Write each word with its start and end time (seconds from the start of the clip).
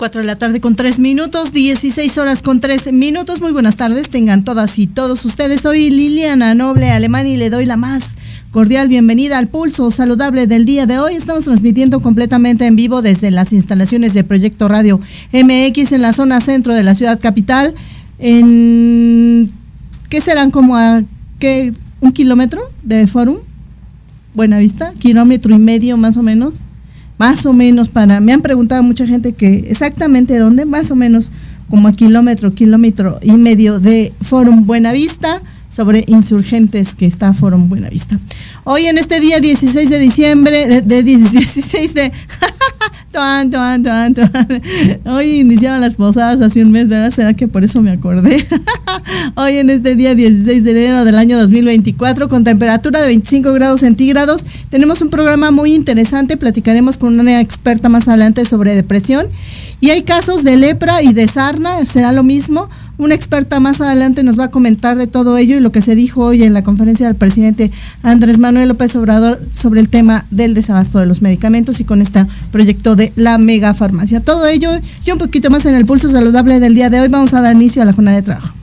4 0.00 0.22
de 0.22 0.26
la 0.26 0.36
tarde 0.36 0.62
con 0.62 0.76
3 0.76 0.98
minutos, 0.98 1.52
16 1.52 2.16
horas 2.16 2.40
con 2.40 2.58
3 2.58 2.90
minutos. 2.90 3.42
Muy 3.42 3.52
buenas 3.52 3.76
tardes, 3.76 4.08
tengan 4.08 4.44
todas 4.44 4.78
y 4.78 4.86
todos 4.86 5.26
ustedes. 5.26 5.60
Soy 5.60 5.90
Liliana 5.90 6.54
Noble 6.54 6.90
Alemán 6.90 7.26
y 7.26 7.36
le 7.36 7.50
doy 7.50 7.66
la 7.66 7.76
más 7.76 8.16
cordial 8.50 8.88
bienvenida 8.88 9.36
al 9.36 9.48
pulso 9.48 9.90
saludable 9.90 10.46
del 10.46 10.64
día 10.64 10.86
de 10.86 10.98
hoy. 10.98 11.16
Estamos 11.16 11.44
transmitiendo 11.44 12.00
completamente 12.00 12.64
en 12.64 12.76
vivo 12.76 13.02
desde 13.02 13.30
las 13.30 13.52
instalaciones 13.52 14.14
de 14.14 14.24
Proyecto 14.24 14.68
Radio 14.68 15.00
MX 15.34 15.92
en 15.92 16.00
la 16.00 16.14
zona 16.14 16.40
centro 16.40 16.74
de 16.74 16.82
la 16.82 16.94
ciudad 16.94 17.20
capital. 17.20 17.74
En, 18.18 19.50
¿Qué 20.08 20.22
serán 20.22 20.50
como 20.50 20.78
a 20.78 21.02
qué, 21.38 21.74
un 22.00 22.12
kilómetro 22.12 22.62
de 22.82 23.06
Forum? 23.06 23.36
Buenavista, 24.32 24.94
kilómetro 24.98 25.54
y 25.54 25.58
medio 25.58 25.98
más 25.98 26.16
o 26.16 26.22
menos 26.22 26.62
más 27.20 27.44
o 27.44 27.52
menos 27.52 27.90
para, 27.90 28.18
me 28.18 28.32
han 28.32 28.40
preguntado 28.40 28.82
mucha 28.82 29.06
gente 29.06 29.34
que 29.34 29.66
exactamente 29.68 30.38
dónde, 30.38 30.64
más 30.64 30.90
o 30.90 30.96
menos 30.96 31.30
como 31.68 31.86
a 31.86 31.92
kilómetro, 31.92 32.54
kilómetro 32.54 33.18
y 33.20 33.32
medio 33.32 33.78
de 33.78 34.10
Forum 34.22 34.64
Buenavista 34.64 35.42
sobre 35.68 36.02
insurgentes 36.06 36.94
que 36.94 37.04
está 37.04 37.34
Forum 37.34 37.68
Buenavista. 37.68 38.18
Hoy 38.64 38.86
en 38.86 38.96
este 38.96 39.20
día 39.20 39.38
16 39.38 39.90
de 39.90 39.98
diciembre, 39.98 40.80
de, 40.80 41.02
16 41.02 41.92
de... 41.92 42.10
Hoy 45.04 45.40
iniciaban 45.40 45.80
las 45.80 45.94
posadas 45.94 46.40
hace 46.40 46.62
un 46.62 46.70
mes, 46.70 46.88
¿verdad? 46.88 47.10
¿Será 47.10 47.34
que 47.34 47.48
por 47.48 47.64
eso 47.64 47.82
me 47.82 47.90
acordé? 47.90 48.46
Hoy 49.34 49.56
en 49.56 49.70
este 49.70 49.96
día 49.96 50.14
16 50.14 50.62
de 50.62 50.70
enero 50.70 51.04
del 51.04 51.18
año 51.18 51.36
2024, 51.38 52.28
con 52.28 52.44
temperatura 52.44 53.00
de 53.00 53.08
25 53.08 53.52
grados 53.52 53.80
centígrados, 53.80 54.44
tenemos 54.68 55.02
un 55.02 55.10
programa 55.10 55.50
muy 55.50 55.74
interesante. 55.74 56.36
Platicaremos 56.36 56.98
con 56.98 57.18
una 57.18 57.40
experta 57.40 57.88
más 57.88 58.06
adelante 58.06 58.44
sobre 58.44 58.76
depresión. 58.76 59.26
Y 59.80 59.90
hay 59.90 60.02
casos 60.02 60.44
de 60.44 60.56
lepra 60.56 61.02
y 61.02 61.12
de 61.12 61.26
sarna, 61.26 61.84
será 61.86 62.12
lo 62.12 62.22
mismo. 62.22 62.68
Una 62.98 63.14
experta 63.14 63.60
más 63.60 63.80
adelante 63.80 64.22
nos 64.22 64.38
va 64.38 64.44
a 64.44 64.50
comentar 64.50 64.98
de 64.98 65.06
todo 65.06 65.38
ello 65.38 65.56
y 65.56 65.60
lo 65.60 65.72
que 65.72 65.80
se 65.80 65.94
dijo 65.94 66.22
hoy 66.22 66.42
en 66.42 66.52
la 66.52 66.62
conferencia 66.62 67.06
del 67.06 67.16
presidente 67.16 67.70
Andrés 68.02 68.38
Manuel 68.38 68.68
López 68.68 68.94
Obrador 68.96 69.40
sobre 69.54 69.80
el 69.80 69.88
tema 69.88 70.26
del 70.30 70.52
desabasto 70.52 70.98
de 70.98 71.06
los 71.06 71.22
medicamentos 71.22 71.80
y 71.80 71.84
con 71.84 72.02
este 72.02 72.26
proyecto 72.52 72.96
de 72.96 73.14
la 73.16 73.38
mega 73.38 73.72
farmacia. 73.72 74.20
Todo 74.20 74.46
ello 74.46 74.70
y 75.06 75.10
un 75.12 75.18
poquito 75.18 75.48
más 75.48 75.64
en 75.64 75.76
el 75.76 75.86
pulso 75.86 76.10
saludable 76.10 76.60
del 76.60 76.74
día 76.74 76.90
de 76.90 77.00
hoy. 77.00 77.08
Vamos 77.08 77.32
a 77.32 77.40
dar 77.40 77.56
inicio 77.56 77.80
a 77.80 77.86
la 77.86 77.94
jornada 77.94 78.18
de 78.18 78.22
trabajo. 78.22 78.54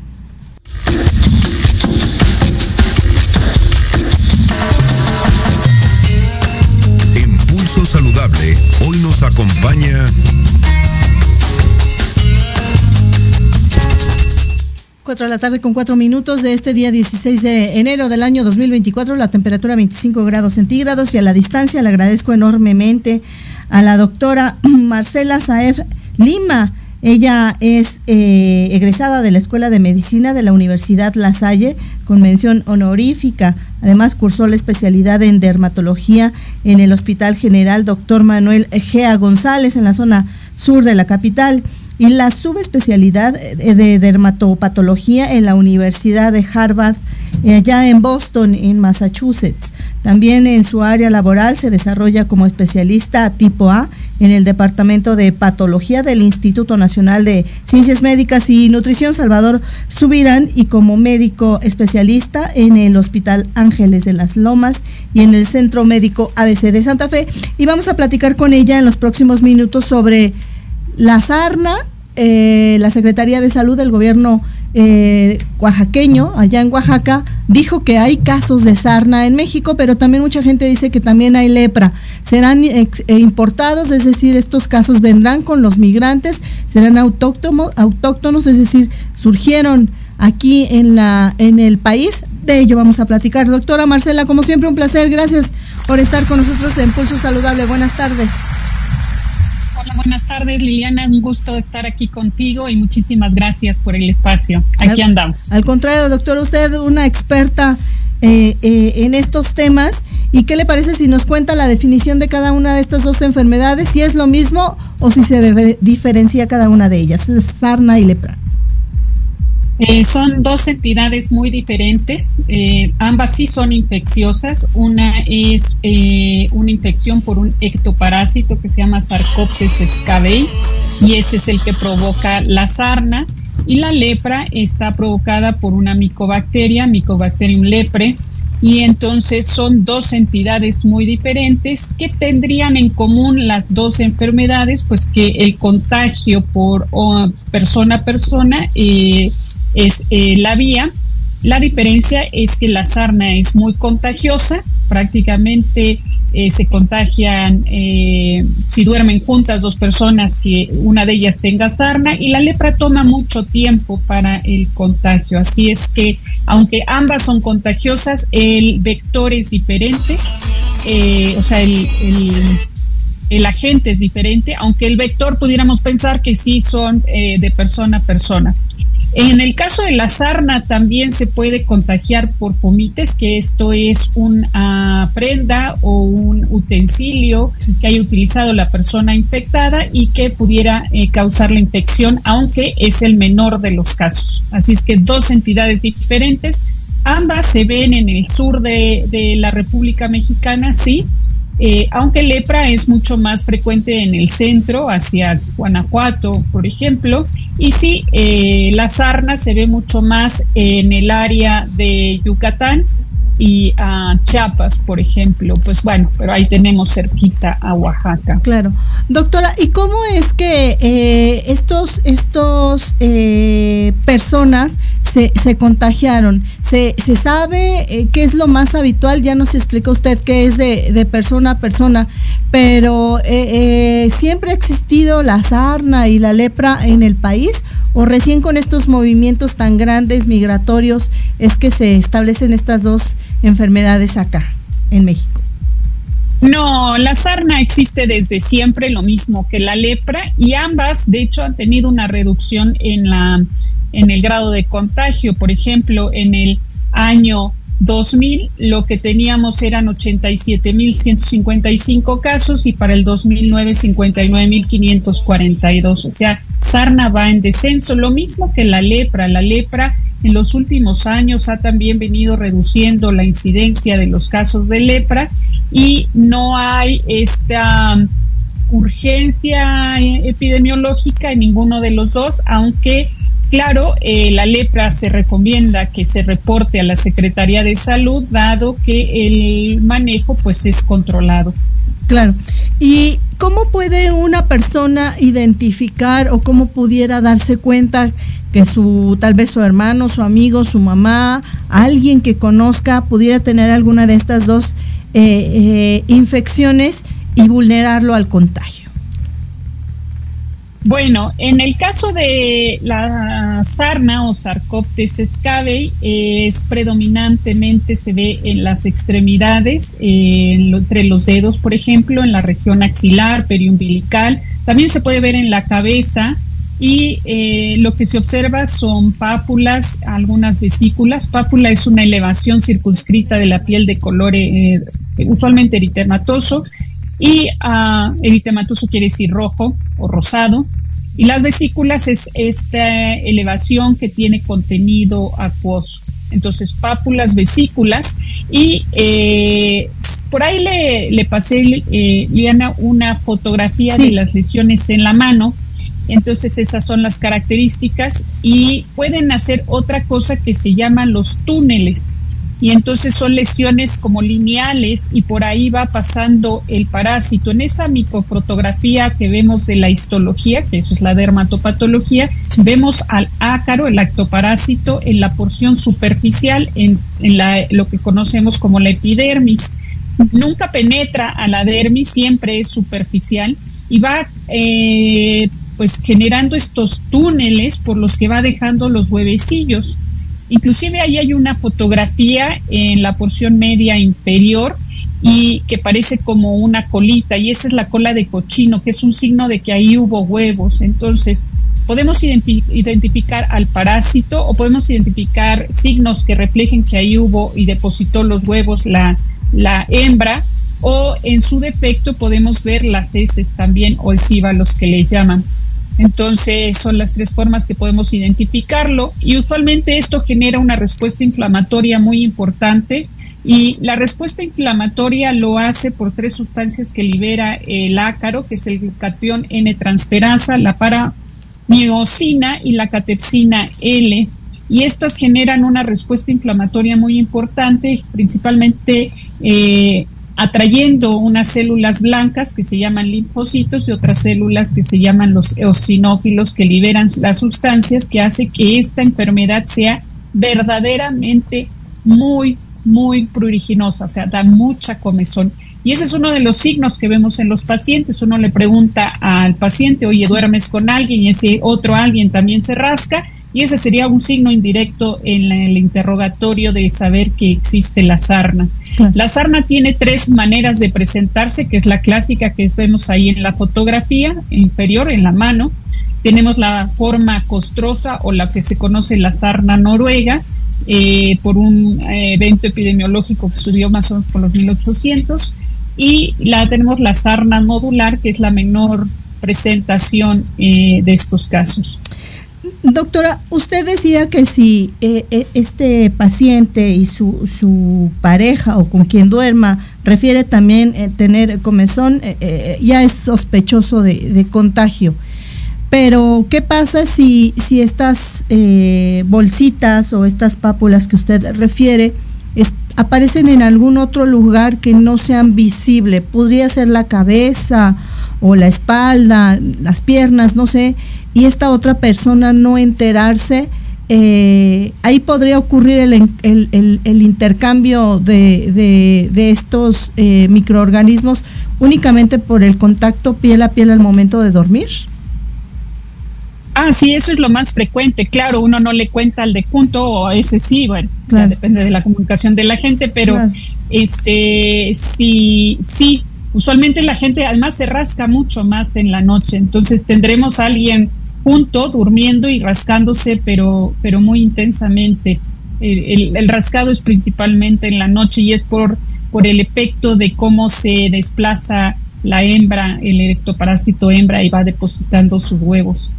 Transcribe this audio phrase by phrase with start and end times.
[15.08, 18.44] 4 de la tarde con 4 minutos de este día 16 de enero del año
[18.44, 23.22] 2024, la temperatura 25 grados centígrados y a la distancia le agradezco enormemente
[23.70, 25.80] a la doctora Marcela Saef
[26.18, 26.74] Lima.
[27.02, 32.20] Ella es eh, egresada de la Escuela de Medicina de la Universidad La Salle con
[32.20, 33.56] mención honorífica.
[33.82, 36.34] Además, cursó la especialidad en dermatología
[36.66, 38.26] en el Hospital General Dr.
[38.26, 40.26] Manuel Gea González en la zona
[40.58, 41.64] sur de la capital
[42.00, 46.96] y la subespecialidad de dermatopatología en la Universidad de Harvard,
[47.44, 49.72] eh, allá en Boston, en Massachusetts.
[50.04, 53.90] También en su área laboral se desarrolla como especialista tipo A
[54.20, 60.50] en el Departamento de Patología del Instituto Nacional de Ciencias Médicas y Nutrición Salvador Subirán
[60.56, 64.82] y como médico especialista en el Hospital Ángeles de las Lomas
[65.14, 67.28] y en el Centro Médico ABC de Santa Fe.
[67.58, 70.34] Y vamos a platicar con ella en los próximos minutos sobre
[70.98, 71.76] la Sarna,
[72.16, 74.42] eh, la Secretaría de Salud del gobierno
[74.74, 80.22] eh, oaxaqueño, allá en Oaxaca, dijo que hay casos de sarna en México, pero también
[80.22, 81.94] mucha gente dice que también hay lepra.
[82.24, 88.58] Serán eh, importados, es decir, estos casos vendrán con los migrantes, serán autóctonos, autóctonos es
[88.58, 92.24] decir, surgieron aquí en, la, en el país.
[92.46, 93.48] De ello vamos a platicar.
[93.48, 95.10] Doctora Marcela, como siempre, un placer.
[95.10, 95.52] Gracias
[95.86, 97.66] por estar con nosotros en Pulso Saludable.
[97.66, 98.30] Buenas tardes
[99.96, 104.64] buenas tardes Liliana, un gusto estar aquí contigo y muchísimas gracias por el espacio.
[104.80, 105.52] Aquí andamos.
[105.52, 107.78] Al contrario, doctor, usted una experta
[108.22, 110.04] eh, eh, en estos temas.
[110.32, 113.22] ¿Y qué le parece si nos cuenta la definición de cada una de estas dos
[113.22, 113.90] enfermedades?
[113.90, 117.28] Si es lo mismo o si se diferencia cada una de ellas,
[117.60, 118.38] sarna y lepra.
[119.80, 124.68] Eh, son dos entidades muy diferentes, eh, ambas sí son infecciosas.
[124.74, 130.48] Una es eh, una infección por un ectoparásito que se llama Sarcoptes scabei
[131.02, 133.28] y ese es el que provoca la sarna.
[133.68, 138.16] Y la lepra está provocada por una micobacteria, Mycobacterium lepre,
[138.62, 145.06] y entonces son dos entidades muy diferentes que tendrían en común las dos enfermedades, pues
[145.06, 146.88] que el contagio por
[147.52, 148.70] persona a persona
[149.74, 150.90] es eh, la vía.
[151.44, 156.00] La diferencia es que la sarna es muy contagiosa, prácticamente
[156.34, 162.16] eh, se contagian eh, si duermen juntas dos personas que una de ellas tenga sarna
[162.16, 165.40] y la lepra toma mucho tiempo para el contagio.
[165.40, 166.18] Así es que
[166.48, 170.16] aunque ambas son contagiosas, el vector es diferente,
[171.38, 171.88] o sea, el,
[173.30, 178.02] el, agente es diferente, aunque el vector pudiéramos pensar que sí son de persona a
[178.02, 178.54] persona.
[179.20, 184.12] En el caso de la sarna también se puede contagiar por fomites, que esto es
[184.14, 191.08] una prenda o un utensilio que haya utilizado la persona infectada y que pudiera eh,
[191.10, 194.44] causar la infección, aunque es el menor de los casos.
[194.52, 196.64] Así es que dos entidades diferentes,
[197.04, 201.08] ambas se ven en el sur de la República Mexicana, sí,
[201.60, 207.26] eh, aunque lepra es mucho más frecuente en el centro, hacia Guanajuato, por ejemplo,
[207.58, 212.86] y sí, eh, la sarna se ve mucho más en el área de Yucatán
[213.40, 215.56] y a Chiapas, por ejemplo.
[215.64, 218.40] Pues bueno, pero ahí tenemos cerquita a Oaxaca.
[218.44, 218.74] Claro.
[219.10, 222.94] Doctora, ¿y cómo es que eh, estos, estos
[224.06, 224.78] personas
[225.08, 226.44] se, se contagiaron?
[226.62, 229.22] ¿Se, se sabe eh, qué es lo más habitual?
[229.22, 232.08] Ya nos explica usted qué es de, de persona a persona,
[232.52, 233.26] pero eh,
[234.06, 237.64] eh, ¿siempre ha existido la sarna y la lepra en el país?
[237.94, 241.10] ¿O recién con estos movimientos tan grandes migratorios
[241.40, 244.54] es que se establecen estas dos enfermedades acá,
[244.92, 245.42] en México?
[246.42, 251.44] No, la sarna existe desde siempre, lo mismo que la lepra, y ambas, de hecho,
[251.44, 253.44] han tenido una reducción en la
[253.94, 255.34] en el grado de contagio.
[255.34, 256.60] Por ejemplo, en el
[256.92, 266.06] año 2000 lo que teníamos eran 87.155 casos y para el 2009 59.542.
[266.06, 269.28] O sea, sarna va en descenso, lo mismo que la lepra.
[269.28, 269.94] La lepra
[270.24, 275.30] en los últimos años ha también venido reduciendo la incidencia de los casos de lepra
[275.72, 277.98] y no hay esta
[278.70, 283.10] urgencia epidemiológica en ninguno de los dos, aunque
[283.50, 288.76] Claro, eh, la lepra se recomienda que se reporte a la Secretaría de Salud, dado
[288.86, 291.54] que el manejo pues es controlado.
[292.08, 292.34] Claro.
[292.80, 298.12] ¿Y cómo puede una persona identificar o cómo pudiera darse cuenta
[298.52, 303.72] que su tal vez su hermano, su amigo, su mamá, alguien que conozca pudiera tener
[303.72, 304.74] alguna de estas dos
[305.14, 307.04] eh, eh, infecciones
[307.36, 308.88] y vulnerarlo al contagio?
[310.84, 318.64] Bueno, en el caso de la sarna o Sarcoptes scabei, es predominantemente se ve en
[318.64, 324.42] las extremidades, entre los dedos, por ejemplo, en la región axilar, periumbilical.
[324.64, 326.38] También se puede ver en la cabeza
[326.80, 331.28] y eh, lo que se observa son pápulas, algunas vesículas.
[331.28, 334.80] Pápula es una elevación circunscrita de la piel de color eh,
[335.26, 336.64] usualmente eritematoso
[337.20, 340.66] y uh, eritematoso quiere decir rojo o rosado.
[341.16, 346.02] Y las vesículas es esta elevación que tiene contenido acuoso.
[346.30, 348.18] Entonces, pápulas, vesículas.
[348.52, 349.90] Y eh,
[350.30, 355.56] por ahí le, le pasé, eh, Liana, una fotografía de las lesiones en la mano.
[356.08, 358.26] Entonces, esas son las características.
[358.42, 362.04] Y pueden hacer otra cosa que se llaman los túneles
[362.60, 367.52] y entonces son lesiones como lineales y por ahí va pasando el parásito.
[367.52, 373.30] En esa microfotografía que vemos de la histología, que eso es la dermatopatología, vemos al
[373.40, 379.74] ácaro, el actoparásito, en la porción superficial, en, la, lo que conocemos como la epidermis.
[380.32, 383.56] Nunca penetra a la dermis, siempre es superficial
[383.88, 389.98] y va eh, pues generando estos túneles por los que va dejando los huevecillos
[390.50, 394.78] Inclusive ahí hay una fotografía en la porción media inferior
[395.22, 399.04] y que parece como una colita y esa es la cola de cochino, que es
[399.04, 400.82] un signo de que ahí hubo huevos.
[400.82, 401.50] Entonces,
[401.86, 408.24] podemos identificar al parásito o podemos identificar signos que reflejen que ahí hubo y depositó
[408.24, 409.18] los huevos la,
[409.52, 410.44] la hembra
[410.82, 415.44] o en su defecto podemos ver las heces también o los que le llaman.
[415.98, 421.98] Entonces son las tres formas que podemos identificarlo y usualmente esto genera una respuesta inflamatoria
[422.00, 423.10] muy importante
[423.44, 428.68] y la respuesta inflamatoria lo hace por tres sustancias que libera el ácaro, que es
[428.68, 434.28] el glutatión N-transferasa, la paramiosina y la catepsina L.
[434.70, 440.06] Y estas generan una respuesta inflamatoria muy importante, principalmente eh,
[440.38, 445.58] atrayendo unas células blancas que se llaman linfocitos y otras células que se llaman los
[445.58, 450.00] eosinófilos que liberan las sustancias que hace que esta enfermedad sea
[450.34, 451.68] verdaderamente
[452.06, 455.52] muy, muy pruriginosa, o sea, da mucha comezón.
[455.84, 458.22] Y ese es uno de los signos que vemos en los pacientes.
[458.22, 462.76] Uno le pregunta al paciente, oye, duermes con alguien y ese otro alguien también se
[462.76, 463.24] rasca
[463.54, 468.68] y ese sería un signo indirecto en el interrogatorio de saber que existe la sarna.
[469.14, 473.44] La sarna tiene tres maneras de presentarse, que es la clásica que vemos ahí en
[473.44, 475.72] la fotografía inferior, en la mano.
[476.24, 480.42] Tenemos la forma costrosa o la que se conoce la sarna noruega,
[480.86, 485.54] eh, por un eh, evento epidemiológico que subió más o menos por los 1800.
[485.96, 489.04] Y la tenemos la sarna nodular, que es la menor
[489.40, 492.00] presentación eh, de estos casos.
[492.84, 499.06] Doctora, usted decía que si eh, eh, este paciente y su, su, pareja o con
[499.06, 502.22] quien duerma refiere también eh, tener comezón,
[502.82, 505.14] ya es sospechoso de, contagio.
[505.90, 508.46] Pero, ¿qué pasa si, si estas
[509.26, 512.14] bolsitas o estas pápulas que usted refiere
[512.96, 516.22] aparecen en algún otro lugar que no sean visible?
[516.22, 517.96] Podría ser la cabeza
[518.42, 520.96] o la espalda, las piernas, no sé
[521.38, 523.70] y esta otra persona no enterarse,
[524.10, 531.44] eh, ahí podría ocurrir el, intercambio de, estos eh, microorganismos
[531.80, 534.88] únicamente por el contacto piel a piel al momento de dormir.
[536.74, 538.26] Ah, sí, eso es lo más frecuente.
[538.26, 541.92] Claro, uno no le cuenta al de junto o a ese sí, bueno, depende de
[541.92, 543.40] la comunicación de la gente, pero
[543.92, 550.08] este sí, sí, usualmente la gente además se rasca mucho más en la noche, entonces
[550.08, 551.12] tendremos a alguien
[551.44, 555.40] junto, durmiendo y rascándose, pero, pero muy intensamente.
[555.80, 558.98] El, rascado es principalmente en la noche y es por,
[559.32, 565.40] por el efecto de cómo se desplaza la hembra, el erectoparásito hembra y va depositando
[565.40, 566.12] sus huevos.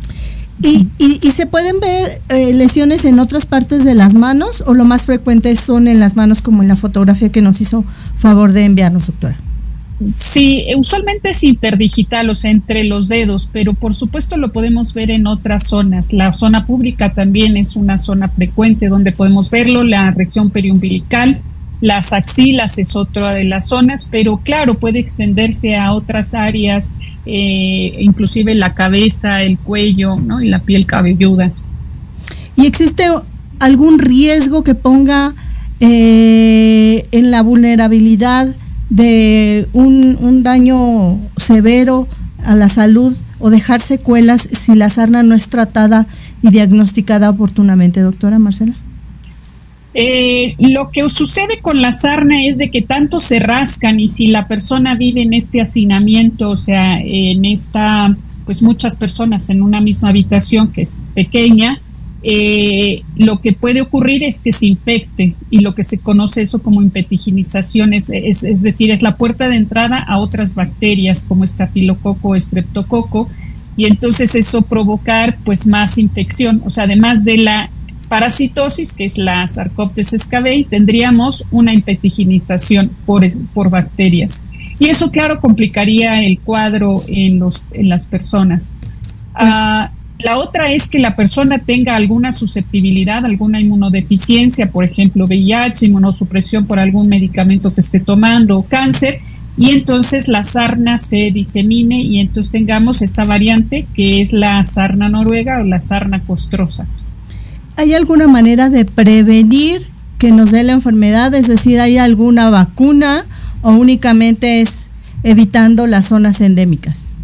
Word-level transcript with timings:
¿Y, 0.60 0.88
y, 0.98 1.30
se 1.30 1.46
pueden 1.46 1.78
ver 1.78 2.20
eh, 2.30 2.52
lesiones 2.52 3.04
en 3.04 3.20
otras 3.20 3.46
partes 3.46 3.84
de 3.84 3.94
las 3.94 4.14
manos 4.14 4.64
o 4.66 4.74
lo 4.74 4.84
más 4.84 5.02
frecuente 5.02 5.54
son 5.54 5.86
en 5.86 6.00
las 6.00 6.16
manos 6.16 6.42
como 6.42 6.62
en 6.62 6.68
la 6.68 6.74
fotografía 6.74 7.30
que 7.30 7.42
nos 7.42 7.60
hizo 7.60 7.84
favor 8.16 8.52
de 8.52 8.64
enviarnos, 8.64 9.06
doctora? 9.06 9.36
Sí, 10.04 10.64
usualmente 10.76 11.30
es 11.30 11.42
interdigital, 11.42 12.30
o 12.30 12.34
sea, 12.34 12.52
entre 12.52 12.84
los 12.84 13.08
dedos, 13.08 13.48
pero 13.52 13.74
por 13.74 13.94
supuesto 13.94 14.36
lo 14.36 14.52
podemos 14.52 14.94
ver 14.94 15.10
en 15.10 15.26
otras 15.26 15.64
zonas. 15.64 16.12
La 16.12 16.32
zona 16.32 16.66
pública 16.66 17.12
también 17.12 17.56
es 17.56 17.74
una 17.74 17.98
zona 17.98 18.28
frecuente 18.28 18.86
donde 18.88 19.10
podemos 19.10 19.50
verlo, 19.50 19.82
la 19.82 20.12
región 20.12 20.50
periumbilical, 20.50 21.40
las 21.80 22.12
axilas 22.12 22.78
es 22.78 22.96
otra 22.96 23.32
de 23.32 23.44
las 23.44 23.68
zonas, 23.68 24.06
pero 24.08 24.38
claro, 24.38 24.74
puede 24.74 25.00
extenderse 25.00 25.76
a 25.76 25.92
otras 25.92 26.34
áreas, 26.34 26.96
eh, 27.26 27.96
inclusive 28.00 28.54
la 28.54 28.74
cabeza, 28.74 29.42
el 29.42 29.58
cuello 29.58 30.16
¿no? 30.16 30.40
y 30.40 30.48
la 30.48 30.60
piel 30.60 30.86
cabelluda. 30.86 31.52
¿Y 32.56 32.66
existe 32.66 33.04
algún 33.60 33.98
riesgo 33.98 34.64
que 34.64 34.74
ponga 34.74 35.34
eh, 35.80 37.06
en 37.12 37.30
la 37.30 37.42
vulnerabilidad? 37.42 38.54
De 38.90 39.68
un, 39.72 40.16
un 40.20 40.42
daño 40.42 41.18
severo 41.36 42.08
a 42.44 42.54
la 42.54 42.68
salud 42.68 43.16
o 43.38 43.50
dejar 43.50 43.80
secuelas 43.80 44.48
si 44.52 44.74
la 44.74 44.90
sarna 44.90 45.22
no 45.22 45.34
es 45.34 45.48
tratada 45.48 46.06
y 46.42 46.50
diagnosticada 46.50 47.30
oportunamente, 47.30 48.00
doctora 48.00 48.38
Marcela? 48.38 48.74
Eh, 49.94 50.54
lo 50.58 50.90
que 50.90 51.08
sucede 51.08 51.60
con 51.60 51.80
la 51.80 51.92
sarna 51.92 52.44
es 52.44 52.58
de 52.58 52.70
que 52.70 52.82
tanto 52.82 53.20
se 53.20 53.38
rascan 53.38 53.98
y 53.98 54.08
si 54.08 54.28
la 54.28 54.46
persona 54.46 54.94
vive 54.94 55.22
en 55.22 55.32
este 55.32 55.60
hacinamiento, 55.60 56.50
o 56.50 56.56
sea, 56.56 57.00
en 57.00 57.44
esta, 57.44 58.14
pues 58.44 58.62
muchas 58.62 58.96
personas 58.96 59.50
en 59.50 59.62
una 59.62 59.80
misma 59.80 60.10
habitación 60.10 60.72
que 60.72 60.82
es 60.82 61.00
pequeña, 61.14 61.80
eh, 62.22 63.02
lo 63.16 63.40
que 63.40 63.52
puede 63.52 63.80
ocurrir 63.80 64.24
es 64.24 64.42
que 64.42 64.50
se 64.50 64.66
infecte 64.66 65.34
y 65.50 65.60
lo 65.60 65.74
que 65.74 65.84
se 65.84 65.98
conoce 65.98 66.42
eso 66.42 66.60
como 66.60 66.82
impetiginización, 66.82 67.94
es, 67.94 68.10
es, 68.10 68.62
decir, 68.62 68.90
es 68.90 69.02
la 69.02 69.16
puerta 69.16 69.48
de 69.48 69.56
entrada 69.56 69.98
a 69.98 70.18
otras 70.18 70.54
bacterias 70.54 71.24
como 71.24 71.44
estafilococo 71.44 72.30
o 72.30 72.34
estreptococo 72.34 73.28
y 73.76 73.86
entonces 73.86 74.34
eso 74.34 74.62
provocar 74.62 75.38
pues 75.44 75.66
más 75.66 75.98
infección, 75.98 76.60
o 76.64 76.70
sea, 76.70 76.84
además 76.84 77.24
de 77.24 77.38
la 77.38 77.70
parasitosis, 78.08 78.94
que 78.94 79.04
es 79.04 79.18
la 79.18 79.46
Sarcoptes 79.46 80.14
scabei, 80.18 80.64
tendríamos 80.64 81.44
una 81.50 81.72
impetiginización 81.72 82.90
por, 83.06 83.24
por 83.52 83.70
bacterias. 83.70 84.42
Y 84.80 84.86
eso, 84.86 85.10
claro, 85.10 85.40
complicaría 85.40 86.22
el 86.22 86.40
cuadro 86.40 87.02
en, 87.06 87.38
los, 87.38 87.62
en 87.72 87.88
las 87.88 88.06
personas. 88.06 88.74
Ah, 89.34 89.90
la 90.18 90.38
otra 90.38 90.72
es 90.72 90.88
que 90.88 90.98
la 90.98 91.14
persona 91.14 91.58
tenga 91.58 91.94
alguna 91.94 92.32
susceptibilidad, 92.32 93.24
alguna 93.24 93.60
inmunodeficiencia, 93.60 94.70
por 94.70 94.84
ejemplo, 94.84 95.26
VIH, 95.26 95.86
inmunosupresión 95.86 96.66
por 96.66 96.80
algún 96.80 97.08
medicamento 97.08 97.72
que 97.72 97.80
esté 97.80 98.00
tomando 98.00 98.58
o 98.58 98.62
cáncer, 98.64 99.20
y 99.56 99.70
entonces 99.70 100.28
la 100.28 100.42
sarna 100.42 100.98
se 100.98 101.30
disemine 101.32 102.02
y 102.02 102.20
entonces 102.20 102.52
tengamos 102.52 103.02
esta 103.02 103.24
variante 103.24 103.86
que 103.94 104.20
es 104.20 104.32
la 104.32 104.62
sarna 104.62 105.08
noruega 105.08 105.60
o 105.60 105.64
la 105.64 105.80
sarna 105.80 106.20
costrosa. 106.20 106.86
¿Hay 107.76 107.94
alguna 107.94 108.28
manera 108.28 108.70
de 108.70 108.84
prevenir 108.84 109.82
que 110.18 110.32
nos 110.32 110.50
dé 110.50 110.62
la 110.64 110.72
enfermedad? 110.72 111.34
Es 111.34 111.48
decir, 111.48 111.80
¿hay 111.80 111.98
alguna 111.98 112.50
vacuna 112.50 113.24
o 113.62 113.70
únicamente 113.70 114.60
es 114.60 114.90
evitando 115.22 115.86
las 115.86 116.06
zonas 116.06 116.40
endémicas? 116.40 117.14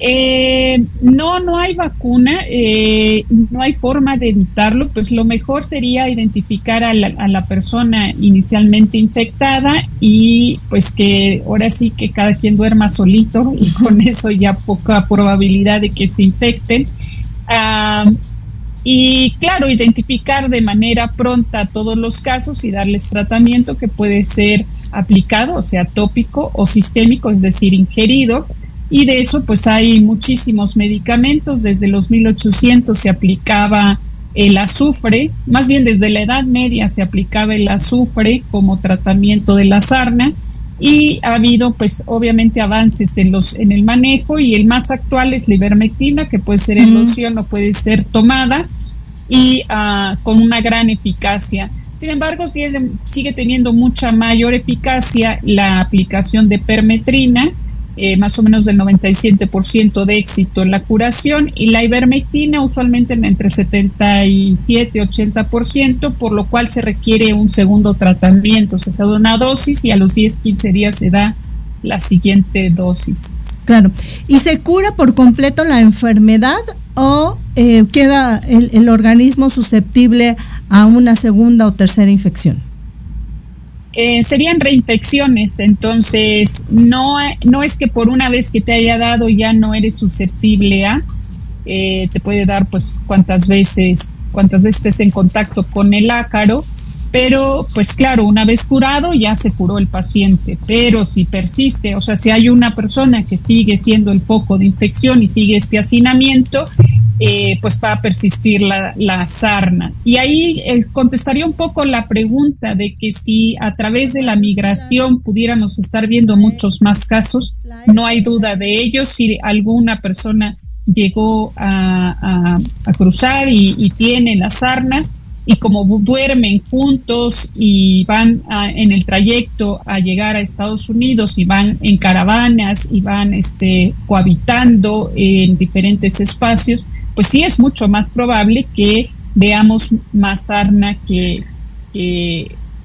Eh, 0.00 0.84
no, 1.02 1.40
no 1.40 1.58
hay 1.58 1.74
vacuna, 1.74 2.42
eh, 2.48 3.24
no 3.50 3.60
hay 3.60 3.72
forma 3.72 4.16
de 4.16 4.28
evitarlo, 4.28 4.88
pues 4.90 5.10
lo 5.10 5.24
mejor 5.24 5.64
sería 5.64 6.08
identificar 6.08 6.84
a 6.84 6.94
la, 6.94 7.08
a 7.18 7.26
la, 7.26 7.44
persona 7.46 8.10
inicialmente 8.12 8.96
infectada 8.96 9.74
y 9.98 10.60
pues 10.68 10.92
que 10.92 11.42
ahora 11.44 11.68
sí 11.68 11.90
que 11.90 12.10
cada 12.10 12.34
quien 12.34 12.56
duerma 12.56 12.88
solito 12.88 13.52
y 13.58 13.70
con 13.70 14.00
eso 14.00 14.30
ya 14.30 14.52
poca 14.52 15.04
probabilidad 15.08 15.80
de 15.80 15.90
que 15.90 16.08
se 16.08 16.22
infecten. 16.22 16.86
Y 18.84 19.32
claro, 19.40 19.68
identificar 19.68 20.48
de 20.48 20.60
manera 20.60 21.08
pronta 21.08 21.66
todos 21.66 21.98
los 21.98 22.20
casos 22.20 22.64
y 22.64 22.70
darles 22.70 23.10
tratamiento 23.10 23.76
que 23.76 23.88
puede 23.88 24.22
ser 24.22 24.64
aplicado, 24.92 25.56
o 25.56 25.62
sea, 25.62 25.84
tópico 25.84 26.50
o 26.54 26.66
sistémico, 26.66 27.30
es 27.30 27.42
decir, 27.42 27.74
ingerido 27.74 28.46
y 28.90 29.04
de 29.04 29.20
eso 29.20 29.42
pues 29.44 29.66
hay 29.66 30.00
muchísimos 30.00 30.76
medicamentos. 30.76 31.62
Desde 31.62 31.88
los 31.88 32.10
1800 32.10 32.96
se 32.96 33.10
aplicaba 33.10 33.98
el 34.34 34.56
azufre, 34.56 35.30
más 35.46 35.66
bien 35.66 35.84
desde 35.84 36.10
la 36.10 36.22
Edad 36.22 36.44
Media 36.44 36.88
se 36.88 37.02
aplicaba 37.02 37.56
el 37.56 37.66
azufre 37.68 38.42
como 38.50 38.78
tratamiento 38.78 39.56
de 39.56 39.64
la 39.64 39.80
sarna 39.80 40.32
y 40.78 41.18
ha 41.22 41.34
habido 41.34 41.72
pues 41.72 42.04
obviamente 42.06 42.60
avances 42.60 43.18
en 43.18 43.32
los 43.32 43.54
en 43.54 43.72
el 43.72 43.82
manejo 43.82 44.38
y 44.38 44.54
el 44.54 44.64
más 44.64 44.92
actual 44.92 45.34
es 45.34 45.48
la 45.48 45.54
ivermectina 45.54 46.28
que 46.28 46.38
puede 46.38 46.58
ser 46.58 46.78
en 46.78 46.94
loción 46.94 47.36
o 47.38 47.44
puede 47.44 47.74
ser 47.74 48.04
tomada 48.04 48.64
y 49.28 49.62
ah, 49.68 50.16
con 50.22 50.40
una 50.40 50.60
gran 50.60 50.88
eficacia. 50.88 51.70
Sin 51.98 52.10
embargo, 52.10 52.44
sigue 52.46 53.32
teniendo 53.32 53.72
mucha 53.72 54.12
mayor 54.12 54.54
eficacia 54.54 55.40
la 55.42 55.80
aplicación 55.80 56.48
de 56.48 56.60
permetrina, 56.60 57.50
eh, 57.98 58.16
más 58.16 58.38
o 58.38 58.42
menos 58.42 58.64
del 58.64 58.78
97% 58.78 60.04
de 60.04 60.16
éxito 60.16 60.62
en 60.62 60.70
la 60.70 60.80
curación, 60.80 61.50
y 61.54 61.70
la 61.70 61.82
ivermectina 61.84 62.62
usualmente 62.62 63.14
en 63.14 63.24
entre 63.24 63.50
77 63.50 64.98
y 64.98 65.00
80%, 65.00 66.12
por 66.14 66.32
lo 66.32 66.46
cual 66.46 66.70
se 66.70 66.80
requiere 66.80 67.34
un 67.34 67.48
segundo 67.48 67.94
tratamiento. 67.94 68.78
Se 68.78 68.90
da 68.90 69.06
una 69.06 69.36
dosis 69.36 69.84
y 69.84 69.90
a 69.90 69.96
los 69.96 70.16
10-15 70.16 70.72
días 70.72 70.96
se 70.96 71.10
da 71.10 71.34
la 71.82 72.00
siguiente 72.00 72.70
dosis. 72.70 73.34
Claro. 73.64 73.90
¿Y 74.26 74.40
se 74.40 74.58
cura 74.60 74.94
por 74.96 75.14
completo 75.14 75.64
la 75.64 75.80
enfermedad 75.80 76.56
o 76.94 77.38
eh, 77.54 77.84
queda 77.92 78.38
el, 78.38 78.88
organismo 78.88 79.50
susceptible 79.50 80.36
a 80.70 80.86
una 80.86 81.16
segunda 81.16 81.66
o 81.66 81.72
tercera 81.72 82.10
infección? 82.10 82.58
Eh, 83.94 84.22
serían 84.22 84.60
reinfecciones, 84.60 85.60
entonces 85.60 86.66
no, 86.70 87.16
no 87.44 87.62
es 87.62 87.78
que 87.78 87.88
por 87.88 88.10
una 88.10 88.28
vez 88.28 88.50
que 88.50 88.60
te 88.60 88.72
haya 88.72 88.98
dado 88.98 89.30
ya 89.30 89.54
no 89.54 89.72
eres 89.74 89.96
susceptible 89.96 90.84
a, 90.84 91.02
eh, 91.64 92.08
te 92.12 92.20
puede 92.20 92.44
dar 92.44 92.66
pues 92.66 93.02
cuántas 93.06 93.48
veces, 93.48 94.18
cuántas 94.30 94.62
veces 94.62 94.86
estés 94.86 95.00
en 95.00 95.10
contacto 95.10 95.62
con 95.62 95.94
el 95.94 96.10
ácaro, 96.10 96.64
pero 97.10 97.66
pues 97.74 97.94
claro, 97.94 98.26
una 98.26 98.44
vez 98.44 98.66
curado 98.66 99.14
ya 99.14 99.34
se 99.34 99.52
curó 99.52 99.78
el 99.78 99.86
paciente, 99.86 100.58
pero 100.66 101.06
si 101.06 101.24
persiste, 101.24 101.94
o 101.94 102.00
sea, 102.02 102.18
si 102.18 102.30
hay 102.30 102.50
una 102.50 102.74
persona 102.74 103.22
que 103.22 103.38
sigue 103.38 103.78
siendo 103.78 104.12
el 104.12 104.20
foco 104.20 104.58
de 104.58 104.66
infección 104.66 105.22
y 105.22 105.28
sigue 105.28 105.56
este 105.56 105.78
hacinamiento, 105.78 106.66
eh, 107.20 107.58
pues 107.60 107.80
va 107.82 107.92
a 107.92 108.00
persistir 108.00 108.62
la, 108.62 108.94
la 108.96 109.26
sarna. 109.26 109.92
Y 110.04 110.16
ahí 110.16 110.60
eh, 110.64 110.80
contestaría 110.92 111.46
un 111.46 111.52
poco 111.52 111.84
la 111.84 112.06
pregunta 112.06 112.74
de 112.74 112.94
que 112.94 113.12
si 113.12 113.56
a 113.60 113.74
través 113.74 114.12
de 114.12 114.22
la 114.22 114.36
migración 114.36 115.20
pudiéramos 115.22 115.78
estar 115.78 116.06
viendo 116.06 116.36
muchos 116.36 116.80
más 116.82 117.04
casos, 117.04 117.54
no 117.86 118.06
hay 118.06 118.20
duda 118.20 118.56
de 118.56 118.80
ello, 118.80 119.04
si 119.04 119.38
alguna 119.42 120.00
persona 120.00 120.56
llegó 120.86 121.52
a, 121.56 122.58
cruzar 122.96 123.48
y, 123.48 123.74
y 123.76 123.90
tiene 123.90 124.36
la 124.36 124.50
sarna, 124.50 125.04
y 125.50 125.56
como 125.56 125.82
duermen 126.00 126.60
juntos 126.70 127.52
y 127.54 128.04
van 128.04 128.42
en 128.74 128.92
el 128.92 129.06
trayecto 129.06 129.80
a 129.86 129.98
llegar 129.98 130.36
a 130.36 130.40
Estados 130.40 130.90
Unidos 130.90 131.38
y 131.38 131.46
van 131.46 131.78
en 131.80 131.96
caravanas 131.96 132.86
y 132.92 133.00
van 133.00 133.32
este, 133.32 133.94
cohabitando 134.04 135.10
en 135.16 135.56
diferentes 135.56 136.20
espacios, 136.20 136.84
pues 137.18 137.26
sí 137.26 137.42
es 137.42 137.58
mucho 137.58 137.88
más 137.88 138.10
probable 138.10 138.64
que 138.76 139.10
veamos 139.34 139.92
más 140.12 140.46
sarna 140.46 140.94
que, 141.08 141.42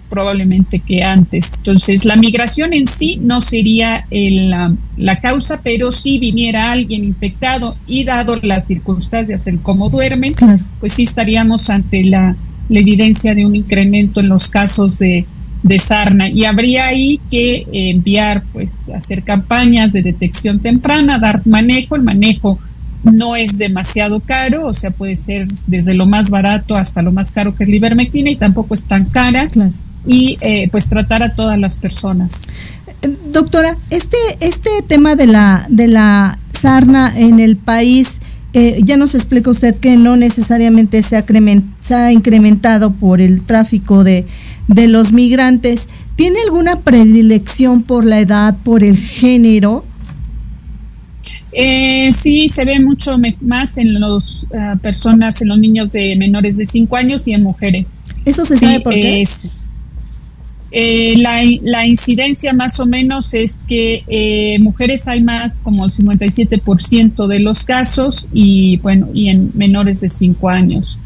probablemente 0.09 0.79
que 0.79 1.03
antes. 1.03 1.53
Entonces, 1.57 2.03
la 2.03 2.15
migración 2.15 2.73
en 2.73 2.87
sí 2.87 3.19
no 3.21 3.41
sería 3.41 4.07
la, 4.09 4.73
la, 4.97 5.15
causa, 5.17 5.61
pero 5.61 5.91
si 5.91 6.17
viniera 6.17 6.71
alguien 6.71 7.03
infectado 7.03 7.75
y 7.85 8.05
dado 8.05 8.37
las 8.37 8.65
circunstancias, 8.65 9.45
el 9.45 9.59
cómo 9.59 9.91
duermen, 9.91 10.33
pues 10.79 10.93
sí 10.93 11.03
estaríamos 11.03 11.69
ante 11.69 12.03
la 12.03 12.35
la 12.69 12.79
evidencia 12.79 13.35
de 13.35 13.45
un 13.45 13.55
incremento 13.55 14.19
en 14.19 14.29
los 14.29 14.47
casos 14.47 14.97
de, 14.97 15.27
sarna 15.77 16.27
y 16.27 16.45
habría 16.45 16.87
ahí 16.87 17.19
que 17.29 17.67
enviar, 17.71 18.41
pues, 18.51 18.79
hacer 18.95 19.21
campañas 19.21 19.93
de 19.93 20.01
detección 20.01 20.59
temprana, 20.59 21.19
dar 21.19 21.45
manejo. 21.45 21.95
El 21.95 22.01
manejo 22.01 22.59
no 23.03 23.35
es 23.35 23.57
demasiado 23.57 24.19
caro, 24.19 24.67
o 24.67 24.73
sea, 24.73 24.91
puede 24.91 25.15
ser 25.15 25.47
desde 25.67 25.93
lo 25.93 26.05
más 26.05 26.29
barato 26.29 26.75
hasta 26.75 27.01
lo 27.01 27.11
más 27.11 27.31
caro 27.31 27.55
que 27.55 27.63
es 27.63 27.69
la 27.69 27.75
ivermectina 27.75 28.29
y 28.29 28.35
tampoco 28.35 28.73
es 28.73 28.85
tan 28.85 29.05
cara. 29.05 29.49
Y 30.05 30.37
eh, 30.41 30.67
pues 30.71 30.89
tratar 30.89 31.23
a 31.23 31.33
todas 31.33 31.57
las 31.57 31.75
personas. 31.75 32.43
Doctora, 33.31 33.77
este, 33.89 34.17
este 34.41 34.69
tema 34.87 35.15
de 35.15 35.27
la, 35.27 35.65
de 35.69 35.87
la 35.87 36.39
sarna 36.53 37.13
en 37.15 37.39
el 37.39 37.57
país, 37.57 38.19
eh, 38.53 38.81
ya 38.83 38.97
nos 38.97 39.15
explica 39.15 39.49
usted 39.49 39.75
que 39.75 39.97
no 39.97 40.15
necesariamente 40.15 41.01
se 41.01 41.15
ha, 41.17 42.11
incrementado 42.11 42.91
por 42.93 43.19
el 43.19 43.41
tráfico 43.41 44.03
de, 44.03 44.25
los 44.67 45.11
migrantes. 45.11 45.89
¿Tiene 46.15 46.39
alguna 46.45 46.79
predilección 46.79 47.81
por 47.81 48.05
la 48.05 48.19
edad, 48.19 48.55
por 48.63 48.83
el 48.83 48.95
género? 48.95 49.83
Eh, 51.55 52.11
sí, 52.11 52.47
se 52.49 52.65
ve 52.65 52.79
mucho 52.79 53.17
más 53.41 53.77
en 53.77 53.99
las 53.99 54.45
ah, 54.57 54.75
personas, 54.81 55.41
en 55.41 55.49
los 55.49 55.59
niños 55.59 55.91
de 55.91 56.15
menores 56.15 56.57
de 56.57 56.65
5 56.65 56.95
años 56.95 57.27
y 57.27 57.33
en 57.33 57.43
mujeres. 57.43 57.99
¿Eso 58.25 58.43
se 58.43 58.57
sabe 58.57 58.79
por 58.79 58.93
qué? 58.93 59.23
Eh, 60.75 61.15
la, 61.17 61.85
incidencia 61.85 62.51
más 62.51 62.79
o 62.79 62.87
menos 62.87 63.35
es 63.35 63.53
que 63.67 64.03
eh, 64.07 64.57
mujeres 64.59 65.07
hay 65.07 65.21
más 65.21 65.53
como 65.61 65.85
el 65.85 65.91
57% 65.91 67.27
de 67.27 67.39
los 67.39 67.63
casos 67.63 68.29
y 68.33 68.77
bueno, 68.77 69.07
y 69.13 69.29
en 69.29 69.51
menores 69.53 70.01
de 70.01 70.09
5 70.09 70.49
años. 70.49 70.99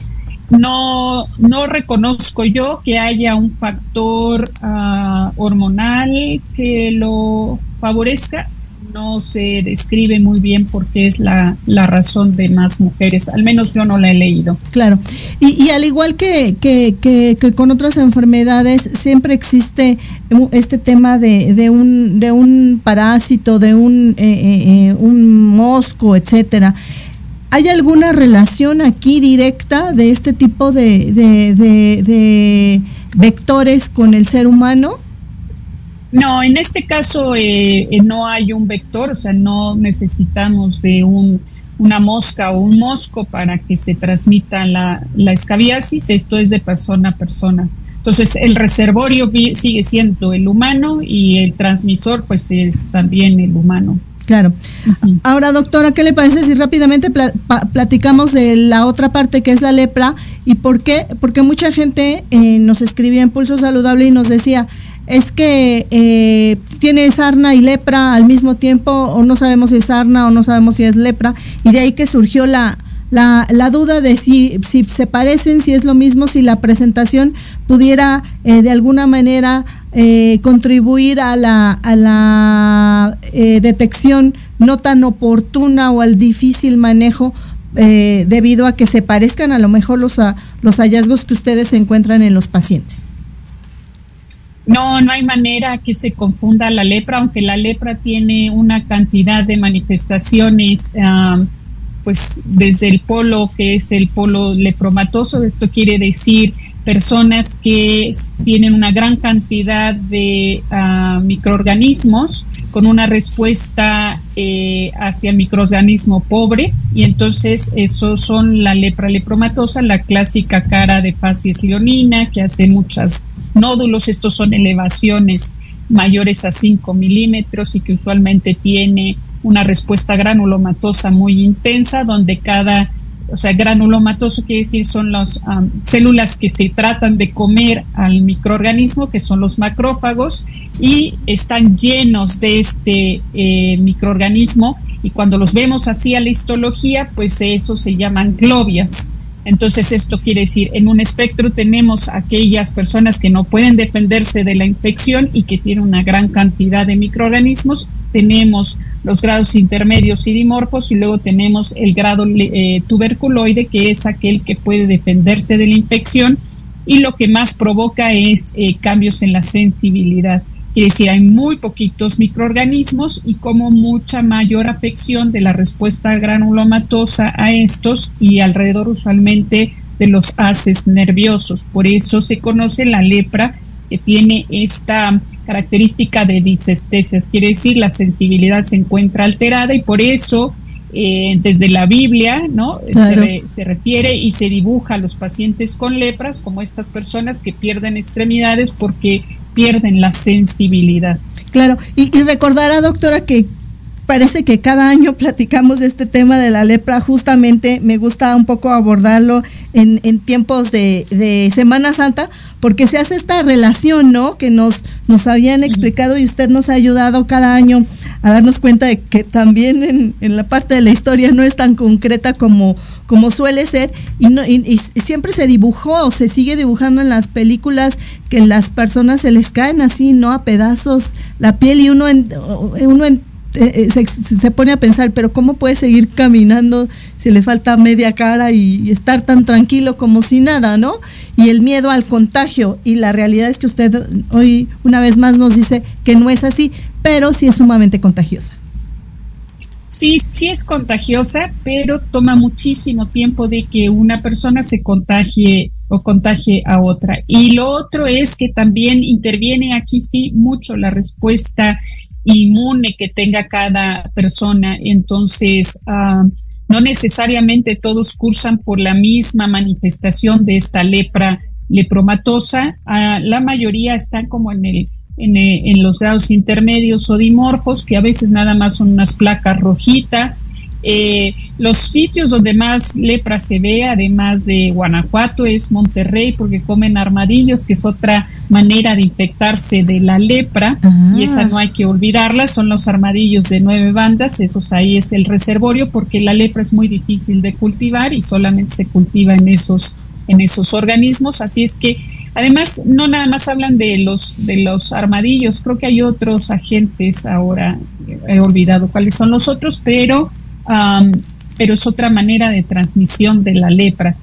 No, 0.50 1.26
no 1.40 1.68
reconozco 1.68 2.46
yo 2.46 2.80
que 2.86 2.98
haya 2.98 3.36
un 3.36 3.52
factor 3.58 4.50
ah, 4.62 5.34
hormonal 5.36 6.40
que 6.56 6.92
lo 6.94 7.60
favorezca 7.82 8.48
no 8.98 9.22
se 9.22 9.62
describe 9.64 10.20
muy 10.20 10.40
bien 10.40 10.66
por 10.66 10.88
qué 10.88 11.06
es 11.06 11.20
la, 11.20 11.56
razón 11.68 12.36
de 12.36 12.50
más 12.50 12.80
mujeres, 12.80 13.30
al 13.30 13.44
menos 13.44 13.72
yo 13.72 13.86
no 13.86 14.00
la 14.00 14.10
he 14.10 14.16
leído. 14.16 14.58
Claro, 14.72 14.98
y, 15.40 15.70
al 15.70 15.84
igual 15.84 16.16
que, 16.16 16.56
que, 16.60 17.38
con 17.54 17.70
otras 17.70 17.98
enfermedades, 17.98 18.90
siempre 18.94 19.36
existe 19.36 20.00
este 20.52 20.80
tema 20.80 21.20
de, 21.20 21.54
de, 21.54 21.70
un, 21.70 22.20
de 22.20 22.32
un 22.32 22.82
parásito, 22.84 23.60
de 23.60 23.76
un, 23.76 24.16
eh, 24.18 24.26
eh, 24.26 24.88
eh, 24.88 24.96
un 24.98 25.44
mosco, 25.56 26.16
etcétera. 26.16 26.74
¿Hay 27.52 27.68
alguna 27.70 28.14
relación 28.14 28.82
aquí 28.82 29.20
directa 29.20 29.94
de 29.94 30.10
este 30.10 30.34
tipo 30.34 30.72
de, 30.72 31.12
de 31.14 32.82
vectores 33.16 33.90
con 33.90 34.16
el 34.16 34.26
ser 34.26 34.48
humano? 34.48 34.98
No, 36.20 36.42
en 36.42 36.58
este 36.58 36.86
caso 36.86 37.36
eh, 37.36 37.88
eh, 37.92 38.02
no 38.02 38.26
hay 38.26 38.52
un 38.52 38.68
vector, 38.68 39.12
o 39.12 39.16
sea, 39.16 39.34
no 39.34 39.76
necesitamos 39.76 40.82
de 40.82 41.04
un, 41.04 41.42
una 41.78 42.00
mosca 42.00 42.52
o 42.52 42.60
un 42.60 42.80
mosco 42.80 43.24
para 43.24 43.58
que 43.60 43.76
se 43.76 43.94
transmita 43.94 44.66
la, 44.66 45.06
la 45.16 45.32
escabiasis, 45.32 46.10
esto 46.10 46.38
es 46.38 46.50
de 46.50 46.60
persona 46.60 47.10
a 47.10 47.16
persona. 47.16 47.70
Entonces, 47.98 48.36
el 48.38 48.56
reservorio 48.56 49.30
sigue 49.54 49.84
siendo 49.84 50.32
el 50.34 50.48
humano 50.48 51.00
y 51.04 51.40
el 51.40 51.56
transmisor, 51.56 52.24
pues, 52.26 52.50
es 52.52 52.88
también 52.88 53.40
el 53.40 53.56
humano. 53.56 54.00
Claro. 54.26 54.54
Ahora, 55.24 55.52
doctora, 55.52 55.92
¿qué 55.92 56.04
le 56.04 56.14
parece 56.14 56.44
si 56.44 56.54
rápidamente 56.54 57.10
platicamos 57.72 58.34
de 58.34 58.58
la 58.58 58.86
otra 58.86 59.12
parte 59.14 59.42
que 59.42 59.52
es 59.52 59.62
la 59.62 59.72
lepra 59.72 60.16
y 60.46 60.56
por 60.56 60.82
qué? 60.82 61.06
Porque 61.22 61.42
mucha 61.44 61.72
gente 61.72 62.26
eh, 62.32 62.60
nos 62.60 62.82
escribía 62.82 63.22
en 63.22 63.30
Pulso 63.30 63.58
Saludable 63.58 64.06
y 64.06 64.12
nos 64.12 64.28
decía, 64.28 64.68
es 65.08 65.32
que 65.32 65.88
eh, 65.90 66.58
tiene 66.80 67.10
sarna 67.12 67.56
y 67.56 67.62
lepra 67.62 68.14
al 68.14 68.26
mismo 68.26 68.56
tiempo, 68.56 68.92
o 68.92 69.24
no 69.24 69.36
sabemos 69.38 69.70
si 69.70 69.78
es 69.78 69.86
sarna 69.86 70.28
o 70.28 70.32
no 70.32 70.44
sabemos 70.44 70.76
si 70.76 70.84
es 70.84 70.98
lepra, 70.98 71.34
y 71.64 71.72
de 71.72 71.80
ahí 71.80 71.94
que 71.94 72.06
surgió 72.06 72.46
la, 72.46 72.78
la, 73.10 73.48
la 73.50 73.70
duda 73.70 74.02
de 74.02 74.18
si, 74.18 74.60
si 74.68 74.84
se 74.84 75.08
parecen, 75.08 75.62
si 75.62 75.74
es 75.74 75.86
lo 75.86 75.94
mismo, 75.94 76.28
si 76.28 76.42
la 76.42 76.60
presentación 76.60 77.34
pudiera 77.68 78.22
eh, 78.44 78.62
de 78.62 78.70
alguna 78.70 79.08
manera 79.08 79.66
eh, 79.94 80.40
contribuir 80.42 81.22
a 81.22 81.38
la, 81.38 81.72
a 81.72 81.96
la 81.96 83.18
detección 83.32 84.36
no 84.60 84.78
tan 84.78 85.04
oportuna 85.06 85.92
o 85.92 86.02
al 86.02 86.18
difícil 86.18 86.78
manejo 86.78 87.34
debido 87.74 88.66
a 88.66 88.76
que 88.76 88.88
se 88.88 89.04
parezcan 89.04 89.52
a 89.52 89.60
lo 89.60 89.70
mejor 89.70 90.00
los, 90.00 90.20
los 90.64 90.78
hallazgos 90.78 91.26
que 91.26 91.36
ustedes 91.36 91.74
encuentran 91.74 92.24
en 92.24 92.34
los 92.34 92.48
pacientes. 92.48 93.12
No, 94.68 95.00
no 95.02 95.12
hay 95.14 95.24
manera 95.24 95.78
que 95.78 95.94
se 95.94 96.12
confunda 96.12 96.70
la 96.70 96.84
lepra, 96.84 97.18
aunque 97.18 97.42
la 97.42 97.56
lepra 97.58 97.96
tiene 97.96 98.52
una 98.52 98.84
cantidad 98.84 99.44
de 99.44 99.58
manifestaciones, 99.58 100.94
pues 102.04 102.44
desde 102.46 102.90
el 102.90 103.00
polo 103.00 103.50
que 103.56 103.76
es 103.76 103.92
el 103.92 104.08
polo 104.10 104.54
lepromatoso, 104.54 105.44
esto 105.44 105.70
quiere 105.70 105.98
decir 105.98 106.54
personas 106.84 107.56
que 107.56 108.12
tienen 108.44 108.74
una 108.74 108.92
gran 108.92 109.16
cantidad 109.16 109.96
de 109.96 110.62
microorganismos 111.24 112.46
con 112.78 112.86
una 112.86 113.08
respuesta 113.08 114.22
eh, 114.36 114.92
hacia 115.00 115.32
el 115.32 115.36
microorganismo 115.36 116.20
pobre 116.20 116.76
y 116.94 117.06
entonces 117.06 117.72
esos 117.76 118.22
son 118.22 118.64
la 118.64 118.76
lepra 118.76 119.10
lepromatosa, 119.10 119.82
la 119.82 120.04
clásica 120.04 120.64
cara 120.64 121.02
de 121.02 121.14
facies 121.14 121.64
leonina 121.64 122.30
que 122.30 122.44
hace 122.44 122.68
muchos 122.68 123.24
nódulos, 123.56 124.08
estos 124.10 124.36
son 124.36 124.54
elevaciones 124.54 125.56
mayores 125.90 126.46
a 126.46 126.52
5 126.52 126.94
milímetros 126.94 127.74
y 127.74 127.80
que 127.80 127.94
usualmente 127.94 128.54
tiene 128.54 129.18
una 129.42 129.64
respuesta 129.64 130.16
granulomatosa 130.16 131.10
muy 131.10 131.46
intensa 131.46 132.04
donde 132.04 132.38
cada 132.38 132.92
o 133.30 133.38
sea, 133.38 133.54
granulomatoso 133.54 134.46
quiere 134.46 134.64
decir 134.64 134.86
son 134.86 135.12
las 135.12 135.42
células 135.84 136.38
que 136.38 136.50
se 136.50 136.70
tratan 136.70 137.18
de 137.18 137.32
comer 137.32 137.84
al 137.94 138.22
microorganismo, 138.22 139.10
que 139.10 139.20
son 139.20 139.40
los 139.40 139.60
macrófagos, 139.60 140.46
y 140.80 141.16
están 141.26 141.78
llenos 141.78 142.40
de 142.40 142.60
este 142.60 143.22
eh, 143.34 143.78
microorganismo. 143.78 144.78
Y 145.04 145.12
cuando 145.12 145.38
los 145.38 145.54
vemos 145.54 145.88
así 145.88 146.16
a 146.16 146.20
la 146.20 146.30
histología, 146.30 147.10
pues 147.16 147.40
eso 147.42 147.76
se 147.76 147.96
llaman 147.96 148.36
globias. 148.38 149.12
Entonces, 149.46 149.94
esto 149.94 150.20
quiere 150.20 150.42
decir, 150.42 150.72
en 150.74 150.90
un 150.90 151.00
espectro 151.00 151.52
tenemos 151.52 152.10
aquellas 152.10 152.72
personas 152.72 153.18
que 153.18 153.30
no 153.30 153.46
pueden 153.46 153.78
defenderse 153.78 154.44
de 154.44 154.56
la 154.56 154.66
infección 154.66 155.30
y 155.32 155.44
que 155.44 155.58
tienen 155.58 155.86
una 155.86 156.04
gran 156.04 156.28
cantidad 156.28 156.86
de 156.86 156.98
microorganismos. 156.98 157.88
Tenemos 158.12 158.80
los 159.04 159.22
grados 159.22 159.56
intermedios 159.56 160.26
y 160.28 160.34
dimorfos 160.34 160.92
y 160.92 160.96
luego 160.96 161.18
tenemos 161.18 161.74
el 161.76 161.94
grado 161.94 162.26
eh, 162.28 162.82
tuberculoide, 162.88 163.66
que 163.66 163.90
es 163.90 164.06
aquel 164.06 164.42
que 164.42 164.56
puede 164.56 164.88
defenderse 164.88 165.58
de 165.58 165.68
la 165.68 165.76
infección 165.76 166.38
y 166.86 167.00
lo 167.00 167.16
que 167.16 167.28
más 167.28 167.54
provoca 167.54 168.14
es 168.14 168.54
eh, 168.56 168.76
cambios 168.80 169.22
en 169.22 169.34
la 169.34 169.44
sensibilidad. 169.44 170.42
Quiere 170.74 170.90
decir, 170.90 171.10
hay 171.10 171.22
muy 171.22 171.58
poquitos 171.58 172.20
microorganismos 172.20 173.22
y 173.26 173.36
como 173.36 173.72
mucha 173.72 174.22
mayor 174.22 174.68
afección 174.68 175.32
de 175.32 175.42
la 175.42 175.52
respuesta 175.52 176.16
granulomatosa 176.18 177.34
a 177.36 177.52
estos 177.52 178.12
y 178.20 178.40
alrededor 178.40 178.88
usualmente 178.88 179.74
de 180.00 180.08
los 180.08 180.34
haces 180.38 180.88
nerviosos. 180.88 181.66
Por 181.74 181.88
eso 181.88 182.22
se 182.22 182.40
conoce 182.40 182.86
la 182.86 183.02
lepra 183.02 183.56
que 183.90 183.98
tiene 183.98 184.46
esta 184.50 185.20
característica 185.48 186.26
de 186.26 186.42
disestesias, 186.42 187.28
quiere 187.32 187.48
decir 187.48 187.78
la 187.78 187.90
sensibilidad 187.90 188.62
se 188.62 188.76
encuentra 188.76 189.24
alterada 189.24 189.74
y 189.74 189.82
por 189.82 190.02
eso 190.02 190.54
eh, 190.94 191.38
desde 191.42 191.70
la 191.70 191.86
Biblia, 191.86 192.44
¿no? 192.50 192.80
Se, 192.86 193.44
se, 193.48 193.64
refiere 193.64 194.16
y 194.16 194.32
se 194.32 194.50
dibuja 194.50 194.96
a 194.96 194.98
los 194.98 195.16
pacientes 195.16 195.76
con 195.76 196.00
lepras 196.00 196.40
como 196.40 196.62
estas 196.62 196.90
personas 196.90 197.40
que 197.40 197.54
pierden 197.54 197.98
extremidades 197.98 198.72
porque 198.72 199.24
pierden 199.54 200.02
la 200.02 200.14
sensibilidad. 200.14 201.18
Claro, 201.52 201.78
y, 201.96 202.12
recordará, 202.24 202.82
doctora, 202.82 203.22
que 203.22 203.46
parece 204.08 204.44
que 204.44 204.60
cada 204.60 204.90
año 204.90 205.14
platicamos 205.14 205.80
de 205.80 205.86
este 205.86 206.08
tema 206.08 206.40
de 206.40 206.50
la 206.50 206.64
lepra, 206.64 207.00
justamente 207.02 207.80
me 207.84 207.98
gusta 207.98 208.36
un 208.36 208.46
poco 208.46 208.70
abordarlo 208.70 209.44
en, 209.74 210.00
en 210.04 210.20
tiempos 210.20 210.72
de, 210.72 211.06
de, 211.12 211.52
Semana 211.54 211.94
Santa, 211.94 212.30
porque 212.62 212.88
se 212.88 212.98
hace 212.98 213.16
esta 213.16 213.44
relación, 213.44 214.12
¿no? 214.12 214.38
Que 214.38 214.50
nos, 214.50 214.86
nos 215.08 215.28
habían 215.28 215.64
explicado 215.64 216.18
y 216.18 216.24
usted 216.24 216.50
nos 216.50 216.70
ha 216.70 216.74
ayudado 216.74 217.28
cada 217.28 217.54
año 217.54 217.86
a 218.24 218.32
darnos 218.32 218.60
cuenta 218.60 218.88
de 218.88 219.00
que 219.00 219.24
también 219.24 219.84
en, 219.84 220.16
en 220.22 220.38
la 220.38 220.48
parte 220.48 220.74
de 220.74 220.82
la 220.82 220.90
historia 220.90 221.32
no 221.32 221.44
es 221.44 221.56
tan 221.56 221.76
concreta 221.76 222.34
como 222.34 222.76
como 223.08 223.32
suele 223.32 223.66
ser, 223.66 223.92
y, 224.20 224.28
no, 224.28 224.46
y, 224.46 224.78
siempre 224.78 225.32
se 225.34 225.48
dibujó, 225.48 226.06
o 226.06 226.12
se 226.12 226.28
sigue 226.28 226.56
dibujando 226.56 227.02
en 227.02 227.10
las 227.10 227.28
películas 227.28 227.98
que 228.30 228.42
las 228.42 228.70
personas 228.70 229.22
se 229.22 229.32
les 229.32 229.50
caen 229.50 229.82
así, 229.82 230.12
¿no? 230.12 230.32
A 230.32 230.44
pedazos 230.44 231.14
la 231.40 231.58
piel 231.58 231.80
y 231.80 231.90
uno, 231.90 232.08
en, 232.10 232.30
uno 232.82 233.06
en, 233.06 233.22
eh, 233.60 233.90
eh, 233.96 234.06
se, 234.40 234.52
pone 234.52 234.72
a 234.72 234.78
pensar, 234.78 235.12
pero 235.12 235.34
¿cómo 235.34 235.56
puede 235.56 235.76
seguir 235.76 236.10
caminando 236.10 236.88
si 237.16 237.32
le 237.32 237.42
falta 237.42 237.76
media 237.78 238.14
cara 238.14 238.52
y, 238.52 238.92
estar 238.92 239.22
tan 239.22 239.46
tranquilo 239.46 239.98
como 239.98 240.22
si 240.22 240.40
nada, 240.40 240.78
¿no? 240.78 240.96
Y 241.36 241.50
el 241.50 241.62
miedo 241.62 241.92
al 241.92 242.06
contagio, 242.06 242.80
y 242.84 242.96
la 242.96 243.12
realidad 243.12 243.50
es 243.50 243.58
que 243.60 243.66
usted 243.66 244.08
hoy 244.32 244.68
una 244.84 245.00
vez 245.00 245.18
más 245.18 245.38
nos 245.38 245.56
dice 245.56 245.84
que 246.04 246.16
no 246.16 246.30
es 246.30 246.44
así, 246.44 246.72
pero 247.02 247.34
sí 247.34 247.48
es 247.48 247.56
sumamente 247.56 248.00
contagiosa. 248.00 248.54
Sí, 249.90 250.18
sí 250.32 250.50
es 250.50 250.64
contagiosa, 250.64 251.52
pero 251.64 252.00
toma 252.00 252.36
muchísimo 252.36 253.08
tiempo 253.08 253.48
de 253.48 253.64
que 253.64 253.90
una 253.90 254.22
persona 254.22 254.62
se 254.62 254.84
contagie 254.84 255.72
o 255.88 256.04
contagie 256.04 256.62
a 256.66 256.82
otra. 256.82 257.20
Y 257.26 257.52
lo 257.52 257.70
otro 257.70 258.06
es 258.06 258.36
que 258.36 258.50
también 258.50 259.04
interviene 259.04 259.74
aquí 259.74 260.02
sí 260.02 260.32
mucho 260.36 260.76
la 260.76 260.90
respuesta 260.90 261.80
inmune 262.36 262.96
que 262.98 263.10
tenga 263.10 263.48
cada 263.48 264.12
persona. 264.14 264.78
Entonces, 264.80 265.80
ah, 265.88 266.26
no 266.68 266.82
necesariamente 266.82 267.76
todos 267.76 268.14
cursan 268.14 268.60
por 268.60 268.80
la 268.80 268.94
misma 268.94 269.48
manifestación 269.48 270.46
de 270.46 270.58
esta 270.58 270.84
lepra 270.84 271.42
lepromatosa. 271.70 272.76
Ah, 272.86 273.20
la 273.22 273.40
mayoría 273.40 273.96
están 273.96 274.28
como 274.28 274.52
en 274.52 274.66
el 274.66 274.90
eh, 275.20 275.72
en, 275.72 275.82
los 275.82 275.98
grados 275.98 276.30
intermedios 276.30 277.10
o 277.10 277.18
dimorfos, 277.18 277.84
que 277.84 277.98
a 277.98 278.02
veces 278.02 278.30
nada 278.30 278.54
más 278.54 278.76
son 278.76 278.90
unas 278.90 279.14
placas 279.14 279.60
rojitas. 279.60 280.46
Eh, 280.90 281.36
los 281.58 281.76
sitios 281.76 282.30
donde 282.30 282.54
más 282.54 282.96
lepra 282.96 283.40
se 283.40 283.60
ve, 283.60 283.84
además 283.84 284.46
de 284.46 284.72
Guanajuato, 284.74 285.46
es 285.46 285.70
Monterrey, 285.70 286.32
porque 286.32 286.62
comen 286.62 286.98
armadillos, 286.98 287.66
que 287.66 287.74
es 287.74 287.84
otra 287.84 288.26
manera 288.48 288.96
de 288.96 289.02
infectarse 289.02 289.84
de 289.84 290.00
la 290.00 290.18
lepra, 290.18 290.78
y 291.14 291.24
esa 291.24 291.44
no 291.44 291.58
hay 291.58 291.72
que 291.72 291.86
olvidarla, 291.86 292.48
son 292.48 292.70
los 292.70 292.88
armadillos 292.88 293.50
de 293.50 293.60
nueve 293.60 293.92
bandas, 293.92 294.40
esos 294.40 294.72
ahí 294.72 294.96
es 294.96 295.12
el 295.12 295.26
reservorio, 295.26 295.90
porque 295.90 296.22
la 296.22 296.34
lepra 296.34 296.62
es 296.62 296.72
muy 296.72 296.88
difícil 296.88 297.42
de 297.42 297.54
cultivar 297.54 298.14
y 298.14 298.22
solamente 298.22 298.74
se 298.74 298.86
cultiva 298.86 299.34
en 299.34 299.50
esos, 299.50 299.94
en 300.30 300.40
esos 300.40 300.74
organismos, 300.74 301.42
así 301.42 301.66
es 301.66 301.76
que 301.76 301.98
Además, 302.34 302.84
no 302.86 303.08
nada 303.08 303.26
más 303.26 303.48
hablan 303.48 303.80
de 303.80 303.98
los, 303.98 304.46
de 304.46 304.58
los 304.58 304.94
armadillos, 304.94 305.62
creo 305.64 305.80
que 305.80 305.88
hay 305.88 306.04
otros 306.04 306.52
agentes 306.52 307.26
ahora, 307.26 307.80
he 308.28 308.40
olvidado 308.40 308.90
cuáles 308.90 309.16
son 309.16 309.32
los 309.32 309.48
otros, 309.48 309.82
pero, 309.84 310.30
pero 311.58 311.74
es 311.74 311.88
otra 311.88 312.10
manera 312.10 312.50
de 312.50 312.64
transmisión 312.64 313.44
de 313.44 313.56
la 313.56 313.70
lepra. 313.70 314.16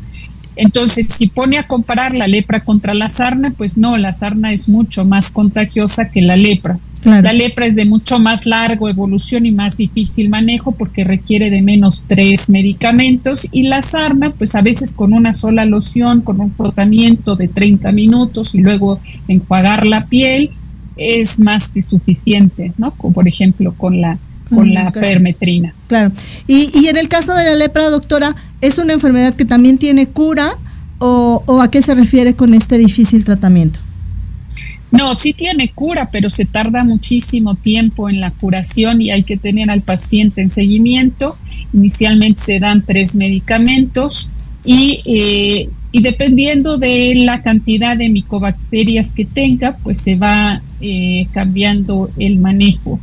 Entonces, 0.56 1.08
si 1.10 1.26
pone 1.26 1.58
a 1.58 1.66
comparar 1.66 2.14
la 2.14 2.28
lepra 2.28 2.60
contra 2.60 2.94
la 2.94 3.08
sarna, 3.08 3.50
pues 3.50 3.76
no, 3.76 3.96
la 3.96 4.12
sarna 4.12 4.52
es 4.52 4.68
mucho 4.68 5.04
más 5.04 5.30
contagiosa 5.30 6.10
que 6.10 6.22
la 6.22 6.36
lepra. 6.36 6.78
La 7.04 7.34
lepra 7.34 7.66
es 7.66 7.76
de 7.76 7.84
mucho 7.84 8.18
más 8.18 8.46
largo 8.46 8.88
evolución 8.88 9.44
y 9.44 9.52
más 9.52 9.76
difícil 9.76 10.30
manejo 10.30 10.72
porque 10.72 11.04
requiere 11.04 11.50
de 11.50 11.60
menos 11.60 12.04
tres 12.06 12.48
medicamentos 12.48 13.46
y 13.52 13.64
la 13.64 13.82
sarna, 13.82 14.30
pues 14.30 14.54
a 14.54 14.62
veces 14.62 14.94
con 14.94 15.12
una 15.12 15.34
sola 15.34 15.66
loción, 15.66 16.22
con 16.22 16.40
un 16.40 16.52
frotamiento 16.52 17.36
de 17.36 17.48
30 17.48 17.92
minutos 17.92 18.54
y 18.54 18.60
luego 18.60 19.00
enjuagar 19.28 19.86
la 19.86 20.06
piel, 20.06 20.50
es 20.96 21.40
más 21.40 21.68
que 21.70 21.82
suficiente, 21.82 22.72
¿no? 22.78 22.92
Como 22.92 23.12
por 23.12 23.28
ejemplo 23.28 23.74
con 23.76 24.00
la 24.00 24.18
con 24.50 24.72
la 24.72 24.90
permetrina. 24.90 25.74
Claro. 25.88 26.12
Y, 26.46 26.70
y 26.78 26.88
en 26.88 26.96
el 26.96 27.08
caso 27.08 27.34
de 27.34 27.44
la 27.44 27.54
lepra, 27.54 27.90
doctora, 27.90 28.34
¿es 28.60 28.78
una 28.78 28.92
enfermedad 28.92 29.34
que 29.34 29.44
también 29.44 29.78
tiene 29.78 30.06
cura 30.06 30.54
o, 30.98 31.42
o 31.46 31.62
a 31.62 31.70
qué 31.70 31.82
se 31.82 31.94
refiere 31.94 32.34
con 32.34 32.54
este 32.54 32.78
difícil 32.78 33.24
tratamiento? 33.24 33.78
No, 34.90 35.16
sí 35.16 35.32
tiene 35.32 35.70
cura, 35.70 36.08
pero 36.12 36.30
se 36.30 36.44
tarda 36.44 36.84
muchísimo 36.84 37.56
tiempo 37.56 38.08
en 38.08 38.20
la 38.20 38.30
curación 38.30 39.02
y 39.02 39.10
hay 39.10 39.24
que 39.24 39.36
tener 39.36 39.68
al 39.68 39.80
paciente 39.80 40.40
en 40.40 40.48
seguimiento. 40.48 41.36
Inicialmente 41.72 42.40
se 42.40 42.60
dan 42.60 42.84
tres 42.86 43.16
medicamentos 43.16 44.30
y, 44.64 45.00
eh, 45.04 45.68
y 45.90 46.00
dependiendo 46.00 46.78
de 46.78 47.14
la 47.16 47.42
cantidad 47.42 47.96
de 47.96 48.08
micobacterias 48.08 49.12
que 49.12 49.24
tenga, 49.24 49.76
pues 49.82 49.98
se 49.98 50.14
va 50.14 50.62
eh, 50.80 51.26
cambiando 51.32 52.10
el 52.16 52.38
manejo. 52.38 53.00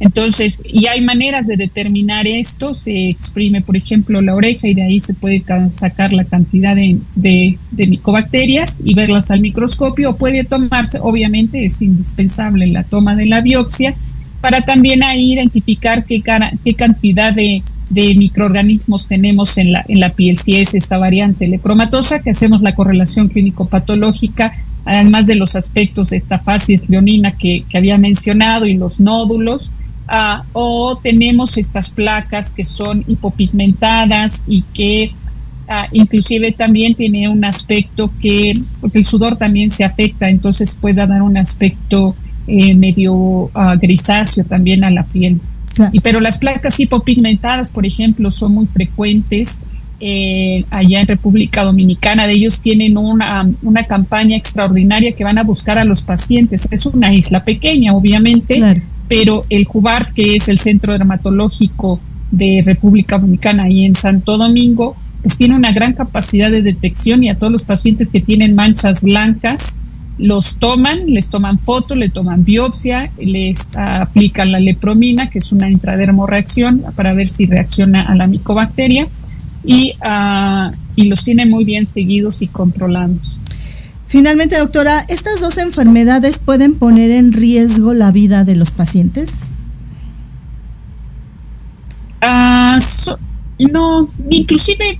Entonces, 0.00 0.58
y 0.64 0.86
hay 0.86 1.02
maneras 1.02 1.46
de 1.46 1.58
determinar 1.58 2.26
esto, 2.26 2.72
se 2.72 3.10
exprime, 3.10 3.60
por 3.60 3.76
ejemplo, 3.76 4.22
la 4.22 4.34
oreja 4.34 4.66
y 4.66 4.72
de 4.72 4.82
ahí 4.82 4.98
se 4.98 5.12
puede 5.12 5.44
sacar 5.70 6.14
la 6.14 6.24
cantidad 6.24 6.74
de, 6.74 6.98
de, 7.16 7.86
micobacterias 7.86 8.80
y 8.82 8.94
verlas 8.94 9.30
al 9.30 9.40
microscopio, 9.40 10.10
o 10.10 10.16
puede 10.16 10.44
tomarse, 10.44 10.98
obviamente 11.02 11.66
es 11.66 11.82
indispensable 11.82 12.66
la 12.68 12.82
toma 12.84 13.14
de 13.14 13.26
la 13.26 13.42
biopsia, 13.42 13.94
para 14.40 14.62
también 14.62 15.02
ahí 15.02 15.34
identificar 15.34 16.06
qué, 16.06 16.22
qué 16.64 16.74
cantidad 16.74 17.34
de, 17.34 17.62
microorganismos 17.92 19.06
tenemos 19.06 19.58
en 19.58 19.72
la, 19.72 20.10
piel, 20.12 20.38
si 20.38 20.56
es 20.56 20.74
esta 20.74 20.96
variante 20.96 21.46
lepromatosa, 21.46 22.22
que 22.22 22.30
hacemos 22.30 22.62
la 22.62 22.74
correlación 22.74 23.28
clínico-patológica, 23.28 24.50
además 24.86 25.26
de 25.26 25.34
los 25.34 25.56
aspectos 25.56 26.08
de 26.08 26.16
esta 26.16 26.38
facies 26.38 26.88
leonina 26.88 27.32
que 27.32 27.64
había 27.74 27.98
mencionado 27.98 28.66
y 28.66 28.78
los 28.78 28.98
nódulos, 28.98 29.72
Ah, 30.08 30.42
o 30.52 30.98
tenemos 31.00 31.56
estas 31.56 31.88
placas 31.88 32.50
que 32.50 32.64
son 32.64 33.04
hipopigmentadas 33.06 34.44
y 34.48 34.62
que 34.74 35.12
ah, 35.68 35.86
inclusive 35.92 36.50
también 36.50 36.96
tiene 36.96 37.28
un 37.28 37.44
aspecto 37.44 38.10
que, 38.20 38.54
porque 38.80 38.98
el 38.98 39.06
sudor 39.06 39.36
también 39.36 39.70
se 39.70 39.84
afecta, 39.84 40.28
entonces 40.28 40.76
puede 40.80 41.06
dar 41.06 41.22
un 41.22 41.36
aspecto 41.36 42.16
eh, 42.48 42.74
medio 42.74 43.50
ah, 43.54 43.76
grisáceo 43.80 44.44
también 44.44 44.82
a 44.82 44.90
la 44.90 45.04
piel. 45.04 45.40
Y, 45.92 46.00
pero 46.00 46.20
las 46.20 46.38
placas 46.38 46.80
hipopigmentadas, 46.80 47.70
por 47.70 47.86
ejemplo, 47.86 48.30
son 48.30 48.52
muy 48.52 48.66
frecuentes. 48.66 49.60
Eh, 50.00 50.64
allá 50.70 51.00
en 51.00 51.06
República 51.06 51.62
Dominicana, 51.62 52.26
de 52.26 52.32
ellos 52.32 52.60
tienen 52.60 52.96
una, 52.96 53.48
una 53.62 53.84
campaña 53.84 54.36
extraordinaria 54.36 55.12
que 55.12 55.24
van 55.24 55.38
a 55.38 55.42
buscar 55.44 55.78
a 55.78 55.84
los 55.84 56.02
pacientes. 56.02 56.66
Es 56.70 56.86
una 56.86 57.14
isla 57.14 57.44
pequeña, 57.44 57.94
obviamente, 57.94 58.82
pero 59.10 59.44
el 59.50 59.64
JUBAR, 59.64 60.12
que 60.14 60.36
es 60.36 60.48
el 60.48 60.60
Centro 60.60 60.92
Dermatológico 60.92 61.98
de 62.30 62.62
República 62.64 63.18
Dominicana, 63.18 63.64
ahí 63.64 63.84
en 63.84 63.96
Santo 63.96 64.38
Domingo, 64.38 64.94
pues 65.20 65.36
tiene 65.36 65.56
una 65.56 65.72
gran 65.72 65.94
capacidad 65.94 66.48
de 66.48 66.62
detección 66.62 67.24
y 67.24 67.28
a 67.28 67.34
todos 67.34 67.50
los 67.50 67.64
pacientes 67.64 68.08
que 68.08 68.20
tienen 68.20 68.54
manchas 68.54 69.02
blancas, 69.02 69.76
los 70.16 70.54
toman, 70.60 71.06
les 71.08 71.28
toman 71.28 71.58
foto, 71.58 71.96
le 71.96 72.08
toman 72.08 72.44
biopsia, 72.44 73.10
les 73.20 73.66
aplican 73.74 74.52
la 74.52 74.60
lepromina, 74.60 75.28
que 75.28 75.40
es 75.40 75.50
una 75.50 75.68
intradermoreacción 75.68 76.84
para 76.94 77.12
ver 77.12 77.30
si 77.30 77.46
reacciona 77.46 78.02
a 78.02 78.14
la 78.14 78.28
micobacteria 78.28 79.08
y, 79.64 79.94
uh, 80.04 80.70
y 80.94 81.08
los 81.08 81.24
tienen 81.24 81.50
muy 81.50 81.64
bien 81.64 81.84
seguidos 81.84 82.42
y 82.42 82.46
controlados. 82.46 83.40
Finalmente, 84.10 84.58
doctora, 84.58 85.04
¿estas 85.06 85.38
dos 85.38 85.56
enfermedades 85.56 86.40
pueden 86.40 86.74
poner 86.74 87.12
en 87.12 87.32
riesgo 87.32 87.94
la 87.94 88.10
vida 88.10 88.42
de 88.42 88.56
los 88.56 88.72
pacientes? 88.72 89.52
Uh, 92.20 92.76
no, 93.70 94.08
inclusive 94.28 94.98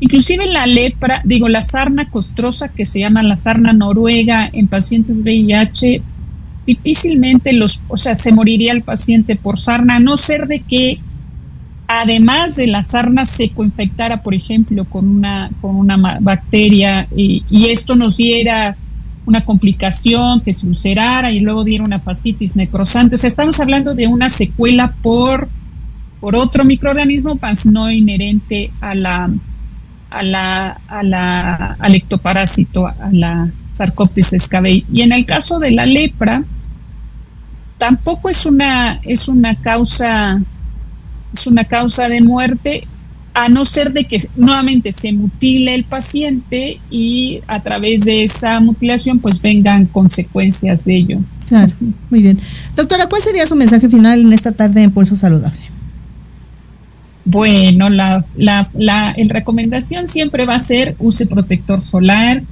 Inclusive 0.00 0.46
la 0.46 0.66
lepra, 0.66 1.20
digo, 1.24 1.48
la 1.48 1.60
sarna 1.60 2.08
costrosa 2.08 2.68
que 2.68 2.86
se 2.86 3.00
llama 3.00 3.22
la 3.22 3.36
sarna 3.36 3.74
noruega 3.74 4.48
en 4.50 4.66
pacientes 4.66 5.22
VIH, 5.22 6.02
difícilmente 6.66 7.52
los, 7.52 7.80
o 7.86 7.98
sea, 7.98 8.14
se 8.14 8.32
moriría 8.32 8.72
el 8.72 8.82
paciente 8.82 9.36
por 9.36 9.60
sarna, 9.60 9.96
a 9.96 10.00
no 10.00 10.16
ser 10.16 10.48
de 10.48 10.60
que 10.60 11.00
además 12.00 12.56
de 12.56 12.66
la 12.66 12.82
sarna 12.82 13.24
se 13.24 13.50
coinfectara, 13.50 14.22
por 14.22 14.34
ejemplo, 14.34 14.84
con 14.84 15.08
una, 15.08 15.50
con 15.60 15.76
una 15.76 15.96
bacteria 16.20 17.06
y, 17.14 17.42
esto 17.66 17.96
nos 17.96 18.16
diera 18.16 18.76
una 19.24 19.44
complicación, 19.44 20.40
que 20.40 20.52
se 20.52 20.66
ulcerara 20.66 21.30
y 21.32 21.40
luego 21.40 21.64
diera 21.64 21.84
una 21.84 22.00
fascitis 22.00 22.56
necrosante. 22.56 23.14
O 23.14 23.18
sea, 23.18 23.28
estamos 23.28 23.60
hablando 23.60 23.94
de 23.94 24.06
una 24.06 24.30
secuela 24.30 24.92
por, 25.02 25.48
por 26.20 26.34
otro 26.34 26.64
microorganismo, 26.64 27.38
más 27.40 27.66
no 27.66 27.90
inherente 27.90 28.70
a 28.80 28.94
la, 28.94 29.30
a 30.10 30.22
la, 30.22 30.80
a 30.88 31.02
la, 31.02 31.76
al 31.78 31.94
ectoparásito, 31.94 32.86
a 32.86 32.96
la 33.12 33.50
Sarcoptes 33.72 34.32
escabei. 34.32 34.84
Y 34.92 35.02
en 35.02 35.12
el 35.12 35.24
caso 35.24 35.58
de 35.58 35.70
la 35.70 35.86
lepra, 35.86 36.42
tampoco 37.78 38.28
es 38.28 38.46
una, 38.46 39.00
es 39.02 39.28
una 39.28 39.54
causa, 39.56 40.40
es 41.32 41.46
una 41.46 41.64
causa 41.64 42.08
de 42.08 42.20
muerte, 42.20 42.86
a 43.34 43.48
no 43.48 43.64
ser 43.64 43.92
de 43.92 44.04
que 44.04 44.18
nuevamente 44.36 44.92
se 44.92 45.12
mutile 45.12 45.74
el 45.74 45.84
paciente 45.84 46.78
y 46.90 47.40
a 47.46 47.60
través 47.60 48.04
de 48.04 48.24
esa 48.24 48.60
mutilación 48.60 49.18
pues 49.18 49.40
vengan 49.40 49.86
consecuencias 49.86 50.84
de 50.84 50.96
ello. 50.96 51.18
Claro, 51.48 51.72
muy 52.10 52.22
bien. 52.22 52.38
Doctora, 52.76 53.06
¿cuál 53.06 53.22
sería 53.22 53.46
su 53.46 53.56
mensaje 53.56 53.88
final 53.88 54.20
en 54.20 54.32
esta 54.32 54.52
tarde 54.52 54.82
en 54.82 54.90
Pulso 54.90 55.16
Saludable? 55.16 55.60
Bueno, 57.24 57.88
la, 57.88 58.24
la, 58.36 58.68
la 58.74 59.14
recomendación 59.28 60.08
siempre 60.08 60.44
va 60.44 60.56
a 60.56 60.58
ser 60.58 60.96
use 60.98 61.26
protector 61.26 61.80
solar 61.80 62.42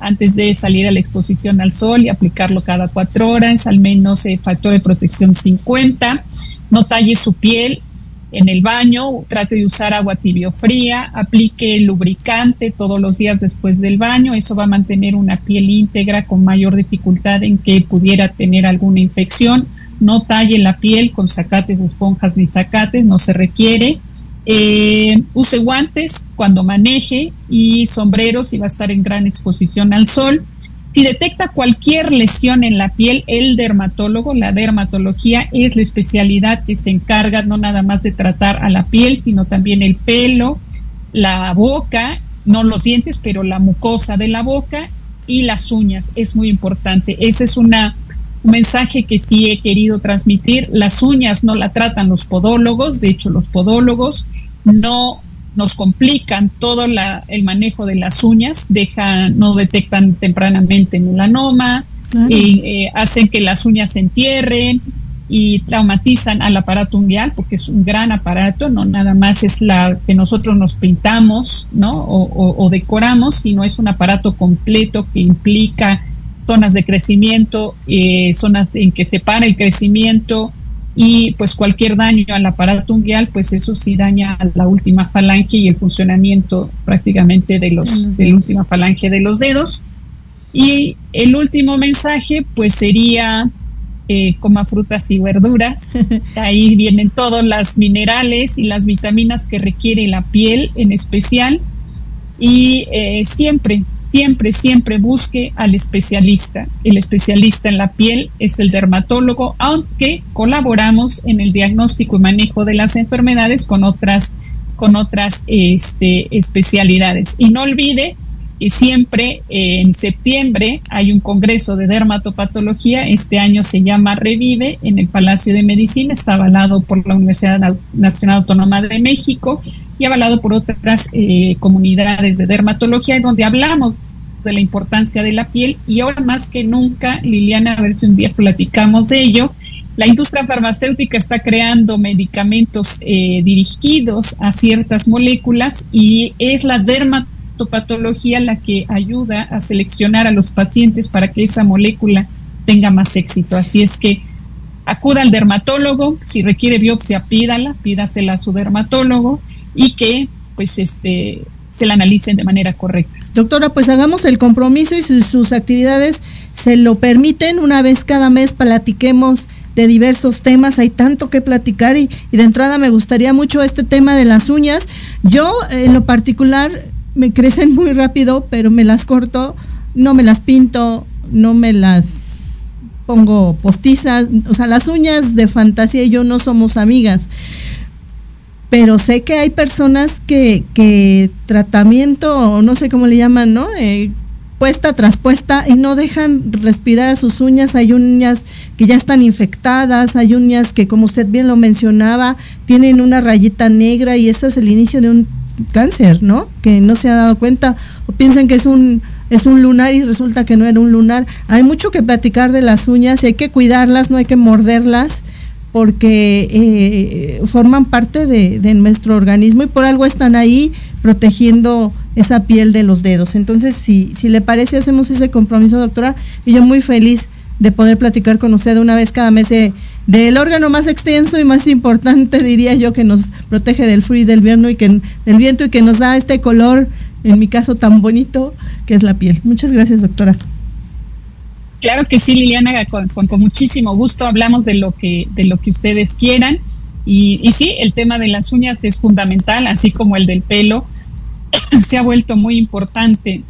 antes 0.00 0.34
de 0.34 0.52
salir 0.54 0.86
a 0.86 0.90
la 0.90 0.98
exposición 0.98 1.60
al 1.60 1.72
sol 1.72 2.02
y 2.02 2.08
aplicarlo 2.08 2.60
cada 2.60 2.88
cuatro 2.88 3.28
horas, 3.30 3.66
al 3.66 3.78
menos 3.78 4.24
eh, 4.26 4.38
factor 4.42 4.72
de 4.72 4.80
protección 4.80 5.34
50. 5.34 6.24
No 6.70 6.86
talle 6.86 7.14
su 7.14 7.34
piel 7.34 7.80
en 8.34 8.48
el 8.48 8.60
baño, 8.60 9.08
trate 9.28 9.56
de 9.56 9.66
usar 9.66 9.94
agua 9.94 10.16
tibio 10.16 10.50
fría, 10.50 11.10
aplique 11.14 11.78
lubricante 11.80 12.70
todos 12.70 13.00
los 13.00 13.18
días 13.18 13.40
después 13.40 13.80
del 13.80 13.98
baño, 13.98 14.34
eso 14.34 14.54
va 14.54 14.64
a 14.64 14.68
mantener 14.68 15.14
una 15.14 15.36
piel 15.36 15.70
íntegra 15.70 16.24
con 16.24 16.44
mayor 16.44 16.76
dificultad 16.76 17.42
en 17.42 17.58
que 17.58 17.80
pudiera 17.82 18.28
tener 18.28 18.66
alguna 18.66 19.00
infección. 19.00 19.66
No 20.00 20.22
talle 20.22 20.58
la 20.58 20.76
piel 20.76 21.12
con 21.12 21.28
zacates, 21.28 21.80
esponjas 21.80 22.36
ni 22.36 22.46
zacates, 22.46 23.04
no 23.04 23.18
se 23.18 23.32
requiere 23.32 23.98
eh, 24.46 25.22
use 25.32 25.58
guantes 25.58 26.26
cuando 26.36 26.62
maneje 26.62 27.32
y 27.48 27.86
sombreros 27.86 28.48
si 28.48 28.58
va 28.58 28.64
a 28.64 28.66
estar 28.66 28.90
en 28.90 29.02
gran 29.02 29.26
exposición 29.26 29.92
al 29.92 30.06
sol. 30.06 30.44
Si 30.94 31.02
detecta 31.02 31.48
cualquier 31.48 32.12
lesión 32.12 32.62
en 32.62 32.78
la 32.78 32.88
piel, 32.88 33.24
el 33.26 33.56
dermatólogo, 33.56 34.32
la 34.32 34.52
dermatología 34.52 35.48
es 35.50 35.74
la 35.74 35.82
especialidad 35.82 36.64
que 36.64 36.76
se 36.76 36.90
encarga 36.90 37.42
no 37.42 37.56
nada 37.56 37.82
más 37.82 38.04
de 38.04 38.12
tratar 38.12 38.64
a 38.64 38.70
la 38.70 38.84
piel, 38.84 39.20
sino 39.24 39.44
también 39.44 39.82
el 39.82 39.96
pelo, 39.96 40.60
la 41.12 41.52
boca, 41.52 42.18
no 42.44 42.62
los 42.62 42.84
dientes, 42.84 43.18
pero 43.18 43.42
la 43.42 43.58
mucosa 43.58 44.16
de 44.16 44.28
la 44.28 44.44
boca 44.44 44.88
y 45.26 45.42
las 45.42 45.72
uñas. 45.72 46.12
Es 46.14 46.36
muy 46.36 46.48
importante. 46.48 47.16
Ese 47.18 47.42
es 47.42 47.56
un 47.56 47.74
mensaje 48.44 49.02
que 49.02 49.18
sí 49.18 49.50
he 49.50 49.58
querido 49.58 49.98
transmitir. 49.98 50.68
Las 50.70 51.02
uñas 51.02 51.42
no 51.42 51.56
la 51.56 51.70
tratan 51.70 52.08
los 52.08 52.24
podólogos, 52.24 53.00
de 53.00 53.08
hecho 53.08 53.30
los 53.30 53.46
podólogos 53.46 54.28
no 54.64 55.23
nos 55.56 55.74
complican 55.74 56.50
todo 56.58 56.84
el 56.84 57.42
manejo 57.44 57.86
de 57.86 57.96
las 57.96 58.24
uñas, 58.24 58.66
dejan, 58.68 59.38
no 59.38 59.54
detectan 59.54 60.14
tempranamente 60.14 61.00
melanoma, 61.00 61.84
y, 62.28 62.60
eh, 62.64 62.92
hacen 62.94 63.28
que 63.28 63.40
las 63.40 63.66
uñas 63.66 63.92
se 63.92 64.00
entierren 64.00 64.80
y 65.28 65.60
traumatizan 65.60 66.42
al 66.42 66.56
aparato 66.56 66.98
unguial 66.98 67.32
porque 67.34 67.54
es 67.54 67.68
un 67.68 67.84
gran 67.84 68.12
aparato, 68.12 68.68
no 68.68 68.84
nada 68.84 69.14
más 69.14 69.42
es 69.42 69.62
la 69.62 69.98
que 70.06 70.14
nosotros 70.14 70.56
nos 70.56 70.74
pintamos 70.74 71.66
¿no? 71.72 72.04
o, 72.06 72.68
decoramos, 72.70 73.36
sino 73.36 73.64
es 73.64 73.78
un 73.78 73.88
aparato 73.88 74.34
completo 74.34 75.06
que 75.12 75.20
implica 75.20 76.02
zonas 76.46 76.74
de 76.74 76.84
crecimiento, 76.84 77.74
eh, 77.86 78.32
zonas 78.34 78.76
en 78.76 78.92
que 78.92 79.06
se 79.06 79.18
para 79.18 79.46
el 79.46 79.56
crecimiento, 79.56 80.52
y 80.96 81.32
pues 81.32 81.54
cualquier 81.56 81.96
daño 81.96 82.24
al 82.28 82.46
aparato 82.46 82.94
unguial, 82.94 83.28
pues 83.28 83.52
eso 83.52 83.74
sí 83.74 83.96
daña 83.96 84.34
a 84.34 84.46
la 84.54 84.68
última 84.68 85.06
falange 85.06 85.56
y 85.56 85.68
el 85.68 85.76
funcionamiento 85.76 86.70
prácticamente 86.84 87.58
de 87.58 87.70
los 87.70 88.16
de 88.16 88.28
la 88.28 88.36
última 88.36 88.64
falange 88.64 89.10
de 89.10 89.20
los 89.20 89.38
dedos. 89.38 89.82
Y 90.52 90.96
el 91.12 91.34
último 91.34 91.76
mensaje, 91.78 92.46
pues 92.54 92.74
sería 92.74 93.50
eh, 94.06 94.34
coma 94.38 94.64
frutas 94.66 95.10
y 95.10 95.18
verduras. 95.18 96.06
Ahí 96.36 96.76
vienen 96.76 97.10
todos 97.10 97.42
los 97.42 97.76
minerales 97.76 98.56
y 98.58 98.64
las 98.64 98.86
vitaminas 98.86 99.48
que 99.48 99.58
requiere 99.58 100.06
la 100.06 100.22
piel 100.22 100.70
en 100.76 100.92
especial. 100.92 101.60
Y 102.38 102.86
eh, 102.92 103.24
siempre, 103.24 103.82
siempre, 104.14 104.52
siempre 104.52 104.98
busque 104.98 105.52
al 105.56 105.74
especialista. 105.74 106.68
El 106.84 106.96
especialista 106.98 107.68
en 107.68 107.78
la 107.78 107.90
piel 107.90 108.30
es 108.38 108.60
el 108.60 108.70
dermatólogo, 108.70 109.56
aunque 109.58 110.22
colaboramos 110.32 111.20
en 111.24 111.40
el 111.40 111.52
diagnóstico 111.52 112.14
y 112.16 112.20
manejo 112.20 112.64
de 112.64 112.74
las 112.74 112.94
enfermedades 112.94 113.66
con 113.66 113.82
otras, 113.82 114.36
con 114.76 114.94
otras 114.94 115.42
este, 115.48 116.28
especialidades. 116.30 117.34
Y 117.38 117.48
no 117.48 117.62
olvide 117.62 118.14
que 118.60 118.70
siempre 118.70 119.42
eh, 119.48 119.80
en 119.80 119.92
septiembre 119.92 120.80
hay 120.90 121.10
un 121.10 121.18
congreso 121.18 121.74
de 121.74 121.88
dermatopatología. 121.88 123.08
Este 123.08 123.40
año 123.40 123.64
se 123.64 123.82
llama 123.82 124.14
Revive 124.14 124.78
en 124.82 125.00
el 125.00 125.08
Palacio 125.08 125.52
de 125.52 125.64
Medicina. 125.64 126.12
Está 126.12 126.34
avalado 126.34 126.82
por 126.82 127.04
la 127.04 127.16
Universidad 127.16 127.58
Nacional 127.92 128.36
Autónoma 128.36 128.80
de 128.80 129.00
México 129.00 129.60
y 129.98 130.04
avalado 130.04 130.40
por 130.40 130.52
otras 130.52 131.08
eh, 131.12 131.56
comunidades 131.60 132.38
de 132.38 132.46
dermatología, 132.46 133.20
donde 133.20 133.44
hablamos 133.44 134.00
de 134.42 134.52
la 134.52 134.60
importancia 134.60 135.22
de 135.22 135.32
la 135.32 135.46
piel 135.46 135.76
y 135.86 136.00
ahora 136.00 136.20
más 136.20 136.48
que 136.48 136.64
nunca, 136.64 137.20
Liliana, 137.22 137.74
a 137.74 137.80
ver 137.80 137.94
si 137.94 138.06
un 138.06 138.16
día 138.16 138.30
platicamos 138.30 139.08
de 139.08 139.22
ello, 139.22 139.50
la 139.96 140.06
industria 140.06 140.44
farmacéutica 140.44 141.16
está 141.16 141.38
creando 141.38 141.98
medicamentos 141.98 142.98
eh, 143.02 143.42
dirigidos 143.44 144.36
a 144.40 144.50
ciertas 144.50 145.06
moléculas 145.06 145.88
y 145.92 146.34
es 146.38 146.64
la 146.64 146.80
dermatopatología 146.80 148.40
la 148.40 148.56
que 148.56 148.86
ayuda 148.88 149.42
a 149.42 149.60
seleccionar 149.60 150.26
a 150.26 150.32
los 150.32 150.50
pacientes 150.50 151.08
para 151.08 151.28
que 151.28 151.44
esa 151.44 151.62
molécula 151.62 152.26
tenga 152.64 152.90
más 152.90 153.14
éxito. 153.14 153.56
Así 153.56 153.82
es 153.82 153.96
que 153.96 154.20
acuda 154.84 155.22
al 155.22 155.30
dermatólogo, 155.30 156.18
si 156.22 156.42
requiere 156.42 156.78
biopsia, 156.78 157.24
pídala, 157.24 157.74
pídasela 157.82 158.34
a 158.34 158.38
su 158.38 158.52
dermatólogo 158.52 159.40
y 159.74 159.94
que 159.94 160.28
pues 160.54 160.78
este 160.78 161.42
se 161.70 161.86
la 161.86 161.94
analicen 161.94 162.36
de 162.36 162.44
manera 162.44 162.72
correcta. 162.72 163.18
Doctora, 163.34 163.70
pues 163.70 163.88
hagamos 163.88 164.24
el 164.24 164.38
compromiso 164.38 164.94
y 164.94 165.02
si 165.02 165.22
sus 165.22 165.52
actividades 165.52 166.22
se 166.54 166.76
lo 166.76 166.94
permiten, 167.00 167.58
una 167.58 167.82
vez 167.82 168.04
cada 168.04 168.30
mes 168.30 168.52
platiquemos 168.52 169.48
de 169.74 169.88
diversos 169.88 170.40
temas, 170.42 170.78
hay 170.78 170.88
tanto 170.88 171.30
que 171.30 171.40
platicar 171.40 171.96
y, 171.96 172.08
y, 172.30 172.36
de 172.36 172.44
entrada 172.44 172.78
me 172.78 172.90
gustaría 172.90 173.32
mucho 173.32 173.60
este 173.60 173.82
tema 173.82 174.14
de 174.14 174.24
las 174.24 174.50
uñas. 174.50 174.86
Yo 175.24 175.52
en 175.72 175.92
lo 175.92 176.04
particular 176.04 176.70
me 177.16 177.32
crecen 177.32 177.74
muy 177.74 177.92
rápido, 177.92 178.46
pero 178.48 178.70
me 178.70 178.84
las 178.84 179.04
corto, 179.04 179.56
no 179.96 180.14
me 180.14 180.22
las 180.22 180.38
pinto, 180.40 181.04
no 181.32 181.54
me 181.54 181.72
las 181.72 182.52
pongo 183.06 183.56
postizas, 183.60 184.26
o 184.48 184.54
sea, 184.54 184.66
las 184.66 184.88
uñas 184.88 185.34
de 185.34 185.46
fantasía 185.48 186.04
y 186.04 186.08
yo 186.08 186.24
no 186.24 186.38
somos 186.38 186.76
amigas. 186.76 187.28
Pero 188.74 188.98
sé 188.98 189.22
que 189.22 189.38
hay 189.38 189.50
personas 189.50 190.20
que, 190.26 190.64
que 190.74 191.30
tratamiento, 191.46 192.60
no 192.60 192.74
sé 192.74 192.88
cómo 192.88 193.06
le 193.06 193.16
llaman, 193.16 193.54
¿no? 193.54 193.68
Eh, 193.78 194.10
puesta 194.58 194.94
tras 194.94 195.16
puesta 195.16 195.64
y 195.68 195.74
no 195.74 195.94
dejan 195.94 196.52
respirar 196.52 197.10
a 197.10 197.14
sus 197.14 197.40
uñas. 197.40 197.76
Hay 197.76 197.92
uñas 197.92 198.42
que 198.76 198.86
ya 198.86 198.96
están 198.96 199.22
infectadas, 199.22 200.16
hay 200.16 200.34
uñas 200.34 200.72
que, 200.72 200.88
como 200.88 201.04
usted 201.04 201.28
bien 201.28 201.46
lo 201.46 201.54
mencionaba, 201.54 202.36
tienen 202.64 203.00
una 203.00 203.20
rayita 203.20 203.68
negra 203.68 204.16
y 204.16 204.28
eso 204.28 204.48
es 204.48 204.56
el 204.56 204.68
inicio 204.68 205.00
de 205.00 205.10
un 205.10 205.28
cáncer, 205.70 206.24
¿no? 206.24 206.48
Que 206.60 206.80
no 206.80 206.96
se 206.96 207.08
ha 207.08 207.14
dado 207.14 207.38
cuenta 207.38 207.76
o 208.08 208.12
piensan 208.12 208.48
que 208.48 208.56
es 208.56 208.66
un 208.66 209.02
es 209.30 209.46
un 209.46 209.62
lunar 209.62 209.94
y 209.94 210.02
resulta 210.02 210.44
que 210.44 210.56
no 210.56 210.64
era 210.64 210.80
un 210.80 210.90
lunar. 210.90 211.28
Hay 211.46 211.62
mucho 211.62 211.92
que 211.92 212.02
platicar 212.02 212.50
de 212.50 212.60
las 212.60 212.88
uñas 212.88 213.22
hay 213.22 213.34
que 213.34 213.50
cuidarlas, 213.50 214.10
no 214.10 214.16
hay 214.16 214.24
que 214.24 214.34
morderlas 214.34 215.22
porque 215.74 216.46
eh, 216.52 217.46
forman 217.46 217.86
parte 217.86 218.26
de, 218.26 218.60
de, 218.60 218.74
nuestro 218.74 219.16
organismo 219.16 219.64
y 219.64 219.66
por 219.66 219.84
algo 219.84 220.06
están 220.06 220.36
ahí 220.36 220.70
protegiendo 221.02 221.92
esa 222.14 222.44
piel 222.44 222.72
de 222.72 222.84
los 222.84 223.02
dedos. 223.02 223.34
Entonces, 223.34 223.74
si, 223.74 224.12
si 224.14 224.28
le 224.28 224.40
parece, 224.40 224.76
hacemos 224.76 225.10
ese 225.10 225.30
compromiso, 225.30 225.76
doctora, 225.76 226.14
y 226.46 226.52
yo 226.52 226.62
muy 226.62 226.80
feliz 226.80 227.28
de 227.58 227.72
poder 227.72 227.98
platicar 227.98 228.38
con 228.38 228.54
usted 228.54 228.78
una 228.78 228.94
vez 228.94 229.10
cada 229.10 229.32
mes 229.32 229.48
del 229.48 230.38
órgano 230.38 230.70
más 230.70 230.86
extenso 230.86 231.40
y 231.40 231.44
más 231.44 231.66
importante, 231.66 232.38
diría 232.38 232.74
yo, 232.74 232.92
que 232.92 233.02
nos 233.02 233.32
protege 233.48 233.84
del 233.84 234.02
frío 234.02 234.22
y 234.22 234.24
del 234.26 234.42
viento 234.42 234.70
y 234.70 234.76
que 234.76 235.00
del 235.26 235.36
viento 235.38 235.64
y 235.64 235.70
que 235.70 235.82
nos 235.82 235.98
da 235.98 236.16
este 236.16 236.40
color, 236.40 236.86
en 237.24 237.36
mi 237.36 237.48
caso 237.48 237.74
tan 237.74 238.00
bonito, 238.00 238.54
que 238.86 238.94
es 238.94 239.02
la 239.02 239.14
piel. 239.14 239.40
Muchas 239.42 239.72
gracias, 239.72 240.02
doctora. 240.02 240.36
Claro 241.84 242.06
que 242.06 242.18
sí, 242.18 242.34
Liliana, 242.34 242.82
con, 242.86 243.10
muchísimo 243.38 243.94
gusto 243.94 244.24
hablamos 244.24 244.64
de 244.64 244.72
lo 244.72 244.92
que, 244.92 245.28
de 245.32 245.44
lo 245.44 245.58
que 245.58 245.68
ustedes 245.68 246.14
quieran. 246.14 246.58
Y, 247.04 247.40
y, 247.42 247.52
sí, 247.52 247.74
el 247.78 247.92
tema 247.92 248.18
de 248.18 248.28
las 248.28 248.52
uñas 248.52 248.82
es 248.84 248.98
fundamental, 248.98 249.66
así 249.66 249.90
como 249.90 250.16
el 250.16 250.24
del 250.24 250.40
pelo, 250.40 250.86
se 251.80 251.98
ha 251.98 252.02
vuelto 252.02 252.36
muy 252.36 252.56
importante 252.56 253.42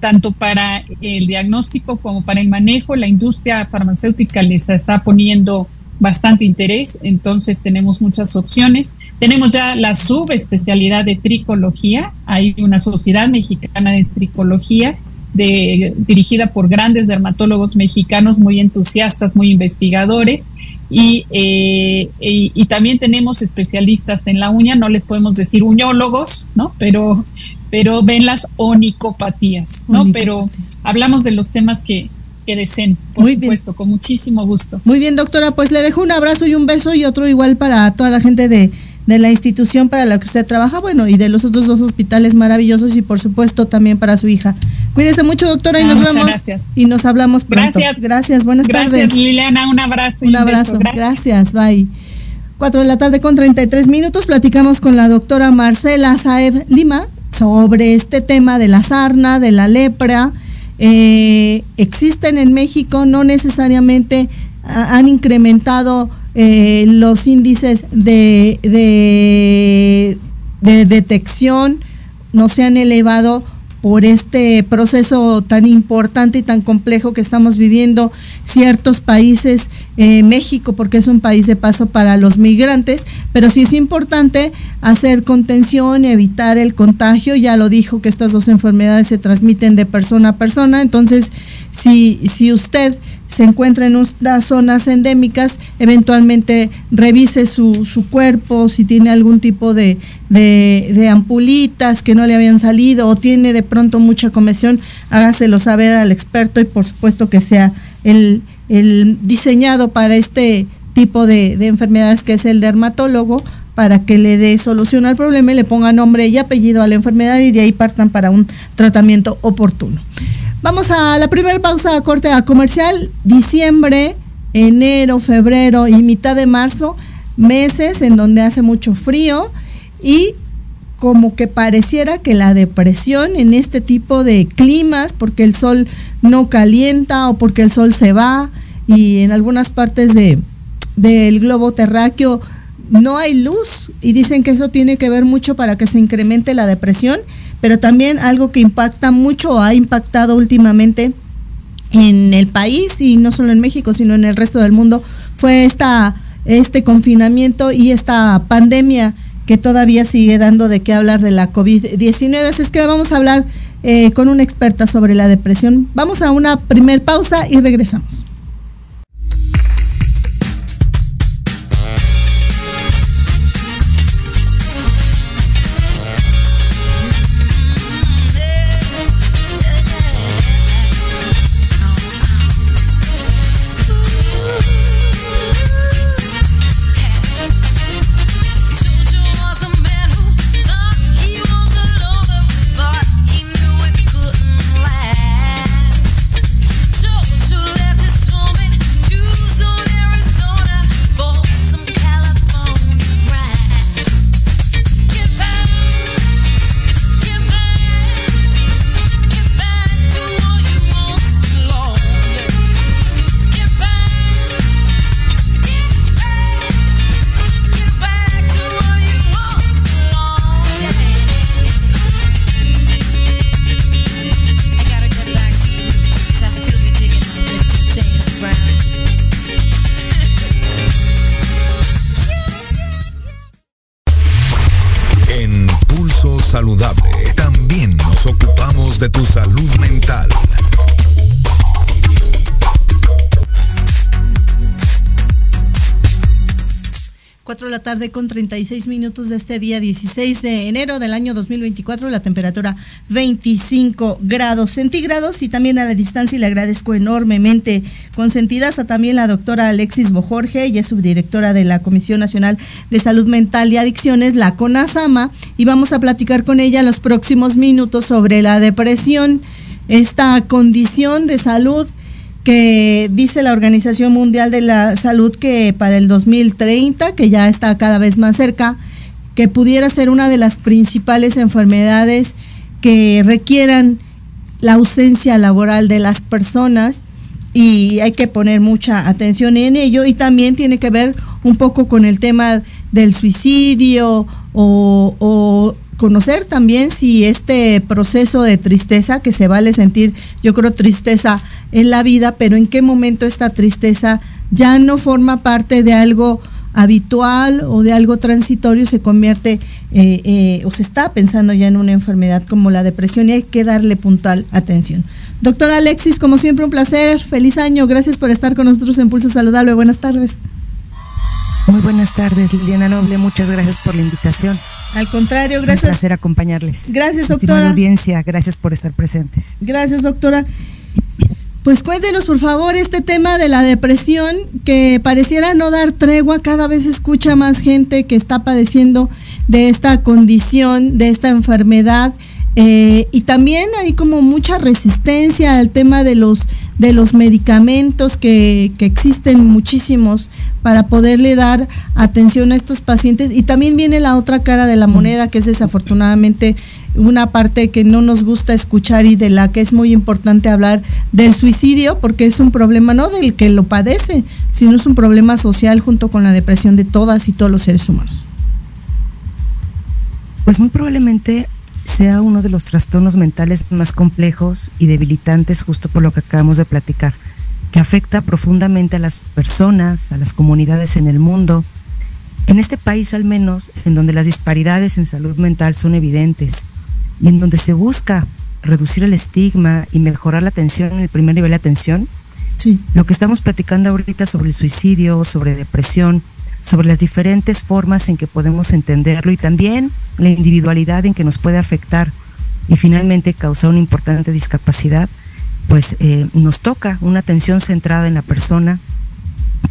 tanto 0.00 0.32
para 0.32 0.84
el 1.00 1.26
diagnóstico 1.26 1.96
como 1.96 2.20
para 2.20 2.42
el 2.42 2.50
manejo. 2.50 2.94
La 2.94 3.08
industria 3.08 3.64
farmacéutica 3.64 4.42
les 4.42 4.68
está 4.68 5.02
poniendo 5.02 5.66
bastante 5.98 6.44
interés, 6.44 6.98
entonces 7.02 7.62
tenemos 7.62 8.02
muchas 8.02 8.36
opciones. 8.36 8.94
Tenemos 9.18 9.48
ya 9.48 9.76
la 9.76 9.94
subespecialidad 9.94 11.06
de 11.06 11.16
tricología, 11.16 12.12
hay 12.26 12.54
una 12.58 12.78
sociedad 12.78 13.28
mexicana 13.28 13.92
de 13.92 14.04
tricología 14.04 14.94
de, 15.34 15.94
dirigida 15.96 16.48
por 16.48 16.68
grandes 16.68 17.06
dermatólogos 17.06 17.76
mexicanos 17.76 18.38
muy 18.38 18.60
entusiastas, 18.60 19.36
muy 19.36 19.50
investigadores. 19.50 20.52
Y, 20.92 21.24
eh, 21.30 22.08
y, 22.18 22.66
también 22.66 22.98
tenemos 22.98 23.42
especialistas 23.42 24.22
en 24.26 24.40
la 24.40 24.50
uña, 24.50 24.74
no 24.74 24.88
les 24.88 25.04
podemos 25.04 25.36
decir 25.36 25.62
uñólogos, 25.62 26.48
¿no? 26.56 26.74
Pero, 26.78 27.24
pero 27.70 28.02
ven 28.02 28.26
las 28.26 28.48
onicopatías, 28.56 29.84
¿no? 29.86 30.10
Pero 30.12 30.50
hablamos 30.82 31.22
de 31.22 31.30
los 31.30 31.50
temas 31.50 31.84
que, 31.84 32.10
que 32.44 32.56
deseen, 32.56 32.96
por 33.14 33.22
Muy 33.22 33.34
supuesto, 33.34 33.74
con 33.74 33.88
muchísimo 33.88 34.44
gusto. 34.46 34.80
Muy 34.84 34.98
bien, 34.98 35.14
doctora, 35.14 35.52
pues 35.52 35.70
le 35.70 35.80
dejo 35.80 36.02
un 36.02 36.10
abrazo 36.10 36.46
y 36.48 36.56
un 36.56 36.66
beso 36.66 36.92
y 36.92 37.04
otro 37.04 37.28
igual 37.28 37.56
para 37.56 37.88
toda 37.92 38.10
la 38.10 38.20
gente 38.20 38.48
de 38.48 38.72
de 39.10 39.18
la 39.18 39.30
institución 39.30 39.88
para 39.88 40.06
la 40.06 40.18
que 40.18 40.26
usted 40.26 40.46
trabaja, 40.46 40.78
bueno, 40.78 41.06
y 41.06 41.16
de 41.16 41.28
los 41.28 41.44
otros 41.44 41.66
dos 41.66 41.80
hospitales 41.80 42.34
maravillosos 42.34 42.96
y 42.96 43.02
por 43.02 43.20
supuesto 43.20 43.66
también 43.66 43.98
para 43.98 44.16
su 44.16 44.28
hija. 44.28 44.54
Cuídese 44.94 45.22
mucho, 45.22 45.46
doctora, 45.46 45.80
y 45.80 45.84
nos 45.84 45.98
vemos 45.98 46.26
gracias. 46.26 46.62
y 46.74 46.86
nos 46.86 47.04
hablamos 47.04 47.44
pronto. 47.44 47.78
Gracias. 47.78 48.02
Gracias, 48.02 48.44
buenas 48.44 48.66
tardes. 48.68 48.92
Gracias, 48.92 49.12
Liliana, 49.12 49.68
un 49.68 49.80
abrazo. 49.80 50.26
un, 50.26 50.36
abrazo. 50.36 50.78
Gracias. 50.78 51.52
bye. 51.52 51.86
Cuatro 52.56 52.82
de 52.82 52.86
la 52.86 52.98
tarde 52.98 53.20
con 53.20 53.36
33 53.36 53.88
minutos 53.88 54.26
platicamos 54.26 54.80
con 54.80 54.96
la 54.96 55.08
doctora 55.08 55.50
Marcela 55.50 56.16
Saeb 56.16 56.66
Lima 56.68 57.06
sobre 57.30 57.94
este 57.94 58.20
tema 58.20 58.58
de 58.58 58.68
la 58.68 58.82
sarna, 58.82 59.40
de 59.40 59.50
la 59.50 59.66
lepra. 59.66 60.32
Eh, 60.78 61.64
existen 61.76 62.38
en 62.38 62.52
México, 62.52 63.06
no 63.06 63.24
necesariamente 63.24 64.28
han 64.62 65.08
incrementado 65.08 66.10
eh, 66.34 66.84
los 66.86 67.26
índices 67.26 67.86
de, 67.90 68.58
de, 68.62 70.18
de 70.60 70.86
detección 70.86 71.80
no 72.32 72.48
se 72.48 72.62
han 72.62 72.76
elevado 72.76 73.42
por 73.80 74.04
este 74.04 74.62
proceso 74.62 75.42
tan 75.42 75.66
importante 75.66 76.38
y 76.38 76.42
tan 76.42 76.60
complejo 76.60 77.12
que 77.12 77.22
estamos 77.22 77.56
viviendo 77.56 78.12
ciertos 78.44 79.00
países, 79.00 79.70
eh, 79.96 80.22
México, 80.22 80.74
porque 80.74 80.98
es 80.98 81.06
un 81.06 81.20
país 81.20 81.46
de 81.46 81.56
paso 81.56 81.86
para 81.86 82.16
los 82.18 82.36
migrantes, 82.36 83.06
pero 83.32 83.48
sí 83.48 83.62
es 83.62 83.72
importante 83.72 84.52
hacer 84.82 85.24
contención, 85.24 86.04
evitar 86.04 86.58
el 86.58 86.74
contagio, 86.74 87.36
ya 87.36 87.56
lo 87.56 87.70
dijo 87.70 88.02
que 88.02 88.10
estas 88.10 88.32
dos 88.32 88.48
enfermedades 88.48 89.06
se 89.06 89.18
transmiten 89.18 89.76
de 89.76 89.86
persona 89.86 90.30
a 90.30 90.36
persona, 90.36 90.82
entonces 90.82 91.32
si, 91.70 92.20
si 92.28 92.52
usted 92.52 92.98
se 93.30 93.44
encuentra 93.44 93.86
en 93.86 93.96
unas 93.96 94.44
zonas 94.44 94.88
endémicas, 94.88 95.58
eventualmente 95.78 96.68
revise 96.90 97.46
su, 97.46 97.84
su 97.84 98.08
cuerpo, 98.08 98.68
si 98.68 98.84
tiene 98.84 99.10
algún 99.10 99.38
tipo 99.38 99.72
de, 99.72 99.98
de, 100.28 101.08
ampulitas 101.08 102.02
que 102.02 102.16
no 102.16 102.26
le 102.26 102.34
habían 102.34 102.58
salido 102.58 103.06
o 103.06 103.14
tiene 103.14 103.52
de 103.52 103.62
pronto 103.62 104.00
mucha 104.00 104.30
comezón, 104.30 104.80
hágaselo 105.10 105.60
saber 105.60 105.94
al 105.94 106.10
experto 106.10 106.60
y 106.60 106.64
por 106.64 106.84
supuesto 106.84 107.30
que 107.30 107.40
sea 107.40 107.72
el, 108.02 108.42
el 108.68 109.18
diseñado 109.22 109.88
para 109.88 110.16
este 110.16 110.66
tipo 110.92 111.26
de, 111.26 111.56
de 111.56 111.68
enfermedades 111.68 112.24
que 112.24 112.32
es 112.32 112.44
el 112.44 112.60
dermatólogo 112.60 113.44
para 113.76 114.04
que 114.04 114.18
le 114.18 114.38
dé 114.38 114.58
solución 114.58 115.06
al 115.06 115.14
problema 115.14 115.52
y 115.52 115.54
le 115.54 115.64
ponga 115.64 115.92
nombre 115.92 116.26
y 116.26 116.36
apellido 116.36 116.82
a 116.82 116.88
la 116.88 116.96
enfermedad 116.96 117.38
y 117.38 117.52
de 117.52 117.60
ahí 117.60 117.72
partan 117.72 118.10
para 118.10 118.30
un 118.30 118.48
tratamiento 118.74 119.38
oportuno. 119.40 120.00
Vamos 120.62 120.90
a 120.90 121.16
la 121.16 121.28
primera 121.28 121.58
pausa 121.58 121.96
a 121.96 122.02
corte 122.02 122.30
a 122.30 122.44
comercial. 122.44 123.08
Diciembre, 123.24 124.14
enero, 124.52 125.18
febrero 125.18 125.88
y 125.88 125.94
mitad 126.02 126.36
de 126.36 126.44
marzo, 126.44 126.96
meses 127.38 128.02
en 128.02 128.14
donde 128.14 128.42
hace 128.42 128.60
mucho 128.60 128.94
frío 128.94 129.50
y 130.02 130.34
como 130.98 131.34
que 131.34 131.46
pareciera 131.46 132.18
que 132.18 132.34
la 132.34 132.52
depresión 132.52 133.36
en 133.36 133.54
este 133.54 133.80
tipo 133.80 134.22
de 134.22 134.46
climas, 134.46 135.14
porque 135.14 135.44
el 135.44 135.54
sol 135.54 135.88
no 136.20 136.50
calienta 136.50 137.30
o 137.30 137.38
porque 137.38 137.62
el 137.62 137.70
sol 137.70 137.94
se 137.94 138.12
va 138.12 138.50
y 138.86 139.20
en 139.20 139.32
algunas 139.32 139.70
partes 139.70 140.12
de, 140.12 140.38
del 140.96 141.40
globo 141.40 141.72
terráqueo 141.72 142.38
no 142.90 143.16
hay 143.16 143.32
luz 143.32 143.92
y 144.02 144.12
dicen 144.12 144.42
que 144.42 144.50
eso 144.50 144.68
tiene 144.68 144.98
que 144.98 145.08
ver 145.08 145.24
mucho 145.24 145.56
para 145.56 145.78
que 145.78 145.86
se 145.86 145.98
incremente 145.98 146.52
la 146.52 146.66
depresión 146.66 147.18
pero 147.60 147.78
también 147.78 148.18
algo 148.18 148.50
que 148.50 148.60
impacta 148.60 149.10
mucho 149.10 149.60
ha 149.60 149.74
impactado 149.74 150.36
últimamente 150.36 151.12
en 151.92 152.34
el 152.34 152.46
país 152.46 153.00
y 153.00 153.16
no 153.16 153.30
solo 153.30 153.52
en 153.52 153.60
México, 153.60 153.92
sino 153.92 154.14
en 154.14 154.24
el 154.24 154.36
resto 154.36 154.58
del 154.58 154.72
mundo, 154.72 155.02
fue 155.36 155.64
esta, 155.64 156.14
este 156.44 156.84
confinamiento 156.84 157.72
y 157.72 157.90
esta 157.90 158.42
pandemia 158.48 159.14
que 159.46 159.58
todavía 159.58 160.04
sigue 160.04 160.38
dando 160.38 160.68
de 160.68 160.80
qué 160.80 160.94
hablar 160.94 161.20
de 161.20 161.32
la 161.32 161.52
COVID-19. 161.52 162.48
Así 162.48 162.62
es 162.62 162.70
que 162.70 162.86
vamos 162.86 163.10
a 163.10 163.16
hablar 163.16 163.44
eh, 163.82 164.12
con 164.12 164.28
una 164.28 164.42
experta 164.42 164.86
sobre 164.86 165.14
la 165.14 165.26
depresión. 165.26 165.88
Vamos 165.94 166.22
a 166.22 166.30
una 166.30 166.56
primer 166.56 167.02
pausa 167.02 167.48
y 167.48 167.60
regresamos. 167.60 168.24
Tarde 248.00 248.12
con 248.12 248.28
36 248.28 248.88
minutos 248.88 249.28
de 249.28 249.36
este 249.36 249.58
día 249.58 249.78
16 249.78 250.40
de 250.40 250.68
enero 250.68 250.98
del 250.98 251.12
año 251.12 251.34
2024, 251.34 252.08
la 252.08 252.20
temperatura 252.20 252.74
25 253.10 254.20
grados 254.22 254.70
centígrados 254.70 255.42
y 255.42 255.50
también 255.50 255.78
a 255.78 255.84
la 255.84 255.94
distancia 255.94 256.36
y 256.36 256.38
le 256.38 256.46
agradezco 256.46 256.94
enormemente. 256.94 257.82
Consentidas 258.16 258.78
a 258.78 258.86
también 258.86 259.16
la 259.16 259.26
doctora 259.26 259.68
Alexis 259.68 260.12
Bojorge, 260.12 260.64
ella 260.64 260.80
es 260.80 260.86
subdirectora 260.86 261.52
de 261.52 261.64
la 261.64 261.80
Comisión 261.80 262.20
Nacional 262.20 262.56
de 262.90 263.00
Salud 263.00 263.26
Mental 263.26 263.70
y 263.70 263.76
Adicciones, 263.76 264.34
la 264.34 264.56
CONASAMA, 264.56 265.30
y 265.58 265.66
vamos 265.66 265.92
a 265.92 266.00
platicar 266.00 266.44
con 266.44 266.58
ella 266.58 266.82
los 266.82 267.00
próximos 267.00 267.56
minutos 267.56 268.06
sobre 268.06 268.40
la 268.40 268.60
depresión, 268.60 269.42
esta 269.88 270.40
condición 270.48 271.26
de 271.26 271.36
salud 271.36 271.86
que 272.44 273.10
dice 273.12 273.42
la 273.42 273.52
Organización 273.52 274.12
Mundial 274.12 274.50
de 274.50 274.60
la 274.60 274.96
Salud 274.96 275.34
que 275.34 275.74
para 275.76 275.96
el 275.96 276.08
2030, 276.08 277.14
que 277.14 277.30
ya 277.30 277.48
está 277.48 277.76
cada 277.76 277.98
vez 277.98 278.18
más 278.18 278.36
cerca, 278.36 278.76
que 279.34 279.48
pudiera 279.48 279.90
ser 279.90 280.10
una 280.10 280.28
de 280.28 280.36
las 280.36 280.56
principales 280.56 281.36
enfermedades 281.36 282.34
que 282.80 283.22
requieran 283.24 283.98
la 284.60 284.74
ausencia 284.74 285.38
laboral 285.38 285.88
de 285.88 285.98
las 285.98 286.20
personas 286.20 287.02
y 287.52 288.00
hay 288.00 288.12
que 288.12 288.26
poner 288.26 288.60
mucha 288.60 289.08
atención 289.08 289.56
en 289.56 289.76
ello. 289.76 290.04
Y 290.04 290.14
también 290.14 290.56
tiene 290.56 290.78
que 290.78 290.90
ver 290.90 291.14
un 291.42 291.56
poco 291.56 291.88
con 291.88 292.04
el 292.04 292.20
tema 292.20 292.62
del 292.92 293.14
suicidio 293.14 294.26
o, 294.52 295.14
o 295.18 295.74
conocer 296.00 296.46
también 296.46 296.90
si 296.90 297.26
este 297.26 297.82
proceso 297.86 298.40
de 298.40 298.56
tristeza, 298.56 299.20
que 299.20 299.32
se 299.32 299.48
vale 299.48 299.74
sentir, 299.74 300.14
yo 300.42 300.54
creo, 300.54 300.72
tristeza 300.72 301.38
en 301.72 301.90
la 301.90 302.02
vida, 302.02 302.36
pero 302.38 302.56
en 302.56 302.68
qué 302.68 302.80
momento 302.80 303.26
esta 303.26 303.50
tristeza 303.50 304.18
ya 304.50 304.78
no 304.78 304.96
forma 304.96 305.42
parte 305.42 305.82
de 305.82 305.92
algo 305.92 306.40
habitual 306.72 307.64
o 307.68 307.82
de 307.82 307.92
algo 307.92 308.16
transitorio, 308.16 308.86
se 308.86 309.00
convierte 309.00 309.60
eh, 309.92 310.22
eh, 310.24 310.62
o 310.64 310.70
se 310.70 310.82
está 310.82 311.12
pensando 311.12 311.52
ya 311.52 311.66
en 311.66 311.76
una 311.76 311.92
enfermedad 311.92 312.44
como 312.48 312.70
la 312.70 312.82
depresión 312.82 313.28
y 313.28 313.32
hay 313.32 313.42
que 313.42 313.62
darle 313.64 313.96
puntual 313.96 314.46
atención. 314.52 315.04
Doctora 315.42 315.76
Alexis, 315.76 316.18
como 316.18 316.38
siempre 316.38 316.64
un 316.64 316.70
placer, 316.70 317.20
feliz 317.20 317.58
año, 317.58 317.86
gracias 317.86 318.16
por 318.16 318.30
estar 318.30 318.56
con 318.56 318.64
nosotros 318.64 318.96
en 318.96 319.10
Pulso 319.10 319.28
Saludable, 319.28 319.74
buenas 319.74 319.98
tardes. 319.98 320.38
Muy 321.70 321.80
buenas 321.82 322.12
tardes, 322.14 322.52
Liliana 322.52 322.88
Noble, 322.88 323.16
muchas 323.16 323.48
gracias 323.48 323.78
por 323.78 323.94
la 323.94 324.02
invitación. 324.02 324.58
Al 324.94 325.08
contrario, 325.08 325.58
gracias. 325.58 325.76
Es 325.76 325.84
un 325.84 325.90
placer 325.90 326.12
acompañarles. 326.12 326.92
Gracias, 326.92 327.28
doctora. 327.28 327.52
Estimada 327.52 327.70
audiencia, 327.70 328.22
gracias 328.24 328.56
por 328.56 328.72
estar 328.72 328.92
presentes. 328.92 329.56
Gracias, 329.60 330.02
doctora. 330.02 330.44
Pues 331.62 331.84
cuéntenos, 331.84 332.24
por 332.24 332.40
favor, 332.40 332.74
este 332.74 333.02
tema 333.02 333.38
de 333.38 333.48
la 333.48 333.62
depresión 333.62 334.34
que 334.64 334.98
pareciera 335.00 335.54
no 335.54 335.70
dar 335.70 335.92
tregua, 335.92 336.40
cada 336.40 336.66
vez 336.66 336.86
escucha 336.86 337.36
más 337.36 337.60
gente 337.60 338.04
que 338.04 338.16
está 338.16 338.42
padeciendo 338.42 339.08
de 339.46 339.68
esta 339.68 340.02
condición, 340.02 340.98
de 340.98 341.08
esta 341.10 341.28
enfermedad. 341.28 342.14
Eh, 342.56 343.06
y 343.12 343.20
también 343.20 343.68
hay 343.78 343.92
como 343.92 344.22
mucha 344.22 344.58
resistencia 344.58 345.58
al 345.58 345.70
tema 345.70 346.02
de 346.02 346.16
los 346.16 346.48
de 346.80 346.94
los 346.94 347.12
medicamentos 347.12 348.16
que, 348.16 348.72
que, 348.78 348.86
existen 348.86 349.44
muchísimos 349.44 350.30
para 350.62 350.86
poderle 350.86 351.36
dar 351.36 351.68
atención 351.94 352.52
a 352.52 352.56
estos 352.56 352.80
pacientes. 352.80 353.30
Y 353.32 353.42
también 353.42 353.76
viene 353.76 354.00
la 354.00 354.16
otra 354.16 354.38
cara 354.38 354.64
de 354.64 354.76
la 354.76 354.86
moneda, 354.86 355.28
que 355.28 355.38
es 355.38 355.44
desafortunadamente 355.44 356.56
una 356.94 357.26
parte 357.26 357.68
que 357.68 357.84
no 357.84 358.00
nos 358.00 358.24
gusta 358.24 358.54
escuchar 358.54 359.04
y 359.04 359.14
de 359.14 359.28
la 359.28 359.48
que 359.48 359.60
es 359.60 359.74
muy 359.74 359.92
importante 359.92 360.48
hablar 360.48 360.82
del 361.12 361.34
suicidio, 361.34 361.98
porque 362.00 362.24
es 362.24 362.40
un 362.40 362.50
problema 362.50 362.94
no 362.94 363.10
del 363.10 363.34
que 363.34 363.50
lo 363.50 363.64
padece, 363.64 364.24
sino 364.50 364.74
es 364.74 364.86
un 364.86 364.94
problema 364.94 365.36
social 365.36 365.80
junto 365.80 366.08
con 366.08 366.22
la 366.22 366.32
depresión 366.32 366.76
de 366.76 366.84
todas 366.84 367.28
y 367.28 367.32
todos 367.32 367.52
los 367.52 367.60
seres 367.60 367.86
humanos. 367.90 368.24
Pues 370.46 370.58
muy 370.58 370.70
probablemente 370.70 371.46
sea 371.90 372.22
uno 372.22 372.40
de 372.40 372.48
los 372.48 372.64
trastornos 372.64 373.16
mentales 373.16 373.66
más 373.70 373.92
complejos 373.92 374.70
y 374.78 374.86
debilitantes 374.86 375.62
justo 375.62 375.88
por 375.88 376.02
lo 376.02 376.12
que 376.12 376.20
acabamos 376.20 376.56
de 376.56 376.64
platicar, 376.64 377.12
que 377.72 377.80
afecta 377.80 378.22
profundamente 378.22 378.96
a 378.96 379.00
las 379.00 379.26
personas, 379.34 380.12
a 380.12 380.18
las 380.18 380.32
comunidades 380.32 380.96
en 380.96 381.08
el 381.08 381.18
mundo, 381.18 381.64
en 382.46 382.58
este 382.58 382.78
país 382.78 383.12
al 383.12 383.24
menos, 383.24 383.72
en 383.84 383.94
donde 383.94 384.12
las 384.12 384.24
disparidades 384.24 384.98
en 384.98 385.06
salud 385.06 385.36
mental 385.36 385.74
son 385.74 385.94
evidentes 385.94 386.64
y 387.20 387.28
en 387.28 387.40
donde 387.40 387.58
se 387.58 387.72
busca 387.72 388.24
reducir 388.62 389.02
el 389.02 389.12
estigma 389.12 389.84
y 389.92 389.98
mejorar 389.98 390.42
la 390.42 390.50
atención 390.50 390.92
en 390.92 391.00
el 391.00 391.08
primer 391.08 391.34
nivel 391.34 391.50
de 391.50 391.56
atención, 391.56 392.08
sí. 392.56 392.80
lo 392.94 393.04
que 393.04 393.12
estamos 393.12 393.40
platicando 393.40 393.90
ahorita 393.90 394.26
sobre 394.26 394.48
el 394.48 394.54
suicidio, 394.54 395.24
sobre 395.24 395.54
depresión, 395.54 396.22
sobre 396.60 396.88
las 396.88 396.98
diferentes 396.98 397.62
formas 397.62 398.08
en 398.08 398.16
que 398.16 398.26
podemos 398.26 398.72
entenderlo 398.72 399.32
y 399.32 399.36
también 399.36 399.90
la 400.18 400.28
individualidad 400.28 401.06
en 401.06 401.14
que 401.14 401.24
nos 401.24 401.38
puede 401.38 401.58
afectar 401.58 402.12
y 402.68 402.76
finalmente 402.76 403.34
causar 403.34 403.70
una 403.70 403.78
importante 403.78 404.32
discapacidad, 404.32 405.08
pues 405.68 405.96
eh, 406.00 406.26
nos 406.34 406.60
toca 406.60 406.98
una 407.00 407.20
atención 407.20 407.60
centrada 407.60 408.06
en 408.06 408.14
la 408.14 408.22
persona 408.22 408.78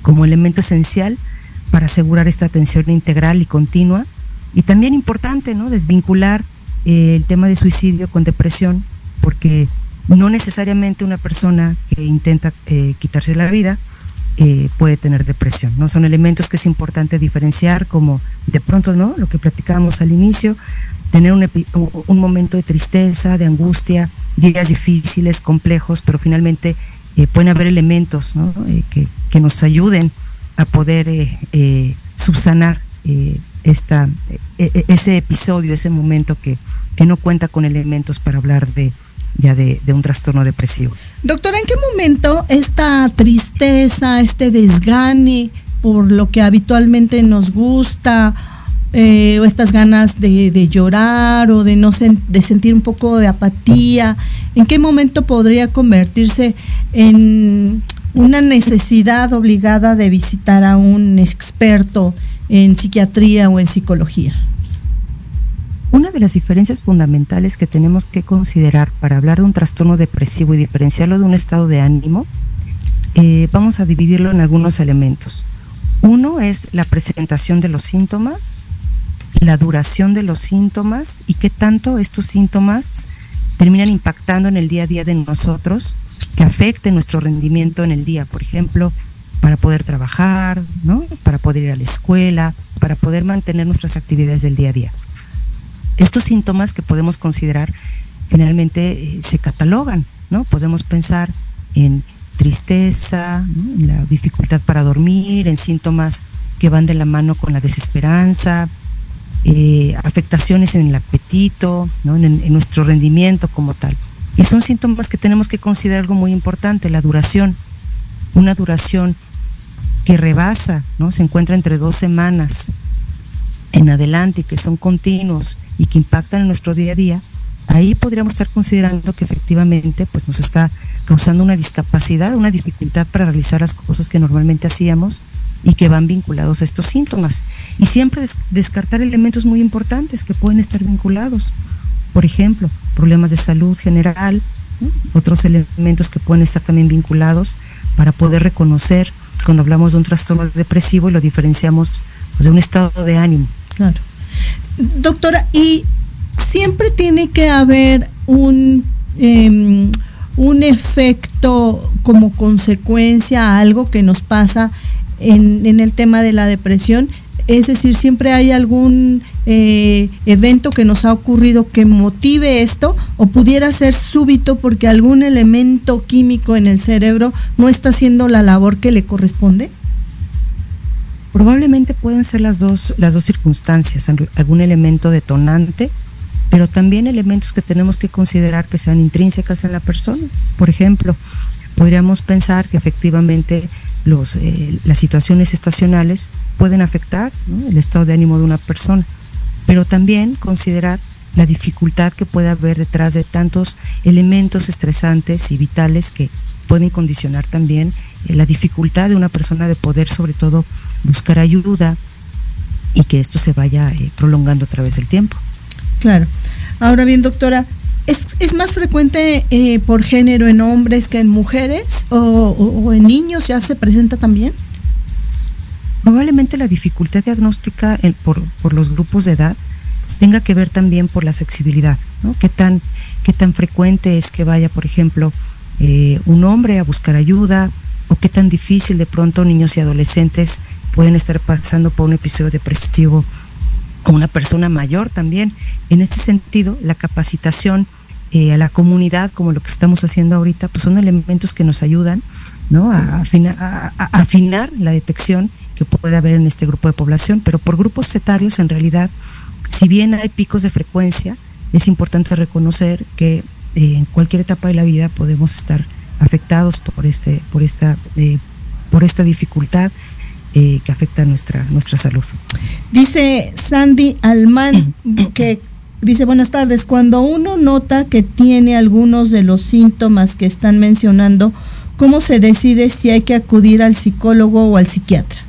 como 0.02 0.26
elemento 0.26 0.62
esencial 0.62 1.18
para 1.72 1.86
asegurar 1.86 2.28
esta 2.28 2.46
atención 2.46 2.90
integral 2.90 3.42
y 3.42 3.46
continua. 3.46 4.06
Y 4.54 4.64
también 4.64 4.94
importante, 4.94 5.54
¿no? 5.54 5.70
Desvincular 5.70 6.44
eh, 6.86 7.16
el 7.16 7.24
tema 7.26 7.48
de 7.48 7.56
suicidio 7.56 8.08
con 8.08 8.24
depresión, 8.24 8.84
porque 9.22 9.68
no 10.08 10.30
necesariamente 10.30 11.06
una 11.06 11.18
persona 11.18 11.76
que 11.94 12.04
intenta 12.04 12.52
eh, 12.66 12.96
quitarse 12.98 13.36
la 13.36 13.52
vida 13.52 13.78
eh, 14.42 14.70
puede 14.78 14.96
tener 14.96 15.26
depresión. 15.26 15.74
¿no? 15.78 15.90
Son 15.90 16.06
elementos 16.06 16.48
que 16.48 16.56
es 16.56 16.66
importante 16.66 17.20
diferenciar, 17.20 17.88
como 17.88 18.22
de 18.48 18.62
pronto, 18.62 18.96
¿no? 18.96 19.14
Lo 19.18 19.28
que 19.28 19.38
platicábamos 19.38 20.00
al 20.00 20.14
inicio, 20.14 20.56
tener 21.12 21.34
un, 21.34 22.20
momento 22.20 22.56
de 22.56 22.64
tristeza, 22.64 23.38
de 23.38 23.46
angustia, 23.46 24.10
días 24.38 24.70
difíciles, 24.70 25.42
complejos, 25.42 26.02
pero 26.02 26.18
finalmente 26.18 26.78
eh, 27.18 27.28
pueden 27.28 27.50
haber 27.50 27.68
elementos 27.68 28.38
eh, 28.68 28.84
que, 28.90 29.10
que, 29.30 29.42
nos 29.42 29.62
ayuden 29.62 30.10
a 30.56 30.64
poder 30.64 31.28
subsanar 32.16 32.82
esta, 33.64 34.08
e, 34.58 34.72
e, 34.74 34.86
ese 34.88 35.18
episodio, 35.18 35.74
ese 35.74 35.90
momento 35.90 36.38
que, 36.40 36.58
que 36.96 37.06
no 37.06 37.18
cuenta 37.18 37.50
con 37.50 37.66
elementos 37.66 38.20
para 38.20 38.38
hablar 38.38 38.68
de, 38.74 38.94
ya 39.40 39.56
de, 39.56 39.80
un 39.88 40.02
trastorno 40.02 40.44
depresivo. 40.44 40.94
Doctora, 41.24 41.58
¿en 41.58 41.66
qué 41.66 41.76
momento 41.92 42.46
esta 42.50 43.10
tristeza, 43.16 44.22
este 44.22 44.52
desgane 44.52 45.50
por 45.82 46.12
lo 46.12 46.30
que 46.30 46.42
habitualmente 46.42 47.24
nos 47.24 47.52
gusta, 47.52 48.36
eh, 48.92 49.38
o 49.40 49.46
estas 49.46 49.72
ganas 49.72 50.20
de, 50.20 50.68
llorar 50.68 51.52
o 51.52 51.64
de 51.64 51.76
no 51.76 51.92
de 52.28 52.42
sentir 52.42 52.74
un 52.74 52.82
poco 52.82 53.18
de 53.18 53.28
apatía, 53.28 54.18
¿en 54.56 54.66
qué 54.66 54.80
momento 54.80 55.22
podría 55.22 55.68
convertirse 55.68 56.56
en 56.94 57.84
una 58.16 58.42
necesidad 58.42 59.32
obligada 59.34 59.96
de 59.96 60.10
visitar 60.10 60.64
a 60.64 60.76
un 60.76 61.20
experto 61.20 62.16
en 62.50 62.76
psiquiatría 62.76 63.50
o 63.50 63.60
en 63.60 63.68
psicología? 63.68 64.34
Una 65.92 66.12
de 66.12 66.20
las 66.20 66.34
diferencias 66.34 66.84
fundamentales 66.84 67.58
que 67.58 67.66
tenemos 67.66 68.06
que 68.06 68.22
considerar 68.22 68.92
para 69.00 69.18
hablar 69.18 69.38
de 69.38 69.44
un 69.44 69.54
trastorno 69.54 69.98
depresivo 69.98 70.54
y 70.54 70.58
diferenciarlo 70.58 71.18
de 71.18 71.26
un 71.26 71.34
estado 71.34 71.68
de 71.68 71.82
ánimo, 71.82 72.28
eh, 73.16 73.48
vamos 73.52 73.80
a 73.80 73.86
dividirlo 73.86 74.30
en 74.30 74.40
algunos 74.40 74.80
elementos. 74.80 75.48
Uno 76.04 76.42
es 76.42 76.74
la 76.74 76.86
presentación 76.86 77.60
de 77.60 77.70
los 77.70 77.84
síntomas, 77.84 78.58
la 79.40 79.58
duración 79.58 80.14
de 80.14 80.22
los 80.22 80.40
síntomas 80.40 81.24
y 81.26 81.34
qué 81.34 81.50
tanto 81.50 81.98
estos 81.98 82.28
síntomas 82.28 83.10
terminan 83.58 83.90
impactando 83.90 84.48
en 84.48 84.58
el 84.58 84.68
día 84.68 84.84
a 84.84 84.88
día 84.88 85.04
de 85.04 85.16
nosotros, 85.16 85.96
que 86.36 86.44
afecten 86.44 86.94
nuestro 86.94 87.20
rendimiento 87.20 87.84
en 87.84 87.92
el 87.92 88.06
día, 88.06 88.26
por 88.26 88.44
ejemplo, 88.44 88.94
para 89.42 89.58
poder 89.58 89.84
trabajar, 89.84 90.62
¿no? 90.84 91.04
para 91.24 91.40
poder 91.40 91.64
ir 91.64 91.72
a 91.72 91.76
la 91.76 91.84
escuela, 91.84 92.54
para 92.80 92.96
poder 92.96 93.26
mantener 93.26 93.66
nuestras 93.66 93.98
actividades 93.98 94.44
del 94.44 94.56
día 94.56 94.70
a 94.70 94.74
día. 94.74 94.92
Estos 96.00 96.24
síntomas 96.24 96.74
que 96.74 96.82
podemos 96.82 97.18
considerar 97.18 97.72
generalmente 98.30 98.92
eh, 98.92 99.20
se 99.22 99.38
catalogan, 99.38 100.06
¿no? 100.30 100.46
Podemos 100.46 100.84
pensar 100.84 101.30
en 101.76 102.04
tristeza, 102.38 103.46
en 103.78 103.88
la 103.88 104.06
dificultad 104.06 104.62
para 104.62 104.82
dormir, 104.84 105.48
en 105.48 105.58
síntomas 105.58 106.24
que 106.58 106.70
van 106.70 106.86
de 106.86 106.94
la 106.94 107.06
mano 107.06 107.36
con 107.36 107.52
la 107.52 107.60
desesperanza, 107.60 108.70
eh, 109.44 109.96
afectaciones 110.04 110.74
en 110.76 110.88
el 110.88 110.96
apetito, 110.96 111.90
en, 112.06 112.24
en, 112.24 112.54
nuestro 112.54 112.86
rendimiento 112.86 113.50
como 113.50 113.74
tal. 113.74 113.98
Y 114.38 114.46
son 114.46 114.62
síntomas 114.62 115.10
que 115.10 115.18
tenemos 115.18 115.50
que 115.50 115.58
considerar 115.58 116.00
algo 116.00 116.16
muy 116.16 116.32
importante, 116.32 116.90
la 116.90 117.02
duración. 117.02 117.58
Una 118.36 118.56
duración 118.56 119.18
que 120.06 120.16
rebasa, 120.16 120.84
¿no? 120.98 121.12
Se 121.12 121.24
encuentra 121.24 121.56
entre 121.56 121.78
dos 121.78 121.98
semanas, 121.98 122.72
en 123.72 123.90
adelante 123.90 124.44
que 124.44 124.58
son 124.58 124.78
continuos 124.78 125.58
y 125.78 125.86
que 125.86 126.00
impactan 126.00 126.42
en 126.42 126.48
nuestro 126.48 126.74
día 126.74 126.94
a 126.94 126.96
día, 126.96 127.22
ahí 127.68 127.96
podríamos 127.96 128.32
estar 128.32 128.50
considerando 128.50 129.14
que 129.14 129.26
efectivamente 129.26 130.06
pues 130.12 130.28
nos 130.28 130.40
está 130.40 130.72
causando 131.06 131.44
una 131.44 131.56
discapacidad, 131.56 132.36
una 132.36 132.52
dificultad 132.52 133.08
para 133.08 133.26
realizar 133.26 133.62
las 133.62 133.74
cosas 133.74 134.10
que 134.10 134.20
normalmente 134.20 134.68
hacíamos 134.68 135.22
y 135.64 135.74
que 135.74 135.90
van 135.90 136.08
vinculados 136.08 136.62
a 136.62 136.64
estos 136.64 136.88
síntomas. 136.88 137.44
Y 137.78 137.86
siempre 137.86 138.26
descartar 138.50 139.02
elementos 139.02 139.46
muy 139.46 139.62
importantes 139.62 140.24
que 140.24 140.34
pueden 140.34 140.60
estar 140.60 140.84
vinculados. 140.84 141.54
Por 142.14 142.26
ejemplo, 142.26 142.70
problemas 142.96 143.32
de 143.32 143.38
salud 143.38 143.78
general, 143.78 144.42
otros 145.14 145.46
elementos 145.46 146.10
que 146.10 146.20
pueden 146.20 146.44
estar 146.44 146.62
también 146.62 146.88
vinculados 146.88 147.58
para 147.96 148.12
poder 148.12 148.44
reconocer 148.44 149.12
cuando 149.46 149.62
hablamos 149.62 149.94
de 149.94 150.00
un 150.00 150.04
trastorno 150.04 150.50
depresivo 150.54 151.10
y 151.10 151.14
lo 151.14 151.22
diferenciamos 151.22 152.04
pues, 152.38 152.46
de 152.46 152.52
un 152.52 152.58
estado 152.58 153.04
de 153.04 153.18
ánimo. 153.18 153.48
Claro. 153.76 154.00
Doctora, 154.78 155.48
y 155.52 155.84
siempre 156.52 156.92
tiene 156.92 157.30
que 157.30 157.50
haber 157.50 158.08
un, 158.28 158.84
em, 159.18 159.92
un 160.38 160.64
efecto 160.64 161.92
como 162.04 162.32
consecuencia 162.32 163.44
a 163.44 163.60
algo 163.60 163.90
que 163.90 164.04
nos 164.04 164.22
pasa 164.22 164.72
en, 165.20 165.66
en 165.66 165.80
el 165.80 165.94
tema 165.94 166.22
de 166.22 166.34
la 166.34 166.46
depresión. 166.46 167.10
Es 167.48 167.68
decir, 167.68 167.96
siempre 167.96 168.32
hay 168.32 168.52
algún 168.52 169.22
eh, 169.52 170.12
evento 170.28 170.70
que 170.70 170.86
nos 170.86 171.06
ha 171.06 171.12
ocurrido 171.12 171.68
que 171.68 171.84
motive 171.84 172.62
esto 172.62 172.96
o 173.18 173.26
pudiera 173.26 173.74
ser 173.74 173.96
súbito 173.96 174.58
porque 174.58 174.88
algún 174.88 175.24
elemento 175.24 176.04
químico 176.06 176.56
en 176.56 176.68
el 176.68 176.80
cerebro 176.80 177.34
no 177.58 177.68
está 177.68 177.90
haciendo 177.90 178.28
la 178.28 178.44
labor 178.44 178.78
que 178.78 178.92
le 178.92 179.06
corresponde? 179.06 179.72
Probablemente 181.34 181.96
pueden 181.96 182.24
ser 182.24 182.42
las 182.42 182.60
dos, 182.60 182.94
las 182.98 183.16
dos 183.16 183.24
circunstancias, 183.24 184.08
algún 184.36 184.62
elemento 184.62 185.10
detonante, 185.10 185.90
pero 186.52 186.68
también 186.68 187.08
elementos 187.08 187.52
que 187.52 187.64
tenemos 187.64 187.98
que 187.98 188.08
considerar 188.08 188.68
que 188.68 188.78
sean 188.78 189.00
intrínsecas 189.00 189.64
en 189.64 189.72
la 189.72 189.80
persona. 189.80 190.28
Por 190.58 190.70
ejemplo, 190.70 191.16
podríamos 191.74 192.22
pensar 192.22 192.68
que 192.68 192.78
efectivamente 192.78 193.68
los, 194.06 194.36
eh, 194.36 194.78
las 194.86 195.00
situaciones 195.00 195.56
estacionales 195.56 196.30
pueden 196.60 196.82
afectar 196.82 197.32
el 197.68 197.80
estado 197.80 198.06
de 198.06 198.14
ánimo 198.14 198.38
de 198.38 198.44
una 198.44 198.60
persona 198.60 199.08
pero 199.70 199.86
también 199.86 200.34
considerar 200.34 201.00
la 201.36 201.46
dificultad 201.46 202.12
que 202.12 202.26
puede 202.26 202.50
haber 202.50 202.76
detrás 202.76 203.14
de 203.14 203.24
tantos 203.24 203.78
elementos 204.04 204.68
estresantes 204.68 205.52
y 205.52 205.58
vitales 205.58 206.10
que 206.10 206.28
pueden 206.68 206.90
condicionar 206.90 207.46
también 207.46 207.94
eh, 208.28 208.34
la 208.34 208.48
dificultad 208.48 209.10
de 209.10 209.16
una 209.16 209.30
persona 209.30 209.68
de 209.68 209.76
poder 209.76 210.08
sobre 210.08 210.34
todo 210.34 210.66
buscar 211.04 211.38
ayuda 211.38 211.96
y 212.96 213.04
que 213.04 213.20
esto 213.20 213.38
se 213.38 213.54
vaya 213.54 213.92
eh, 213.92 214.10
prolongando 214.16 214.66
a 214.66 214.68
través 214.68 214.96
del 214.96 215.06
tiempo. 215.06 215.38
Claro. 216.00 216.26
Ahora 216.80 217.06
bien, 217.06 217.22
doctora, 217.22 217.64
¿es, 218.08 218.54
más 218.56 218.72
frecuente 218.72 219.46
eh, 219.52 219.78
por 219.78 220.02
género 220.02 220.48
en 220.48 220.62
hombres 220.62 221.08
que 221.08 221.20
en 221.20 221.30
mujeres 221.30 222.08
o, 222.10 222.92
en 222.92 223.04
niños 223.04 223.46
ya 223.46 223.62
se 223.62 223.76
presenta 223.76 224.18
también? 224.18 224.52
Probablemente 226.04 226.58
la 226.58 226.68
dificultad 226.68 227.24
diagnóstica 227.24 228.00
por, 228.24 228.42
por, 228.62 228.74
los 228.74 228.90
grupos 228.90 229.26
de 229.26 229.34
edad 229.34 229.58
tenga 230.20 230.42
que 230.42 230.54
ver 230.54 230.70
también 230.70 231.08
por 231.08 231.24
la 231.24 231.32
accesibilidad, 231.32 231.98
¿no? 232.24 232.34
¿Qué 232.40 232.50
tan, 232.50 232.82
qué 233.24 233.34
tan 233.34 233.54
frecuente 233.54 234.18
es 234.18 234.32
que 234.32 234.44
vaya, 234.44 234.70
por 234.70 234.86
ejemplo, 234.86 235.32
eh, 235.80 236.20
un 236.26 236.44
hombre 236.44 236.80
a 236.80 236.84
buscar 236.84 237.16
ayuda 237.16 237.72
o 238.10 238.16
qué 238.16 238.28
tan 238.28 238.50
difícil 238.50 238.98
de 238.98 239.06
pronto 239.06 239.46
niños 239.46 239.78
y 239.78 239.80
adolescentes 239.80 240.60
pueden 240.94 241.16
estar 241.16 241.40
pasando 241.40 241.90
por 241.90 242.08
un 242.08 242.14
episodio 242.14 242.52
depresivo 242.52 243.24
o 244.06 244.12
una 244.12 244.28
persona 244.28 244.68
mayor 244.68 245.10
también. 245.10 245.52
En 245.90 246.02
este 246.02 246.18
sentido, 246.18 246.78
la 246.82 246.96
capacitación 246.96 247.88
eh, 248.32 248.54
a 248.54 248.58
la 248.58 248.70
comunidad, 248.70 249.32
como 249.32 249.54
lo 249.54 249.62
que 249.62 249.72
estamos 249.72 250.04
haciendo 250.04 250.36
ahorita, 250.36 250.68
pues 250.68 250.84
son 250.84 250.98
elementos 250.98 251.54
que 251.54 251.64
nos 251.64 251.82
ayudan 251.82 252.22
¿no? 252.70 252.92
a, 252.92 253.24
a 253.98 254.06
afinar 254.12 254.70
la 254.78 254.92
detección 254.92 255.50
que 255.80 255.86
puede 255.86 256.18
haber 256.18 256.34
en 256.34 256.46
este 256.46 256.66
grupo 256.66 256.90
de 256.90 256.94
población, 256.94 257.40
pero 257.40 257.58
por 257.58 257.78
grupos 257.78 258.14
etarios 258.14 258.60
en 258.60 258.68
realidad, 258.68 259.10
si 259.70 259.88
bien 259.88 260.14
hay 260.14 260.28
picos 260.28 260.62
de 260.62 260.70
frecuencia, 260.70 261.38
es 261.72 261.88
importante 261.88 262.36
reconocer 262.36 263.06
que 263.16 263.38
eh, 263.38 263.44
en 263.96 264.04
cualquier 264.06 264.42
etapa 264.42 264.68
de 264.68 264.74
la 264.74 264.84
vida 264.84 265.08
podemos 265.08 265.56
estar 265.56 265.86
afectados 266.20 266.80
por 266.80 267.06
este, 267.06 267.42
por 267.54 267.64
esta, 267.64 267.98
eh, 268.18 268.40
por 268.92 269.06
esta 269.06 269.24
dificultad 269.24 269.90
eh, 270.54 270.82
que 270.84 270.92
afecta 270.92 271.24
nuestra, 271.24 271.64
nuestra 271.70 271.98
salud. 271.98 272.26
Dice 272.92 273.54
Sandy 273.56 274.18
Alman 274.22 274.94
que 275.34 275.62
dice 276.02 276.26
buenas 276.26 276.50
tardes, 276.50 276.84
cuando 276.84 277.22
uno 277.22 277.56
nota 277.56 278.04
que 278.04 278.22
tiene 278.22 278.76
algunos 278.76 279.30
de 279.30 279.44
los 279.44 279.62
síntomas 279.62 280.36
que 280.36 280.46
están 280.46 280.78
mencionando, 280.78 281.54
¿cómo 281.96 282.20
se 282.20 282.42
decide 282.42 282.90
si 282.90 283.12
hay 283.12 283.22
que 283.22 283.36
acudir 283.36 283.82
al 283.82 283.96
psicólogo 283.96 284.66
o 284.66 284.76
al 284.76 284.88
psiquiatra? 284.88 285.49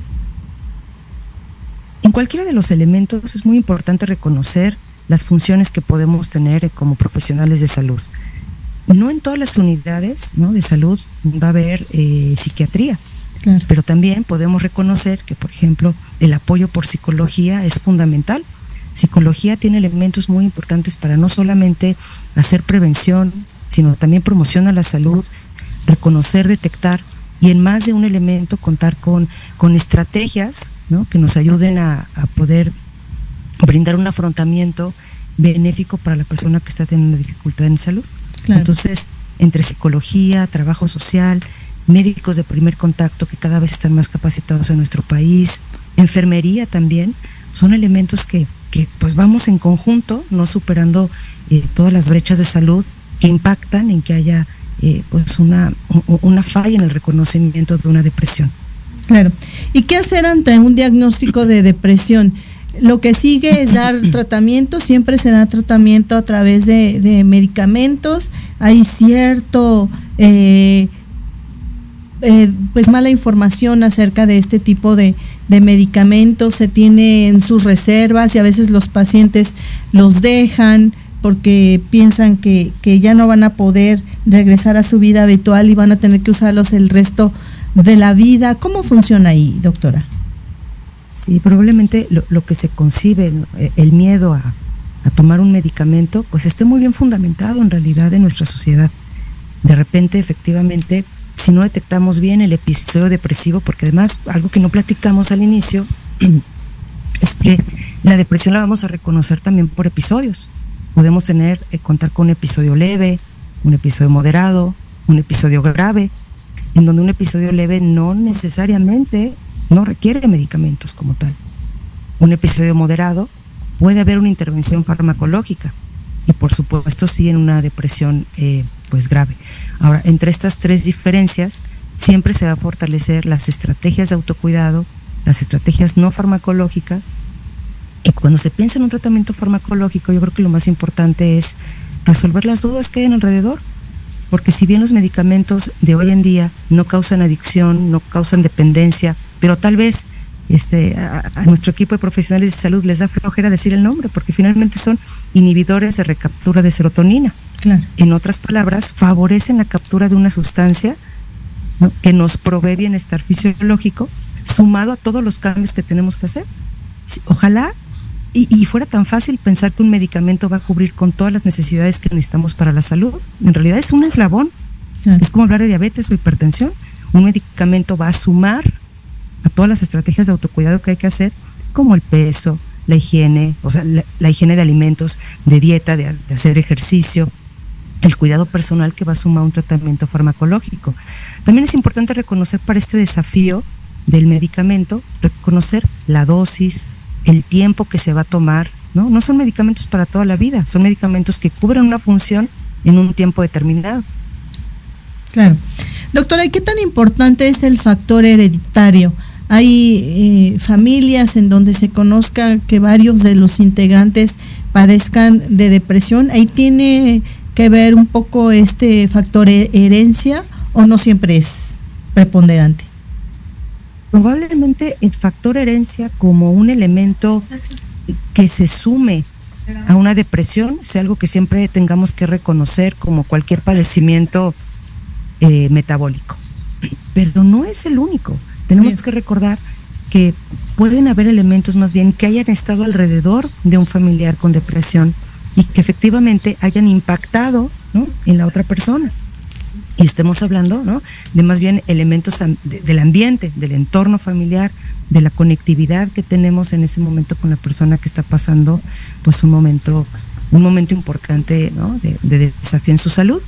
En 2.11 2.13
cualquiera 2.13 2.45
de 2.45 2.53
los 2.53 2.73
elementos 2.73 3.37
es 3.37 3.47
muy 3.47 3.57
importante 3.57 4.05
reconocer 4.05 4.77
las 5.07 5.23
funciones 5.23 5.71
que 5.71 5.81
podemos 5.81 6.29
tener 6.29 6.69
como 6.73 6.97
profesionales 6.97 7.61
de 7.61 7.69
salud. 7.69 8.03
No 8.89 9.11
en 9.11 9.21
todas 9.21 9.39
las 9.39 9.57
unidades 9.57 10.33
de 10.35 10.61
salud 10.61 10.99
va 11.25 11.47
a 11.47 11.51
haber 11.51 11.87
eh, 11.93 12.35
psiquiatría, 12.37 12.99
pero 13.69 13.85
también 13.85 14.25
podemos 14.25 14.61
reconocer 14.61 15.21
que, 15.21 15.37
por 15.37 15.53
ejemplo, 15.53 15.95
el 16.19 16.33
apoyo 16.33 16.67
por 16.67 16.85
psicología 16.85 17.65
es 17.65 17.79
fundamental. 17.79 18.45
Psicología 18.93 19.57
tiene 19.57 19.79
elementos 19.79 20.29
muy 20.29 20.45
importantes 20.45 20.97
para 20.97 21.17
no 21.17 21.29
solamente 21.29 21.97
hacer 22.35 22.65
prevención, 22.65 23.33
sino 23.69 23.95
también 23.95 24.23
promociona 24.23 24.73
la 24.73 24.83
salud, 24.83 25.25
reconocer, 25.87 26.49
detectar 26.49 27.05
y 27.41 27.51
en 27.51 27.61
más 27.61 27.86
de 27.86 27.93
un 27.93 28.05
elemento 28.05 28.57
contar 28.57 28.97
con, 28.97 29.28
con 29.57 29.74
estrategias 29.74 30.72
que 31.09 31.18
nos 31.18 31.36
ayuden 31.36 31.78
a, 31.78 32.09
poder 32.34 32.72
brindar 33.61 33.97
un 33.97 34.07
afrontamiento 34.07 34.93
benéfico 35.36 35.97
para 35.97 36.16
la 36.16 36.24
persona 36.24 36.61
que 36.61 36.68
está 36.68 36.86
teniendo 36.86 37.16
dificultad 37.16 37.66
en 37.66 37.78
salud. 37.78 38.05
Entonces, 38.49 39.09
entre 39.38 39.62
psicología, 39.62 40.47
trabajo 40.47 40.88
social, 40.88 41.41
médicos 41.86 42.36
de 42.36 42.45
primer 42.45 42.76
contacto 42.76 43.26
que 43.26 43.36
cada 43.36 43.59
vez 43.61 43.72
están 43.72 43.93
más 43.93 44.09
capacitados 44.09 44.70
en 44.70 44.76
nuestro 44.76 45.03
país, 45.03 45.61
enfermería 45.97 46.66
también, 46.66 47.14
son 47.53 47.72
elementos 47.72 48.26
que, 48.26 48.47
que 48.70 48.88
pues 48.99 49.14
vamos 49.14 49.49
en 49.49 49.59
conjunto, 49.59 50.24
no 50.30 50.47
superando 50.47 51.11
eh, 51.51 51.64
todas 51.74 51.93
las 51.93 52.09
brechas 52.09 52.38
de 52.38 52.45
salud 52.45 52.84
que 53.18 53.28
impactan 53.28 53.91
en 53.91 54.03
que 54.03 54.14
haya 54.14 54.47
eh, 54.83 55.03
pues 55.11 55.39
una, 55.39 55.72
una 56.22 56.43
falla 56.43 56.76
en 56.76 56.85
el 56.85 56.91
reconocimiento 56.91 57.76
de 57.76 57.89
una 57.89 58.03
depresión. 58.03 58.51
Claro. 59.07 59.33
¿Y 59.72 59.83
qué 59.83 59.97
hacer 59.97 60.24
ante 60.24 60.59
un 60.59 60.74
diagnóstico 60.74 61.45
de 61.45 61.62
depresión? 61.62 62.33
Lo 62.81 63.01
que 63.01 63.14
sigue 63.14 63.62
es 63.62 63.74
dar 63.74 64.01
tratamiento, 64.12 64.81
siempre 64.81 65.18
se 65.18 65.31
da 65.31 65.47
tratamiento 65.47 66.16
a 66.16 66.22
través 66.22 66.66
de, 66.66 67.22
medicamentos, 67.24 68.31
hay 68.59 68.85
cierto, 68.85 69.89
eh, 70.18 70.89
eh, 72.22 72.51
pues 72.72 72.89
mala 72.89 73.11
información 73.11 73.83
acerca 73.83 74.26
de 74.26 74.39
este 74.39 74.59
tipo 74.59 74.95
de, 74.95 75.14
de 75.49 75.61
medicamentos, 75.61 76.55
se 76.55 76.68
tiene 76.68 77.26
en 77.26 77.43
sus 77.43 77.64
reservas 77.64 78.35
y 78.37 78.39
a 78.39 78.43
veces 78.43 78.70
los 78.70 78.87
pacientes 78.87 79.55
los 79.91 80.20
dejan, 80.20 80.93
porque 81.23 81.81
piensan 81.91 82.37
que, 82.37 82.73
ya 82.83 83.14
no 83.14 83.27
van 83.27 83.43
a 83.43 83.51
poder 83.51 84.03
regresar 84.27 84.77
a 84.77 84.83
su 84.83 84.99
vida 84.99 85.23
habitual 85.23 85.71
y 85.71 85.75
van 85.75 85.93
a 85.93 85.97
tener 85.97 86.21
que 86.21 86.31
usarlos 86.31 86.73
el 86.73 86.89
resto 86.89 87.33
de 87.75 87.97
la 87.97 88.14
vida. 88.14 88.55
¿Cómo 88.55 88.83
funciona 88.83 89.31
ahí, 89.31 89.59
doctora? 89.62 90.05
Sí, 91.12 91.41
probablemente 91.41 92.09
lo, 92.11 92.45
que 92.45 92.55
se 92.55 92.68
concibe, 92.68 93.33
el 93.77 93.93
miedo 93.93 94.35
a, 94.35 94.55
tomar 95.14 95.41
un 95.41 95.51
medicamento, 95.51 96.25
pues 96.31 96.47
esté 96.47 96.64
muy 96.64 96.81
bien 96.81 96.93
fundamentado 96.93 97.61
en 97.62 97.71
realidad 97.71 98.12
en 98.14 98.23
nuestra 98.23 98.47
sociedad. 98.47 98.91
De 99.62 99.75
repente, 99.75 100.18
efectivamente, 100.18 101.05
si 101.37 101.53
no 101.53 101.62
detectamos 101.62 102.21
bien 102.21 102.41
el 102.41 102.53
episodio 102.53 103.09
depresivo, 103.09 103.61
porque 103.61 103.87
además 103.87 104.21
algo 104.27 104.49
que 104.49 104.61
no 104.61 104.68
platicamos 104.68 105.33
al 105.33 105.43
inicio 105.43 105.87
es 107.21 107.35
que 107.35 107.62
la 108.03 108.16
depresión 108.16 108.55
la 108.55 108.61
vamos 108.61 108.85
a 108.85 108.89
reconocer 108.89 109.41
también 109.41 109.68
por 109.68 109.87
episodios 109.87 110.49
podemos 110.95 111.24
tener, 111.24 111.61
eh, 111.70 111.78
contar 111.78 112.11
con 112.11 112.26
un 112.26 112.30
episodio 112.30 112.76
leve, 112.76 113.18
un 113.64 113.74
episodio 113.74 114.11
moderado, 114.11 114.74
un 115.07 115.18
episodio 115.18 115.62
grave, 115.62 116.11
en 116.74 116.86
donde 116.86 117.03
un 117.03 117.09
episodio 117.09 117.53
leve 117.53 117.80
no 117.80 118.14
necesariamente 118.14 119.34
no 119.70 119.84
requiere 119.84 120.26
medicamentos 120.28 120.95
como 120.95 121.14
tal. 121.14 121.32
Un 122.18 122.32
episodio 122.32 122.74
moderado 122.74 123.28
puede 123.78 124.01
haber 124.01 124.18
una 124.18 124.28
intervención 124.28 124.84
farmacológica 124.84 125.72
y 126.26 126.32
por 126.32 126.53
supuesto 126.53 127.07
sí 127.07 127.28
en 127.28 127.36
una 127.36 127.62
depresión 127.62 128.26
eh, 128.36 128.64
pues 128.91 129.09
grave. 129.09 129.34
Ahora, 129.78 130.03
entre 130.05 130.30
estas 130.30 130.59
tres 130.59 130.84
diferencias 130.84 131.64
siempre 131.97 132.34
se 132.34 132.47
va 132.47 132.53
a 132.53 132.57
fortalecer 132.57 133.26
las 133.26 133.49
estrategias 133.49 134.11
de 134.11 134.16
autocuidado, 134.16 134.84
las 135.24 135.43
estrategias 135.43 135.97
no 135.97 136.11
farmacológicas 136.11 137.14
Y 138.03 138.12
cuando 138.12 138.38
se 138.38 138.51
piensa 138.51 138.78
en 138.78 138.84
un 138.84 138.90
tratamiento 138.90 139.34
farmacológico, 139.34 140.12
yo 140.12 140.20
creo 140.20 140.32
que 140.32 140.42
lo 140.42 140.48
más 140.48 140.68
importante 140.68 141.38
es 141.38 141.57
resolver 142.05 142.44
las 142.44 142.62
dudas 142.62 142.88
que 142.88 143.01
hay 143.01 143.07
en 143.07 143.12
alrededor. 143.12 143.61
Porque 144.30 144.53
si 144.53 144.64
bien 144.64 144.80
los 144.80 144.92
medicamentos 144.92 145.72
de 145.80 145.96
hoy 145.96 146.11
en 146.11 146.22
día 146.22 146.51
no 146.70 146.84
causan 146.84 147.20
adicción, 147.20 147.90
no 147.90 147.98
causan 148.01 148.42
dependencia, 148.42 149.16
pero 149.40 149.57
tal 149.57 149.76
vez 149.76 150.07
este, 150.48 150.96
a, 150.96 151.30
nuestro 151.46 151.72
equipo 151.72 151.94
de 151.94 151.98
profesionales 151.98 152.53
de 152.53 152.57
salud 152.57 152.84
les 152.84 153.01
da 153.01 153.09
flojera 153.09 153.51
decir 153.51 153.74
el 153.74 153.82
nombre, 153.82 154.09
porque 154.09 154.32
finalmente 154.32 154.78
son 154.78 154.98
inhibidores 155.34 155.96
de 155.96 156.05
recaptura 156.05 156.62
de 156.62 156.70
serotonina. 156.70 157.34
En 157.96 158.12
otras 158.12 158.38
palabras, 158.38 158.92
favorecen 158.92 159.59
la 159.59 159.64
captura 159.64 160.09
de 160.09 160.14
una 160.14 160.30
sustancia 160.30 160.96
que 162.03 162.12
nos 162.12 162.36
provee 162.36 162.76
bienestar 162.76 163.20
fisiológico, 163.20 164.09
sumado 164.44 164.92
a 164.92 164.96
todos 164.96 165.22
los 165.22 165.38
cambios 165.38 165.72
que 165.72 165.82
tenemos 165.82 166.16
que 166.16 166.26
hacer. 166.26 166.44
Ojalá 167.26 167.72
y, 168.33 168.64
fuera 168.64 168.87
tan 168.87 169.07
fácil 169.07 169.39
pensar 169.39 169.72
que 169.72 169.83
un 169.83 169.91
medicamento 169.91 170.49
va 170.49 170.59
a 170.59 170.61
cubrir 170.61 170.93
con 170.93 171.11
todas 171.11 171.33
las 171.33 171.45
necesidades 171.45 171.99
que 171.99 172.11
necesitamos 172.11 172.55
para 172.55 172.72
la 172.72 172.83
salud. 172.83 173.14
En 173.45 173.55
realidad 173.55 173.78
es 173.78 173.93
un 173.93 174.05
eslabón. 174.05 174.51
Es 175.20 175.31
como 175.31 175.45
hablar 175.45 175.61
de 175.61 175.66
diabetes 175.66 176.11
o 176.11 176.14
hipertensión. 176.14 176.72
Un 177.12 177.24
medicamento 177.24 177.97
va 177.97 178.07
a 178.07 178.12
sumar 178.12 178.62
a 179.43 179.49
todas 179.49 179.68
las 179.68 179.83
estrategias 179.83 180.28
de 180.28 180.33
autocuidado 180.33 180.81
que 180.81 180.93
hay 180.93 180.97
que 180.97 181.09
hacer, 181.09 181.33
como 181.72 181.97
el 181.97 182.03
peso, 182.03 182.59
la 182.87 182.97
higiene, 182.97 183.55
o 183.62 183.70
sea, 183.70 183.85
la, 183.85 184.31
higiene 184.31 184.55
de 184.55 184.62
alimentos, 184.62 185.18
de 185.45 185.59
dieta, 185.59 185.97
de, 185.97 186.14
de, 186.28 186.35
hacer 186.35 186.57
ejercicio, 186.59 187.28
el 188.03 188.16
cuidado 188.16 188.47
personal 188.47 188.95
que 188.95 189.05
va 189.05 189.12
a 189.12 189.16
sumar 189.16 189.43
un 189.43 189.53
tratamiento 189.53 190.07
farmacológico. 190.07 190.95
También 191.45 191.64
es 191.64 191.74
importante 191.74 192.14
reconocer 192.14 192.61
para 192.61 192.78
este 192.78 192.97
desafío 192.97 193.64
del 194.07 194.26
medicamento, 194.26 195.03
reconocer 195.20 195.85
la 196.07 196.26
dosis, 196.26 196.91
el 197.25 197.45
tiempo 197.45 197.85
que 197.85 197.99
se 197.99 198.12
va 198.12 198.23
a 198.23 198.25
tomar, 198.25 198.71
¿no? 198.95 199.09
No 199.11 199.21
son 199.21 199.37
medicamentos 199.37 199.87
para 199.87 200.07
toda 200.07 200.25
la 200.25 200.37
vida, 200.37 200.66
son 200.66 200.83
medicamentos 200.83 201.39
que 201.39 201.51
cubren 201.51 201.85
una 201.85 201.99
función 201.99 202.49
en 202.85 202.99
un 202.99 203.14
tiempo 203.14 203.43
determinado. 203.43 204.03
Claro. 205.33 205.57
Doctora, 206.12 206.45
¿y 206.45 206.51
qué 206.51 206.61
tan 206.61 206.79
importante 206.79 207.49
es 207.49 207.62
el 207.62 207.79
factor 207.79 208.25
hereditario? 208.25 209.12
Hay 209.49 210.55
eh, 210.55 210.59
familias 210.59 211.37
en 211.37 211.49
donde 211.49 211.75
se 211.75 211.89
conozca 211.89 212.59
que 212.59 212.79
varios 212.79 213.21
de 213.23 213.35
los 213.35 213.61
integrantes 213.61 214.37
padezcan 214.73 215.43
de 215.57 215.71
depresión. 215.71 216.31
Ahí 216.31 216.47
tiene 216.47 217.23
que 217.55 217.68
ver 217.68 217.95
un 217.95 218.07
poco 218.07 218.53
este 218.53 219.09
factor 219.09 219.49
herencia 219.49 220.45
o 220.73 220.87
no 220.87 220.99
siempre 220.99 221.37
es 221.37 221.75
preponderante. 222.14 222.89
Probablemente 224.11 224.97
el 225.01 225.13
factor 225.13 225.57
herencia 225.57 226.11
como 226.19 226.51
un 226.51 226.71
elemento 226.71 227.43
que 228.35 228.49
se 228.49 228.67
sume 228.67 229.25
a 229.87 229.95
una 229.95 230.15
depresión 230.15 230.81
sea 230.83 231.03
algo 231.03 231.17
que 231.17 231.29
siempre 231.29 231.69
tengamos 231.69 232.13
que 232.13 232.27
reconocer 232.27 232.97
como 232.97 233.23
cualquier 233.23 233.61
padecimiento 233.61 234.53
eh, 235.41 235.69
metabólico. 235.71 236.37
Pero 237.15 237.45
no 237.45 237.65
es 237.65 237.87
el 237.87 237.99
único. 237.99 238.37
Tenemos 238.67 239.03
que 239.03 239.13
recordar 239.13 239.59
que 240.11 240.35
pueden 240.75 241.07
haber 241.07 241.29
elementos 241.29 241.77
más 241.77 241.93
bien 241.93 242.13
que 242.13 242.27
hayan 242.27 242.51
estado 242.51 242.83
alrededor 242.83 243.49
de 243.63 243.79
un 243.79 243.87
familiar 243.87 244.37
con 244.37 244.51
depresión 244.51 245.15
y 245.55 245.65
que 245.65 245.81
efectivamente 245.81 246.57
hayan 246.61 246.89
impactado 246.89 247.71
en 248.27 248.39
la 248.39 248.47
otra 248.47 248.65
persona 248.65 249.11
y 250.01 250.05
estemos 250.05 250.42
hablando 250.42 250.82
¿no? 250.82 251.03
de 251.34 251.42
más 251.42 251.61
bien 251.61 251.82
elementos 251.86 252.42
del 252.64 252.98
ambiente, 252.98 253.53
del 253.57 253.72
entorno 253.72 254.18
familiar, 254.18 254.72
de 255.11 255.20
la 255.20 255.28
conectividad 255.28 256.09
que 256.09 256.22
tenemos 256.22 256.72
en 256.72 256.84
ese 256.84 257.01
momento 257.01 257.36
con 257.36 257.51
la 257.51 257.57
persona 257.57 257.98
que 257.98 258.09
está 258.09 258.22
pasando 258.22 258.80
pues 259.22 259.42
un 259.42 259.51
momento, 259.51 260.07
un 260.53 260.62
momento 260.62 260.94
importante 260.94 261.70
de, 262.03 262.16
de 262.22 262.38
desafío 262.62 262.92
en 262.92 262.98
su 262.98 263.11
salud. 263.11 263.42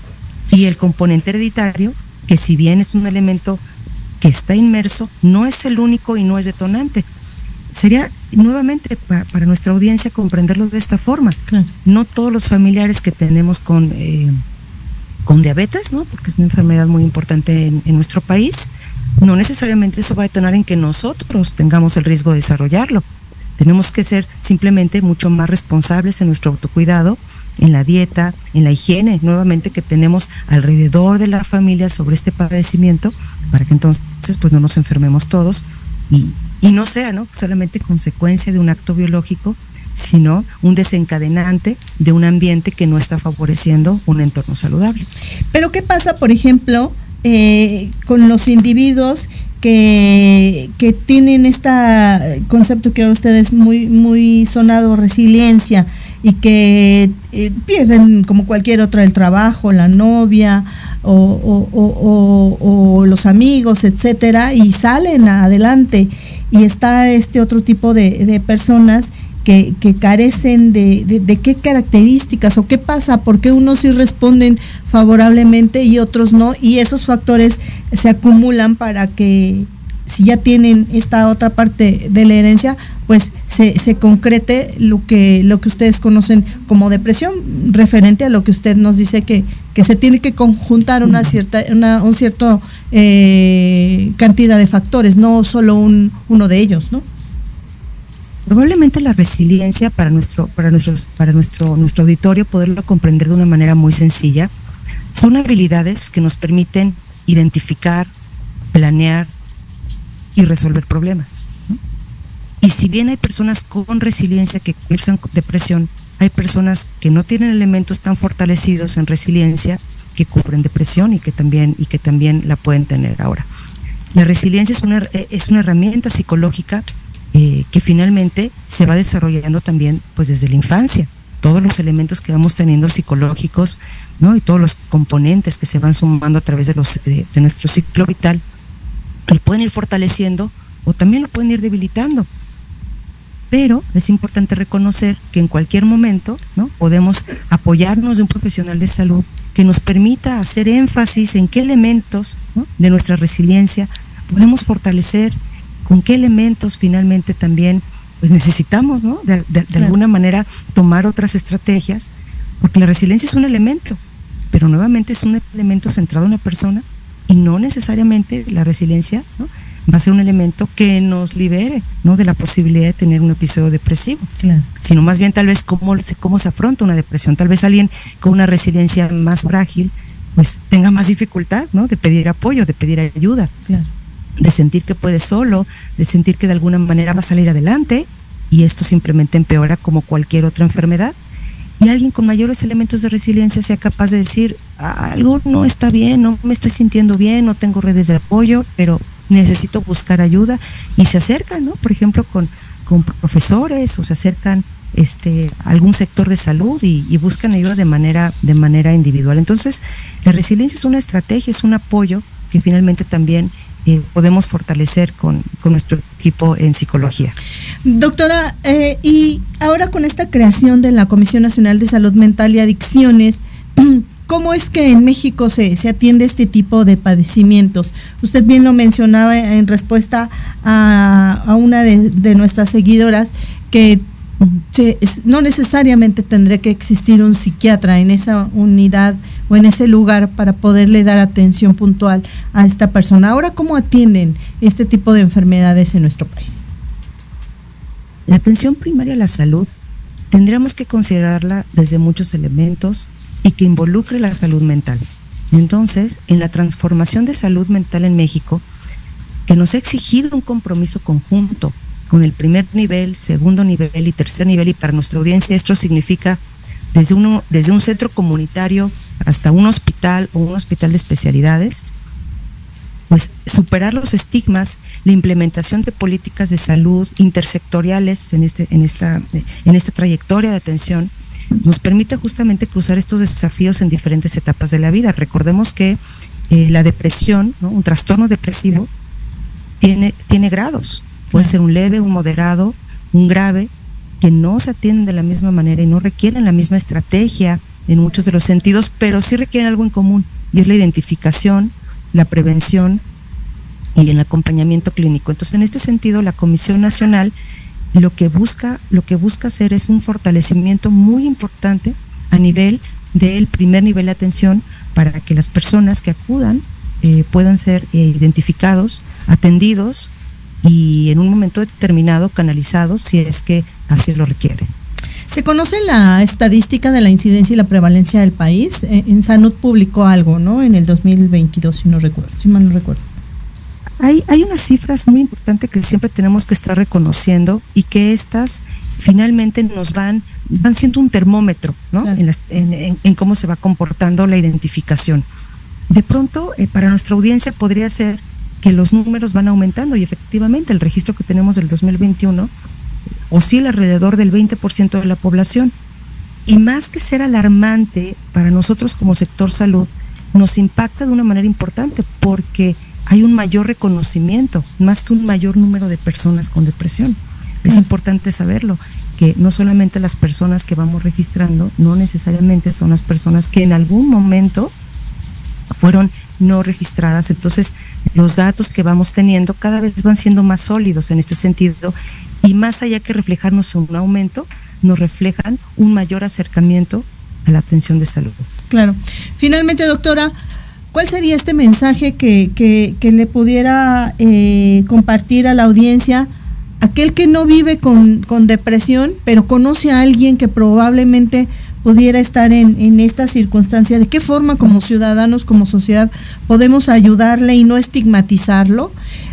Y 0.51 0.67
el 0.67 0.77
componente 0.77 1.31
hereditario, 1.31 1.95
que 2.27 2.37
si 2.37 2.57
bien 2.57 2.81
es 2.81 2.95
un 2.95 3.07
elemento 3.07 3.59
que 4.21 4.29
está 4.29 4.55
inmerso, 4.55 5.09
no 5.23 5.47
es 5.47 5.65
el 5.65 5.79
único 5.79 6.19
y 6.19 6.25
no 6.25 6.39
es 6.39 6.45
detonante. 6.45 7.03
Sería 7.73 8.11
nuevamente 8.33 8.99
para 9.09 9.47
nuestra 9.47 9.73
audiencia 9.73 10.11
comprenderlo 10.11 10.67
de 10.67 10.77
esta 10.77 10.99
forma. 10.99 11.31
No 11.87 12.05
todos 12.05 12.31
los 12.31 12.49
familiares 12.49 13.01
que 13.01 13.13
tenemos 13.13 13.61
con 13.61 13.91
eh, 13.95 14.31
con 15.25 15.43
diabetes, 15.43 15.93
¿no? 15.93 16.05
Porque 16.05 16.31
es 16.31 16.39
una 16.39 16.47
enfermedad 16.47 16.87
muy 16.87 17.03
importante 17.03 17.67
en, 17.69 17.83
nuestro 17.95 18.21
país, 18.21 18.69
no 19.21 19.37
necesariamente 19.37 20.01
eso 20.01 20.15
va 20.15 20.25
a 20.25 20.29
detonar 20.29 20.55
en 20.55 20.65
que 20.65 20.77
nosotros 20.77 21.55
tengamos 21.55 21.97
el 21.97 22.05
riesgo 22.05 22.31
de 22.31 22.37
desarrollarlo. 22.37 23.03
Tenemos 23.57 23.93
que 23.93 24.03
ser 24.03 24.27
simplemente 24.41 25.03
mucho 25.03 25.31
más 25.31 25.49
responsables 25.49 26.21
en 26.21 26.29
nuestro 26.29 26.51
autocuidado, 26.51 27.19
en 27.59 27.73
la 27.73 27.85
dieta, 27.85 28.35
en 28.55 28.65
la 28.65 28.73
higiene, 28.73 29.21
nuevamente 29.23 29.71
que 29.71 29.83
tenemos 29.83 30.31
alrededor 30.49 31.19
de 31.19 31.29
la 31.29 31.45
familia 31.45 31.89
sobre 31.89 32.15
este 32.15 32.33
padecimiento, 32.33 33.13
para 33.51 33.65
que 33.65 33.75
entonces 33.75 34.39
pues 34.41 34.53
no 34.53 34.61
nos 34.61 34.77
enfermemos 34.77 35.29
todos 35.29 35.63
y, 36.11 36.31
y 36.63 36.73
no 36.73 36.87
sea, 36.87 37.13
¿no? 37.13 37.29
Solamente 37.31 37.79
consecuencia 37.79 38.53
de 38.53 38.59
un 38.59 38.71
acto 38.71 38.95
biológico, 38.95 39.55
sino 39.95 40.45
un 40.63 40.75
desencadenante 40.75 41.77
de 41.99 42.13
un 42.13 42.25
ambiente 42.25 42.71
que 42.71 42.87
no 42.87 42.99
está 42.99 43.19
favoreciendo 43.19 44.01
un 44.07 44.21
entorno 44.21 44.57
saludable. 44.57 45.05
Pero 45.53 45.73
¿qué 45.73 45.83
pasa, 45.83 46.17
por 46.17 46.31
ejemplo, 46.31 46.93
eh, 47.25 47.91
con 48.07 48.29
los 48.29 48.49
individuos 48.49 49.29
que, 49.61 50.71
que 50.77 50.93
tienen 50.93 51.47
este 51.47 51.71
concepto 52.49 52.93
que 52.93 53.03
ahora 53.03 53.13
ustedes 53.13 53.53
muy, 53.53 53.87
muy 53.87 54.47
sonado, 54.47 54.97
resiliencia, 54.97 55.87
y 56.23 56.35
que 56.35 57.11
eh, 57.33 57.53
pierden 57.67 58.25
como 58.25 58.47
cualquier 58.47 58.81
otra 58.81 59.03
el 59.03 59.13
trabajo, 59.13 59.73
la 59.73 59.89
novia 59.89 60.65
o, 61.03 63.05
los 63.07 63.27
amigos, 63.27 63.85
etcétera, 63.85 64.55
y 64.55 64.73
salen 64.73 65.29
adelante. 65.29 66.09
Y 66.51 66.65
está 66.65 67.11
este 67.11 67.41
otro 67.41 67.63
tipo 67.63 67.95
de 67.95 68.41
personas 68.47 69.11
que, 69.45 69.75
carecen 69.99 70.73
de, 70.73 71.05
de, 71.05 71.37
qué 71.37 71.55
características 71.55 72.59
o 72.59 72.67
qué 72.67 72.79
pasa, 72.79 73.23
por 73.23 73.41
qué 73.41 73.53
unos 73.53 73.81
sí 73.81 73.91
responden 73.91 74.59
favorablemente 74.87 75.83
y 75.83 75.99
otros 75.99 76.33
no, 76.33 76.55
y 76.61 76.79
esos 76.79 77.07
factores 77.07 77.59
se 77.93 78.09
acumulan 78.09 78.77
para 78.77 79.07
que 79.07 79.65
si 80.07 80.25
ya 80.25 80.37
tienen 80.37 80.87
esta 80.93 81.29
otra 81.29 81.51
parte 81.51 82.09
de 82.11 82.25
la 82.25 82.35
herencia, 82.35 82.77
pues 83.07 83.31
se, 83.47 83.79
se 83.79 83.95
concrete 83.95 84.75
lo 84.79 85.05
que, 85.07 85.43
lo 85.43 85.61
que 85.61 85.69
ustedes 85.69 86.01
conocen 86.01 86.45
como 86.67 86.91
depresión, 86.91 87.33
referente 87.73 88.25
a 88.25 88.29
lo 88.29 88.45
que 88.45 88.51
usted 88.51 88.77
nos 88.77 88.97
dice 88.97 89.23
que, 89.23 89.45
que 89.75 89.85
se 89.85 89.97
tiene 89.97 90.21
que 90.21 90.33
conjuntar 90.33 91.03
una 91.03 91.25
cierta, 91.25 91.65
una 91.71 92.03
un 92.03 92.15
cierto 92.15 92.61
eh, 92.91 94.13
cantidad 94.17 94.59
de 94.59 94.67
factores, 94.67 95.17
no 95.17 95.45
solo 95.45 95.77
un, 95.77 96.13
uno 96.29 96.49
de 96.49 96.59
ellos, 96.59 96.93
¿no? 96.93 97.03
Probablemente 98.47 99.01
la 99.01 99.13
resiliencia 99.13 99.91
para 99.91 100.11
nuestro, 100.11 100.49
para 100.49 100.71
nuestros, 100.71 101.07
para 101.17 101.33
nuestro, 101.33 101.77
nuestro 101.77 102.03
auditorio 102.03 102.45
poderlo 102.45 102.83
comprender 102.83 103.29
de 103.29 103.35
una 103.35 103.47
manera 103.47 103.75
muy 103.75 103.93
sencilla, 103.93 104.51
son 105.13 105.37
habilidades 105.37 106.11
que 106.11 106.21
nos 106.21 106.37
permiten 106.37 106.95
identificar, 107.27 108.07
planear 108.73 109.27
y 110.35 110.45
resolver 110.45 110.87
problemas. 110.87 111.45
Y 112.61 112.71
si 112.71 112.89
bien 112.89 113.09
hay 113.09 113.17
personas 113.17 113.65
con 113.65 114.01
resiliencia 114.01 114.61
que 114.61 114.75
cursan 114.75 115.19
depresión, 115.33 115.89
hay 116.19 116.31
personas 116.31 116.87
que 117.01 117.11
no 117.11 117.25
tienen 117.25 117.51
elementos 117.51 118.01
tan 118.01 118.17
fortalecidos 118.17 118.97
en 118.97 119.07
resiliencia 119.07 119.81
que 120.15 120.27
cubren 120.27 120.63
depresión 120.63 121.13
y 121.13 121.19
que 121.19 121.33
también, 121.33 121.75
y 121.79 121.87
que 121.87 121.99
también 121.99 122.45
la 122.47 122.57
pueden 122.57 122.87
tener 122.87 123.21
ahora. 123.21 123.45
La 124.15 124.25
resiliencia 124.25 124.75
es 124.75 124.83
una, 124.83 125.03
es 125.31 125.49
una 125.49 125.61
herramienta 125.61 126.11
psicológica 126.11 126.85
eh, 127.35 127.65
que 127.71 127.81
finalmente 127.81 128.51
se 128.69 128.85
va 128.85 128.95
desarrollando 128.95 129.63
también 129.63 130.03
pues 130.15 130.29
desde 130.29 130.49
la 130.49 130.57
infancia. 130.57 131.09
Todos 131.41 131.63
los 131.63 131.79
elementos 131.79 132.21
que 132.21 132.31
vamos 132.31 132.55
teniendo 132.55 132.91
psicológicos, 132.91 133.79
¿no? 134.21 134.37
Y 134.37 134.41
todos 134.41 134.61
los 134.61 134.77
componentes 134.91 135.57
que 135.57 135.65
se 135.65 135.79
van 135.79 135.95
sumando 135.95 136.39
a 136.39 136.43
través 136.43 136.67
de, 136.67 136.75
los, 136.75 137.01
de, 137.05 137.27
nuestro 137.41 137.69
ciclo 137.69 138.05
vital, 138.05 138.41
lo 139.27 139.39
pueden 139.41 139.63
ir 139.63 139.71
fortaleciendo 139.71 140.51
o 140.85 140.93
también 140.93 141.23
lo 141.23 141.29
pueden 141.29 141.51
ir 141.51 141.63
debilitando. 141.63 142.27
Pero 143.49 143.83
es 143.95 144.11
importante 144.11 144.55
reconocer 144.55 145.17
que 145.33 145.41
en 145.41 145.49
cualquier 145.49 145.87
momento 145.87 146.37
¿no? 146.55 146.69
podemos 146.79 147.25
apoyarnos 147.49 148.19
de 148.19 148.25
un 148.25 148.29
profesional 148.29 148.79
de 148.79 148.87
salud 148.87 149.25
que 149.55 149.65
nos 149.65 149.81
permita 149.81 150.39
hacer 150.39 150.69
énfasis 150.69 151.35
en 151.35 151.49
qué 151.49 151.61
elementos 151.61 152.37
de 152.79 152.91
nuestra 152.91 153.17
resiliencia 153.17 153.89
podemos 154.31 154.65
fortalecer 154.65 155.33
con 155.85 156.03
qué 156.03 156.15
elementos 156.15 156.79
finalmente 156.79 157.35
también 157.35 157.83
pues 158.21 158.31
necesitamos, 158.31 159.03
¿no? 159.03 159.21
De, 159.25 159.45
alguna 159.75 160.07
manera 160.07 160.47
tomar 160.75 161.07
otras 161.07 161.35
estrategias, 161.35 162.13
porque 162.61 162.79
la 162.79 162.87
resiliencia 162.87 163.29
es 163.29 163.35
un 163.35 163.45
elemento, 163.45 163.97
pero 164.53 164.69
nuevamente 164.69 165.13
es 165.13 165.25
un 165.25 165.41
elemento 165.55 165.91
centrado 165.91 166.27
en 166.27 166.33
la 166.33 166.39
persona 166.39 166.83
y 167.27 167.35
no 167.35 167.59
necesariamente 167.59 168.45
la 168.49 168.63
resiliencia 168.63 169.25
va 169.93 169.97
a 169.97 170.01
ser 170.01 170.13
un 170.13 170.21
elemento 170.21 170.69
que 170.77 171.01
nos 171.01 171.35
libere 171.35 171.83
¿no? 172.05 172.17
de 172.17 172.25
la 172.25 172.35
posibilidad 172.35 172.87
de 172.87 172.93
tener 172.93 173.21
un 173.23 173.31
episodio 173.33 173.71
depresivo, 173.71 174.21
sino 174.81 175.03
más 175.03 175.19
bien 175.19 175.33
tal 175.33 175.47
vez 175.47 175.65
cómo, 175.65 175.97
cómo 176.21 176.39
se 176.39 176.49
afronta 176.49 176.85
una 176.85 176.95
depresión. 176.95 177.37
Tal 177.37 177.49
vez 177.49 177.65
alguien 177.65 177.91
con 178.21 178.33
una 178.33 178.47
resiliencia 178.47 179.09
más 179.09 179.43
frágil 179.43 179.91
pues 180.35 180.61
tenga 180.69 180.91
más 180.91 181.09
dificultad 181.09 181.67
¿no? 181.73 181.89
de 181.89 181.97
pedir 181.97 182.29
apoyo, 182.29 182.65
de 182.65 182.73
pedir 182.73 183.01
ayuda, 183.01 183.49
de 184.39 184.51
sentir 184.51 184.83
que 184.83 184.95
puede 184.95 185.19
solo, 185.19 185.67
de 185.97 186.05
sentir 186.05 186.37
que 186.37 186.47
de 186.47 186.55
alguna 186.55 186.79
manera 186.79 187.13
va 187.13 187.21
a 187.21 187.23
salir 187.23 187.49
adelante 187.49 188.07
y 188.51 188.65
esto 188.65 188.85
simplemente 188.85 189.37
empeora 189.37 189.77
como 189.77 190.01
cualquier 190.03 190.45
otra 190.45 190.65
enfermedad 190.65 191.15
y 191.81 191.89
alguien 191.89 192.13
con 192.13 192.27
mayores 192.27 192.63
elementos 192.63 193.03
de 193.03 193.09
resiliencia 193.09 193.61
sea 193.61 193.77
capaz 193.77 194.11
de 194.13 194.19
decir, 194.19 194.57
algo 194.79 195.41
no 195.45 195.65
está 195.65 195.91
bien, 195.91 196.23
no 196.23 196.39
me 196.45 196.53
estoy 196.53 196.71
sintiendo 196.71 197.17
bien, 197.17 197.45
no 197.45 197.55
tengo 197.55 197.81
redes 197.81 198.07
de 198.07 198.17
apoyo, 198.17 198.65
pero 198.77 199.01
necesito 199.29 199.81
buscar 199.81 200.21
ayuda 200.21 200.61
y 200.97 201.07
se 201.07 201.19
acercan, 201.19 201.65
¿no? 201.65 201.73
Por 201.73 201.91
ejemplo, 201.91 202.23
con, 202.23 202.49
con 202.85 203.03
profesores 203.03 203.99
o 203.99 204.05
se 204.05 204.13
acercan 204.13 204.65
este, 204.95 205.51
a 205.65 205.71
algún 205.71 205.93
sector 205.93 206.29
de 206.29 206.37
salud 206.37 206.81
y, 206.83 207.17
buscan 207.17 207.53
ayuda 207.53 207.75
de 207.75 207.85
manera, 207.85 208.33
de 208.43 208.55
manera 208.55 208.95
individual. 208.95 209.39
Entonces, 209.39 209.83
la 210.25 210.33
resiliencia 210.33 210.77
es 210.77 210.85
una 210.85 210.99
estrategia, 210.99 211.51
es 211.51 211.65
un 211.65 211.75
apoyo 211.75 212.23
que 212.51 212.61
finalmente 212.61 213.05
también 213.05 213.51
eh, 213.85 214.01
podemos 214.13 214.47
fortalecer 214.47 215.13
con, 215.13 215.43
nuestro 215.65 215.99
equipo 216.19 216.57
en 216.57 216.73
psicología. 216.75 217.33
Doctora, 217.85 218.55
eh, 218.65 218.99
y 219.03 219.41
ahora 219.61 219.89
con 219.89 220.05
esta 220.05 220.29
creación 220.29 220.83
de 220.83 220.93
la 220.93 221.07
Comisión 221.07 221.43
Nacional 221.43 221.79
de 221.79 221.87
Salud 221.87 222.13
Mental 222.13 222.55
y 222.55 222.61
Adicciones, 222.61 223.41
¿cómo 224.27 224.55
es 224.55 224.71
que 224.71 224.91
en 224.91 225.05
México 225.05 225.51
se, 225.51 225.77
se 225.77 225.89
atiende 225.89 226.25
este 226.25 226.47
tipo 226.47 226.85
de 226.85 226.97
padecimientos? 226.97 227.93
Usted 228.23 228.45
bien 228.45 228.65
lo 228.65 228.73
mencionaba 228.73 229.39
en 229.39 229.67
respuesta 229.67 230.31
a, 230.65 231.57
una 231.59 231.83
de, 231.83 232.11
de 232.11 232.35
nuestras 232.35 232.71
seguidoras 232.71 233.31
que 233.71 233.99
no 235.25 235.43
necesariamente 235.43 236.23
tendría 236.23 236.59
que 236.59 236.71
existir 236.71 237.23
un 237.23 237.35
psiquiatra 237.35 238.01
en 238.01 238.11
esa 238.11 238.49
unidad 238.53 239.17
o 239.49 239.57
en 239.57 239.67
ese 239.67 239.87
lugar 239.87 240.31
para 240.31 240.53
poderle 240.53 241.05
dar 241.05 241.19
atención 241.19 241.75
puntual 241.75 242.23
a 242.53 242.67
esta 242.67 242.91
persona. 242.91 243.31
Ahora, 243.31 243.53
¿cómo 243.53 243.77
atienden 243.77 244.37
este 244.61 244.85
tipo 244.85 245.13
de 245.13 245.21
enfermedades 245.21 245.95
en 245.95 246.03
nuestro 246.03 246.27
país? 246.27 246.63
La 248.27 248.37
atención 248.37 248.75
primaria 248.75 249.15
a 249.15 249.17
la 249.17 249.27
salud 249.27 249.69
tendríamos 250.31 250.75
que 250.75 250.87
considerarla 250.87 251.67
desde 251.75 251.99
muchos 251.99 252.33
elementos 252.35 253.09
y 253.43 253.51
que 253.51 253.65
involucre 253.65 254.19
la 254.19 254.35
salud 254.35 254.63
mental. 254.63 254.99
Entonces, 255.53 256.21
en 256.29 256.39
la 256.39 256.49
transformación 256.49 257.27
de 257.27 257.35
salud 257.35 257.67
mental 257.67 258.05
en 258.05 258.17
México, 258.17 258.61
que 259.47 259.57
nos 259.57 259.75
ha 259.75 259.79
exigido 259.79 260.31
un 260.35 260.41
compromiso 260.41 261.01
conjunto 261.01 261.73
con 262.13 262.23
el 262.23 262.33
primer 262.33 262.67
nivel, 262.75 263.17
segundo 263.17 263.65
nivel 263.65 264.07
y 264.07 264.13
tercer 264.13 264.47
nivel. 264.47 264.69
Y 264.69 264.75
para 264.75 264.93
nuestra 264.93 265.19
audiencia 265.19 265.57
esto 265.57 265.75
significa 265.75 266.39
desde, 266.93 267.15
uno, 267.15 267.43
desde 267.49 267.73
un 267.73 267.81
centro 267.81 268.11
comunitario 268.11 268.91
hasta 269.25 269.51
un 269.51 269.65
hospital 269.65 270.29
o 270.35 270.41
un 270.41 270.55
hospital 270.55 270.91
de 270.91 270.97
especialidades, 270.97 271.95
pues 273.09 273.31
superar 273.47 273.95
los 273.95 274.13
estigmas, 274.13 274.77
la 275.05 275.13
implementación 275.13 275.81
de 275.81 275.91
políticas 275.91 276.51
de 276.51 276.59
salud 276.59 277.09
intersectoriales 277.17 278.35
en, 278.35 278.43
este, 278.43 278.67
en, 278.69 278.83
esta, 278.83 279.23
en 279.65 279.75
esta 279.75 279.93
trayectoria 279.93 280.51
de 280.51 280.57
atención, 280.57 281.11
nos 281.65 281.79
permite 281.79 282.17
justamente 282.17 282.67
cruzar 282.67 282.99
estos 282.99 283.21
desafíos 283.21 283.81
en 283.81 283.89
diferentes 283.89 284.37
etapas 284.37 284.71
de 284.71 284.81
la 284.81 284.91
vida. 284.91 285.13
Recordemos 285.13 285.73
que 285.73 285.97
eh, 286.51 286.69
la 286.69 286.83
depresión, 286.83 287.55
un 287.63 287.83
trastorno 287.83 288.29
depresivo, 288.29 288.87
tiene, 289.79 290.13
tiene 290.29 290.51
grados. 290.51 291.03
Puede 291.33 291.45
ser 291.45 291.61
un 291.61 291.75
leve, 291.75 292.01
un 292.01 292.13
moderado, 292.13 292.75
un 293.13 293.27
grave, 293.27 293.69
que 294.21 294.31
no 294.31 294.61
se 294.61 294.71
atienden 294.71 295.07
de 295.07 295.15
la 295.15 295.25
misma 295.25 295.51
manera 295.51 295.83
y 295.83 295.87
no 295.87 295.99
requieren 295.99 296.45
la 296.45 296.53
misma 296.53 296.77
estrategia 296.77 297.59
en 297.89 297.99
muchos 297.99 298.25
de 298.25 298.31
los 298.31 298.45
sentidos, 298.45 298.93
pero 298.97 299.21
sí 299.21 299.37
requieren 299.37 299.69
algo 299.69 299.83
en 299.83 299.91
común, 299.91 300.25
y 300.53 300.61
es 300.61 300.69
la 300.69 300.75
identificación, 300.75 301.73
la 302.13 302.25
prevención 302.25 303.01
y 303.97 304.09
el 304.09 304.21
acompañamiento 304.21 304.93
clínico. 304.93 305.33
Entonces, 305.33 305.55
en 305.55 305.63
este 305.63 305.81
sentido, 305.81 306.23
la 306.23 306.33
Comisión 306.33 306.81
Nacional 306.81 307.33
lo 307.95 308.15
que 308.15 308.29
busca, 308.29 308.81
lo 308.91 309.03
que 309.03 309.17
busca 309.17 309.49
hacer 309.49 309.73
es 309.73 309.89
un 309.89 310.01
fortalecimiento 310.01 310.91
muy 310.91 311.27
importante 311.27 311.95
a 312.31 312.39
nivel 312.39 312.81
del 313.13 313.47
primer 313.47 313.83
nivel 313.83 314.07
de 314.07 314.13
atención 314.13 314.63
para 314.95 315.13
que 315.21 315.35
las 315.35 315.49
personas 315.49 316.01
que 316.01 316.13
acudan 316.13 316.63
eh, 317.03 317.25
puedan 317.31 317.59
ser 317.59 317.85
eh, 317.93 317.99
identificados, 317.99 319.03
atendidos 319.27 320.11
y 320.63 321.11
en 321.11 321.19
un 321.19 321.29
momento 321.29 321.61
determinado 321.61 322.29
canalizados 322.29 323.03
si 323.03 323.19
es 323.19 323.43
que 323.43 323.65
así 323.89 324.15
lo 324.15 324.25
requieren. 324.27 324.67
¿Se 325.29 325.43
conoce 325.43 325.81
la 325.81 326.23
estadística 326.23 326.93
de 326.93 327.01
la 327.01 327.09
incidencia 327.09 327.55
y 327.55 327.57
la 327.57 327.65
prevalencia 327.65 328.21
del 328.21 328.33
país? 328.33 328.83
Eh, 328.85 329.05
en 329.07 329.23
Salud 329.23 329.55
publicó 329.55 330.05
algo, 330.05 330.39
¿no? 330.39 330.63
En 330.63 330.75
el 330.75 330.85
2022, 330.85 331.75
si 331.79 331.89
no 331.89 331.99
recuerdo, 331.99 332.31
si 332.39 332.49
mal 332.49 332.69
no 332.69 332.75
recuerdo. 332.75 333.01
Hay, 333.99 334.25
hay 334.29 334.43
unas 334.43 334.61
cifras 334.61 335.07
muy 335.07 335.21
importantes 335.21 335.71
que 335.71 335.83
siempre 335.83 336.11
tenemos 336.11 336.45
que 336.45 336.53
estar 336.53 336.77
reconociendo 336.77 337.63
y 337.73 337.85
que 337.85 338.13
estas 338.13 338.61
finalmente 338.99 339.65
nos 339.65 339.93
van, 339.93 340.23
van 340.49 340.75
siendo 340.75 341.01
un 341.01 341.09
termómetro, 341.09 341.75
¿no? 341.93 342.05
En, 342.09 343.15
cómo 343.15 343.35
se 343.35 343.47
va 343.47 343.57
comportando 343.57 344.27
la 344.27 344.37
identificación. 344.37 345.25
De 345.89 346.03
pronto, 346.03 346.53
eh, 346.59 346.67
para 346.67 346.91
nuestra 346.91 347.15
audiencia 347.15 347.53
podría 347.53 347.89
ser 347.91 348.19
que 348.63 348.73
los 348.73 348.95
números 348.95 349.35
van 349.35 349.49
aumentando 349.49 349.97
y 349.97 350.03
efectivamente 350.03 350.73
el 350.73 350.81
registro 350.81 351.15
que 351.15 351.25
tenemos 351.25 351.57
del 351.57 351.69
2021 351.69 352.49
oscila 353.29 353.71
alrededor 353.71 354.17
del 354.17 354.33
20% 354.33 355.01
de 355.01 355.05
la 355.05 355.17
población. 355.17 355.73
Y 356.47 356.59
más 356.59 356.89
que 356.89 357.01
ser 357.01 357.23
alarmante 357.23 358.17
para 358.33 358.51
nosotros 358.51 358.95
como 358.95 359.15
sector 359.15 359.51
salud, 359.51 359.87
nos 360.33 360.59
impacta 360.59 361.07
de 361.07 361.13
una 361.13 361.25
manera 361.25 361.47
importante 361.47 362.05
porque 362.21 362.75
hay 363.07 363.23
un 363.23 363.35
mayor 363.35 363.67
reconocimiento, 363.67 364.65
más 364.79 365.05
que 365.05 365.13
un 365.13 365.27
mayor 365.27 365.57
número 365.57 365.89
de 365.89 365.99
personas 365.99 366.49
con 366.51 366.65
depresión. 366.65 367.17
Es 367.65 367.77
importante 367.77 368.33
saberlo, 368.33 368.79
que 369.19 369.35
no 369.37 369.51
solamente 369.51 370.01
las 370.01 370.17
personas 370.17 370.65
que 370.65 370.75
vamos 370.75 371.05
registrando, 371.05 371.71
no 371.79 371.95
necesariamente 371.95 372.73
son 372.73 372.91
las 372.91 373.03
personas 373.03 373.49
que 373.49 373.63
en 373.63 373.73
algún 373.73 374.09
momento 374.09 374.71
fueron 375.77 376.11
no 376.43 376.63
registradas. 376.63 377.31
Entonces, 377.31 377.73
los 378.15 378.37
datos 378.37 378.73
que 378.73 378.83
vamos 378.83 379.13
teniendo 379.13 379.55
cada 379.55 379.81
vez 379.81 380.03
van 380.03 380.17
siendo 380.17 380.43
más 380.43 380.61
sólidos 380.61 381.11
en 381.11 381.19
este 381.19 381.35
sentido 381.35 381.95
y 382.43 382.55
más 382.55 382.83
allá 382.83 383.01
que 383.01 383.13
reflejarnos 383.13 383.75
un 383.75 383.95
aumento, 383.95 384.47
nos 384.83 384.99
reflejan 384.99 385.59
un 385.77 385.95
mayor 385.95 386.25
acercamiento 386.25 387.05
a 387.47 387.51
la 387.53 387.61
atención 387.61 387.99
de 387.99 388.07
salud. 388.07 388.33
Claro. 388.69 388.95
Finalmente, 389.37 389.85
doctora, 389.87 390.31
¿cuál 390.91 391.09
sería 391.09 391.37
este 391.37 391.55
mensaje 391.55 392.15
que, 392.15 392.51
que, 392.55 393.13
le 393.13 393.27
pudiera 393.27 394.15
eh, 394.19 394.85
compartir 394.89 395.47
a 395.47 395.55
la 395.55 395.65
audiencia? 395.65 396.29
Aquel 396.81 397.15
que 397.15 397.29
no 397.29 397.45
vive 397.45 397.79
con, 397.79 398.23
con 398.23 398.49
depresión, 398.49 399.13
pero 399.25 399.47
conoce 399.47 399.93
a 399.93 400.01
alguien 400.01 400.37
que 400.37 400.49
probablemente 400.49 401.47
pudiera 401.83 402.21
estar 402.21 402.53
en, 402.53 402.77
en 402.79 403.01
esta 403.01 403.27
circunstancia, 403.27 403.99
de 403.99 404.07
qué 404.07 404.21
forma 404.21 404.57
como 404.57 404.81
ciudadanos, 404.81 405.45
como 405.45 405.67
sociedad, 405.67 406.11
podemos 406.47 406.89
ayudarle 406.89 407.55
y 407.55 407.65
no 407.65 407.77
estigmatizarlo, 407.77 408.93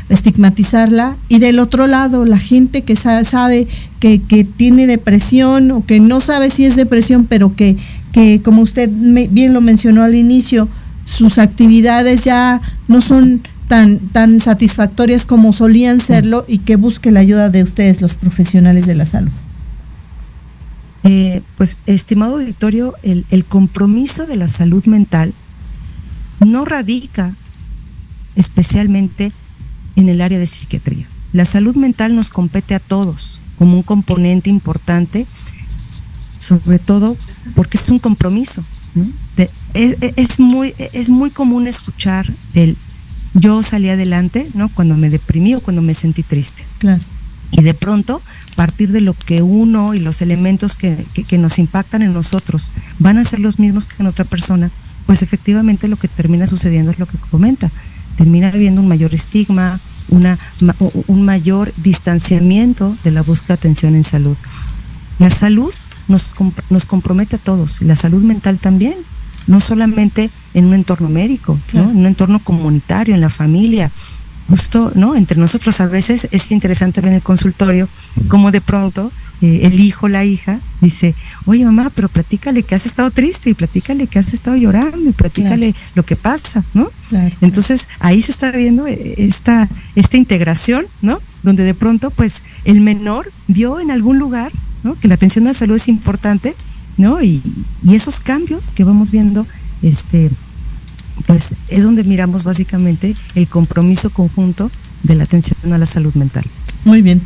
estigmatizarla. 0.10 1.16
Y 1.28 1.40
del 1.40 1.60
otro 1.60 1.88
lado, 1.88 2.26
la 2.26 2.40
gente 2.40 2.82
que 2.82 2.96
sabe 2.96 3.68
que, 4.00 4.22
que 4.22 4.44
tiene 4.44 4.88
depresión 4.88 5.72
o 5.72 5.86
que 5.86 6.00
no 6.00 6.20
sabe 6.20 6.50
si 6.50 6.66
es 6.66 6.76
depresión, 6.76 7.26
pero 7.26 7.56
que, 7.56 7.78
que 8.12 8.42
como 8.42 8.62
usted 8.62 8.90
bien 8.92 9.54
lo 9.54 9.62
mencionó 9.62 10.04
al 10.04 10.16
inicio, 10.16 10.68
sus 11.06 11.38
actividades 11.38 12.24
ya 12.24 12.62
no 12.88 13.02
son 13.02 13.42
tan, 13.68 14.00
tan 14.00 14.40
satisfactorias 14.40 15.26
como 15.26 15.54
solían 15.54 16.00
serlo 16.00 16.46
y 16.48 16.60
que 16.60 16.76
busque 16.76 17.12
la 17.12 17.20
ayuda 17.20 17.50
de 17.50 17.64
ustedes, 17.64 18.02
los 18.02 18.16
profesionales 18.16 18.88
de 18.88 18.96
la 18.96 19.06
salud. 19.06 19.32
Eh, 21.04 21.42
pues, 21.58 21.78
estimado 21.86 22.36
auditorio, 22.36 22.96
el, 23.04 23.46
compromiso 23.46 24.26
de 24.26 24.36
la 24.36 24.48
salud 24.48 24.84
mental 24.86 25.34
no 26.40 26.66
radica 26.66 27.36
especialmente 28.36 29.32
en 29.96 30.10
el 30.10 30.22
área 30.22 30.40
de 30.40 30.46
psiquiatría. 30.46 31.08
La 31.32 31.46
salud 31.46 31.76
mental 31.76 32.16
nos 32.16 32.30
compete 32.30 32.76
a 32.76 32.80
todos 32.80 33.40
como 33.58 33.76
un 33.76 33.84
componente 33.84 34.50
importante, 34.50 35.26
sobre 36.40 36.80
todo 36.80 37.16
porque 37.56 37.78
es 37.78 37.90
un 37.90 38.00
compromiso. 38.00 38.64
es, 39.74 40.40
muy, 40.40 40.74
es 40.78 41.10
muy 41.10 41.30
común 41.30 41.68
escuchar 41.68 42.32
el 42.54 42.78
yo 43.34 43.62
salí 43.64 43.90
adelante, 43.90 44.50
¿no? 44.54 44.70
Cuando 44.70 44.96
me 44.96 45.10
deprimí 45.10 45.56
o 45.56 45.62
cuando 45.62 45.82
me 45.82 45.94
sentí 45.94 46.24
triste. 46.24 46.66
Claro. 46.80 47.02
Y 47.52 47.62
de 47.62 47.74
pronto 47.74 48.22
partir 48.56 48.92
de 48.92 49.02
lo 49.02 49.14
que 49.14 49.42
uno 49.42 49.94
y 49.94 50.00
los 50.00 50.22
elementos 50.22 50.76
que, 50.76 50.98
nos 51.38 51.60
impactan 51.60 52.02
en 52.02 52.14
nosotros 52.14 52.72
van 53.00 53.18
a 53.18 53.24
ser 53.24 53.40
los 53.40 53.60
mismos 53.60 53.86
que 53.86 53.96
en 54.00 54.08
otra 54.08 54.26
persona, 54.26 54.70
pues 55.06 55.22
efectivamente 55.22 55.88
lo 55.88 55.98
que 55.98 56.08
termina 56.08 56.46
sucediendo 56.48 56.92
es 56.92 57.00
lo 57.00 57.06
que 57.06 57.18
comenta. 57.18 57.72
Termina 58.18 58.50
habiendo 58.50 58.82
un 58.82 58.88
mayor 58.88 59.14
estigma, 59.14 59.80
una, 60.10 60.38
un 61.08 61.24
mayor 61.24 61.74
distanciamiento 61.78 62.96
de 63.04 63.12
la 63.12 63.22
búsqueda 63.22 63.56
de 63.56 63.60
atención 63.60 63.96
en 63.96 64.04
salud. 64.04 64.38
La 65.18 65.30
salud 65.30 65.74
nos, 66.08 66.36
nos 66.70 66.86
compromete 66.86 67.38
a 67.38 67.40
todos, 67.40 67.82
la 67.82 67.96
salud 67.96 68.24
mental 68.24 68.60
también, 68.60 68.96
no 69.48 69.60
solamente 69.60 70.30
en 70.54 70.66
un 70.66 70.74
entorno 70.76 71.10
médico, 71.10 71.58
en 71.74 71.82
un 71.82 72.06
entorno 72.06 72.40
comunitario, 72.40 73.16
en 73.16 73.22
la 73.22 73.30
familia. 73.30 73.92
Justo, 74.50 74.92
¿no? 74.96 75.16
Entre 75.16 75.38
nosotros 75.38 75.80
a 75.80 75.88
veces 75.88 76.28
es 76.32 76.52
interesante 76.52 77.02
ver 77.02 77.10
en 77.10 77.16
el 77.18 77.22
consultorio 77.22 77.88
cómo 78.28 78.52
de 78.52 78.62
pronto 78.62 79.12
eh, 79.42 79.62
el 79.64 79.80
hijo, 79.80 80.10
la 80.10 80.26
hija, 80.26 80.60
dice, 80.82 81.16
oye 81.46 81.64
mamá, 81.64 81.92
pero 81.96 82.10
platícale 82.10 82.64
que 82.64 82.76
has 82.76 82.86
estado 82.86 83.10
triste 83.10 83.50
y 83.50 83.54
platícale 83.54 84.08
que 84.08 84.20
has 84.20 84.34
estado 84.34 84.58
llorando 84.58 85.10
y 85.10 85.14
platícale 85.14 85.74
lo 85.96 86.04
que 86.04 86.18
pasa, 86.18 86.64
¿no? 86.74 86.92
Entonces 87.40 87.88
ahí 88.00 88.22
se 88.22 88.34
está 88.34 88.52
viendo 88.52 88.86
eh, 88.86 89.16
esta, 89.18 89.70
esta 89.96 90.18
integración, 90.18 90.88
¿no? 91.02 91.22
Donde 91.42 91.64
de 91.64 91.74
pronto, 91.74 92.12
pues, 92.12 92.44
el 92.66 92.82
menor 92.82 93.32
vio 93.48 93.80
en 93.80 93.92
algún 93.92 94.20
lugar, 94.20 94.52
¿no? 94.84 95.00
Que 95.00 95.08
la 95.08 95.16
atención 95.16 95.46
a 95.46 95.52
la 95.52 95.54
salud 95.54 95.76
es 95.76 95.88
importante, 95.88 96.54
¿no? 96.98 97.22
Y, 97.22 97.42
y 97.84 97.96
esos 97.96 98.20
cambios 98.20 98.74
que 98.74 98.84
vamos 98.84 99.12
viendo, 99.12 99.48
este, 99.82 100.32
pues 101.26 101.54
es 101.68 101.84
donde 101.84 102.04
miramos 102.04 102.44
básicamente 102.44 103.16
el 103.36 103.48
compromiso 103.48 104.10
conjunto 104.10 104.72
de 105.04 105.16
la 105.16 105.24
atención 105.24 105.58
a 105.72 105.78
la 105.78 105.86
salud 105.86 106.14
mental. 106.16 106.44
Muy 106.86 107.02
bien. 107.02 107.22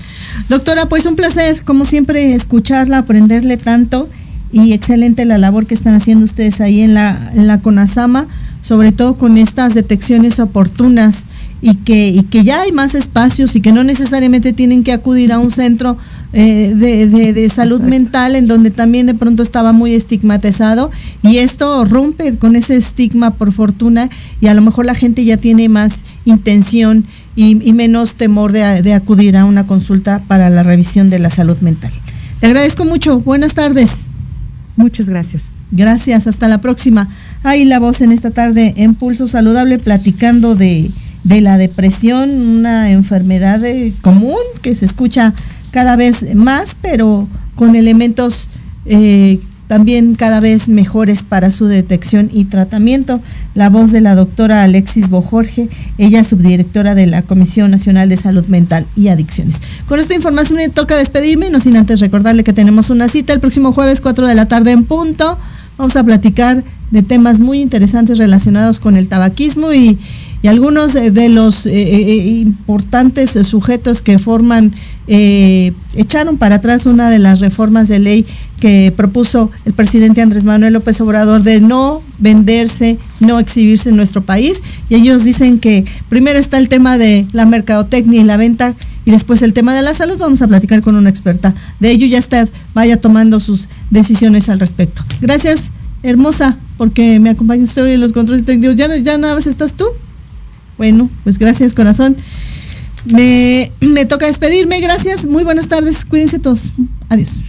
Doctora, 0.50 0.88
pues 0.88 1.06
un 1.06 1.16
placer, 1.16 1.64
como 1.64 1.86
siempre, 1.86 2.34
escucharla, 2.34 3.00
aprenderle 3.00 3.58
tanto 3.58 4.10
y 4.52 4.74
excelente 4.74 5.26
la 5.26 5.38
labor 5.38 5.66
que 5.66 5.74
están 5.74 5.96
haciendo 5.96 6.26
ustedes 6.26 6.62
ahí 6.62 6.82
en 6.82 6.94
la, 6.94 7.32
en 7.36 7.48
la 7.48 7.60
CONASAMA, 7.60 8.28
sobre 8.64 8.94
todo 8.94 9.16
con 9.16 9.38
estas 9.38 9.76
detecciones 9.76 10.40
oportunas 10.40 11.28
y 11.62 11.76
que, 11.76 12.08
y 12.08 12.24
que 12.24 12.44
ya 12.44 12.62
hay 12.62 12.72
más 12.72 12.96
espacios 12.96 13.56
y 13.56 13.62
que 13.62 13.74
no 13.74 13.84
necesariamente 13.84 14.54
tienen 14.54 14.84
que 14.84 14.94
acudir 14.94 15.34
a 15.34 15.40
un 15.40 15.52
centro 15.52 15.98
eh, 16.32 16.74
de, 16.76 17.34
de, 17.34 17.50
salud 17.50 17.82
mental 17.82 18.36
en 18.36 18.48
donde 18.48 18.72
también 18.72 19.06
de 19.06 19.14
pronto 19.14 19.44
estaba 19.44 19.74
muy 19.74 19.94
estigmatizado 19.94 20.92
y 21.22 21.38
esto 21.38 21.86
rompe 21.86 22.38
con 22.38 22.56
ese 22.56 22.78
estigma 22.78 23.32
por 23.32 23.52
fortuna 23.52 24.10
y 24.42 24.48
a 24.48 24.54
lo 24.54 24.62
mejor 24.62 24.86
la 24.86 24.96
gente 24.96 25.24
ya 25.26 25.38
tiene 25.38 25.70
más 25.70 26.04
intención 26.26 27.06
y, 27.36 27.74
menos 27.74 28.16
temor 28.16 28.52
de, 28.52 28.94
acudir 28.94 29.38
a 29.38 29.46
una 29.46 29.68
consulta 29.68 30.24
para 30.28 30.50
la 30.50 30.64
revisión 30.64 31.10
de 31.10 31.20
la 31.20 31.30
salud 31.30 31.58
mental. 31.60 31.92
Le 32.42 32.48
agradezco 32.48 32.86
mucho. 32.86 33.20
Buenas 33.20 33.54
tardes. 33.54 34.13
Muchas 34.76 35.10
gracias. 35.10 35.54
Gracias. 35.72 36.28
Hasta 36.28 36.48
la 36.48 36.60
próxima. 36.60 37.10
Ahí 37.44 37.66
la 37.66 37.80
voz 37.80 38.02
en 38.02 38.12
esta 38.12 38.32
tarde 38.32 38.74
en 38.78 38.96
Pulso 38.96 39.28
Saludable 39.28 39.78
platicando 39.78 40.56
de, 40.56 40.90
la 41.24 41.58
depresión, 41.58 42.30
una 42.30 42.92
enfermedad 42.92 43.62
común 44.02 44.42
que 44.62 44.76
se 44.76 44.86
escucha 44.86 45.34
cada 45.72 45.96
vez 45.96 46.36
más, 46.36 46.76
pero 46.82 47.28
con 47.56 47.76
elementos 47.76 48.50
eh, 48.86 49.40
también 49.68 50.16
cada 50.16 50.40
vez 50.40 50.70
mejores 50.70 51.24
para 51.24 51.52
su 51.52 51.66
detección 51.66 52.30
y 52.32 52.46
tratamiento. 52.46 53.22
La 53.56 53.70
voz 53.70 53.92
de 53.92 54.02
la 54.02 54.16
doctora 54.16 54.64
Alexis 54.64 55.10
Bojorge, 55.10 55.70
ella 55.98 56.24
subdirectora 56.24 56.96
de 56.96 57.08
la 57.08 57.22
Comisión 57.22 57.72
Nacional 57.72 58.10
de 58.10 58.18
Salud 58.18 58.46
Mental 58.48 58.86
y 58.96 59.08
Adicciones. 59.08 59.58
Con 59.88 60.00
esta 60.00 60.16
información 60.16 60.58
me 60.58 60.70
toca 60.70 60.98
despedirme, 60.98 61.50
no 61.50 61.60
sin 61.60 61.78
antes 61.78 62.00
recordarle 62.00 62.44
que 62.44 62.54
tenemos 62.54 62.90
una 62.90 63.08
cita 63.08 63.34
el 63.34 63.40
próximo 63.40 63.72
jueves 63.72 64.02
4 64.02 64.28
de 64.28 64.36
la 64.36 64.48
tarde 64.48 64.72
en 64.72 64.86
punto. 64.86 65.38
Vamos 65.78 65.96
a 65.96 66.04
platicar 66.04 66.64
de 66.92 67.02
temas 67.02 67.40
muy 67.40 67.62
interesantes 67.62 68.20
relacionados 68.20 68.80
con 68.80 68.98
el 68.98 69.10
tabaquismo 69.10 69.74
y, 69.74 69.98
algunos 70.46 70.92
de 70.92 71.30
los 71.30 71.66
eh, 71.66 71.72
eh, 71.72 72.18
importantes 72.42 73.32
sujetos 73.48 74.02
que 74.02 74.20
forman 74.20 74.74
eh, 75.08 75.74
echaron 75.96 76.38
para 76.38 76.56
atrás 76.56 76.86
una 76.86 77.10
de 77.10 77.20
las 77.20 77.40
reformas 77.40 77.88
de 77.88 78.00
ley 78.00 78.26
que 78.60 78.94
propuso 78.96 79.52
el 79.66 79.74
presidente 79.74 80.22
Andrés 80.22 80.46
Manuel 80.46 80.74
López 80.74 81.02
Obrador 81.02 81.44
de 81.44 81.60
no 81.60 82.02
venderse, 82.20 82.98
no 83.20 83.40
exhibirse 83.40 83.90
en 83.90 83.98
nuestro 83.98 84.22
país. 84.22 84.64
Y 84.90 84.96
ellos 84.96 85.24
dicen 85.24 85.60
que 85.60 85.86
primero 86.10 86.40
está 86.40 86.58
el 86.58 86.70
tema 86.70 86.98
de 86.98 87.26
la 87.34 87.46
mercadotecnia 87.46 88.22
y 88.22 88.24
la 88.24 88.38
venta 88.38 88.76
y 89.06 89.12
después 89.12 89.42
el 89.42 89.54
tema 89.54 89.76
de 89.76 89.82
la 89.82 89.94
salud. 89.94 90.18
Vamos 90.18 90.42
a 90.42 90.48
platicar 90.48 90.82
con 90.82 90.96
una 90.96 91.10
experta 91.10 91.54
de 91.80 91.92
ello. 91.92 92.08
Ya 92.08 92.20
usted 92.20 92.50
vaya 92.74 93.00
tomando 93.00 93.40
sus 93.40 93.68
decisiones 93.90 94.48
al 94.48 94.60
respecto. 94.60 95.04
Gracias, 95.20 95.72
hermosa, 96.02 96.58
porque 96.78 97.20
me 97.20 97.30
acompañaste 97.30 97.82
hoy 97.82 97.92
en 97.94 98.02
los 98.02 98.14
controles 98.14 98.46
técnicos. 98.46 98.78
¿Ya, 98.78 98.96
ya 98.96 99.18
nada 99.18 99.36
más 99.36 99.48
estás 99.48 99.74
tú? 99.74 99.86
Bueno, 100.78 101.10
pues 101.24 101.38
gracias, 101.38 101.74
corazón. 101.74 102.16
Me, 103.06 103.72
toca 104.08 104.28
despedirme, 104.28 104.80
gracias, 104.80 105.26
muy 105.26 105.44
buenas 105.44 105.68
tardes, 105.68 106.06
cuídense 106.06 106.40
todos, 106.40 106.74
adiós. 107.10 107.44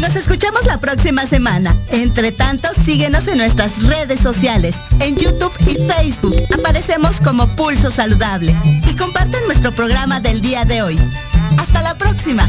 Nos 0.00 0.16
escuchamos 0.16 0.66
la 0.66 0.78
próxima 0.80 1.26
semana. 1.26 1.74
Entre 1.92 2.32
tanto, 2.32 2.68
síguenos 2.84 3.28
en 3.28 3.38
nuestras 3.38 3.82
redes 3.84 4.18
sociales, 4.20 4.74
en 5.00 5.16
YouTube 5.16 5.52
y 5.60 5.76
Facebook. 5.92 6.34
Aparecemos 6.58 7.20
como 7.20 7.46
Pulso 7.54 7.90
Saludable. 7.90 8.54
Y 8.90 8.96
comparten 8.96 9.40
nuestro 9.46 9.70
programa 9.72 10.20
del 10.20 10.40
día 10.40 10.64
de 10.64 10.82
hoy. 10.82 10.98
Hasta 11.58 11.82
la 11.82 11.96
próxima. 11.96 12.48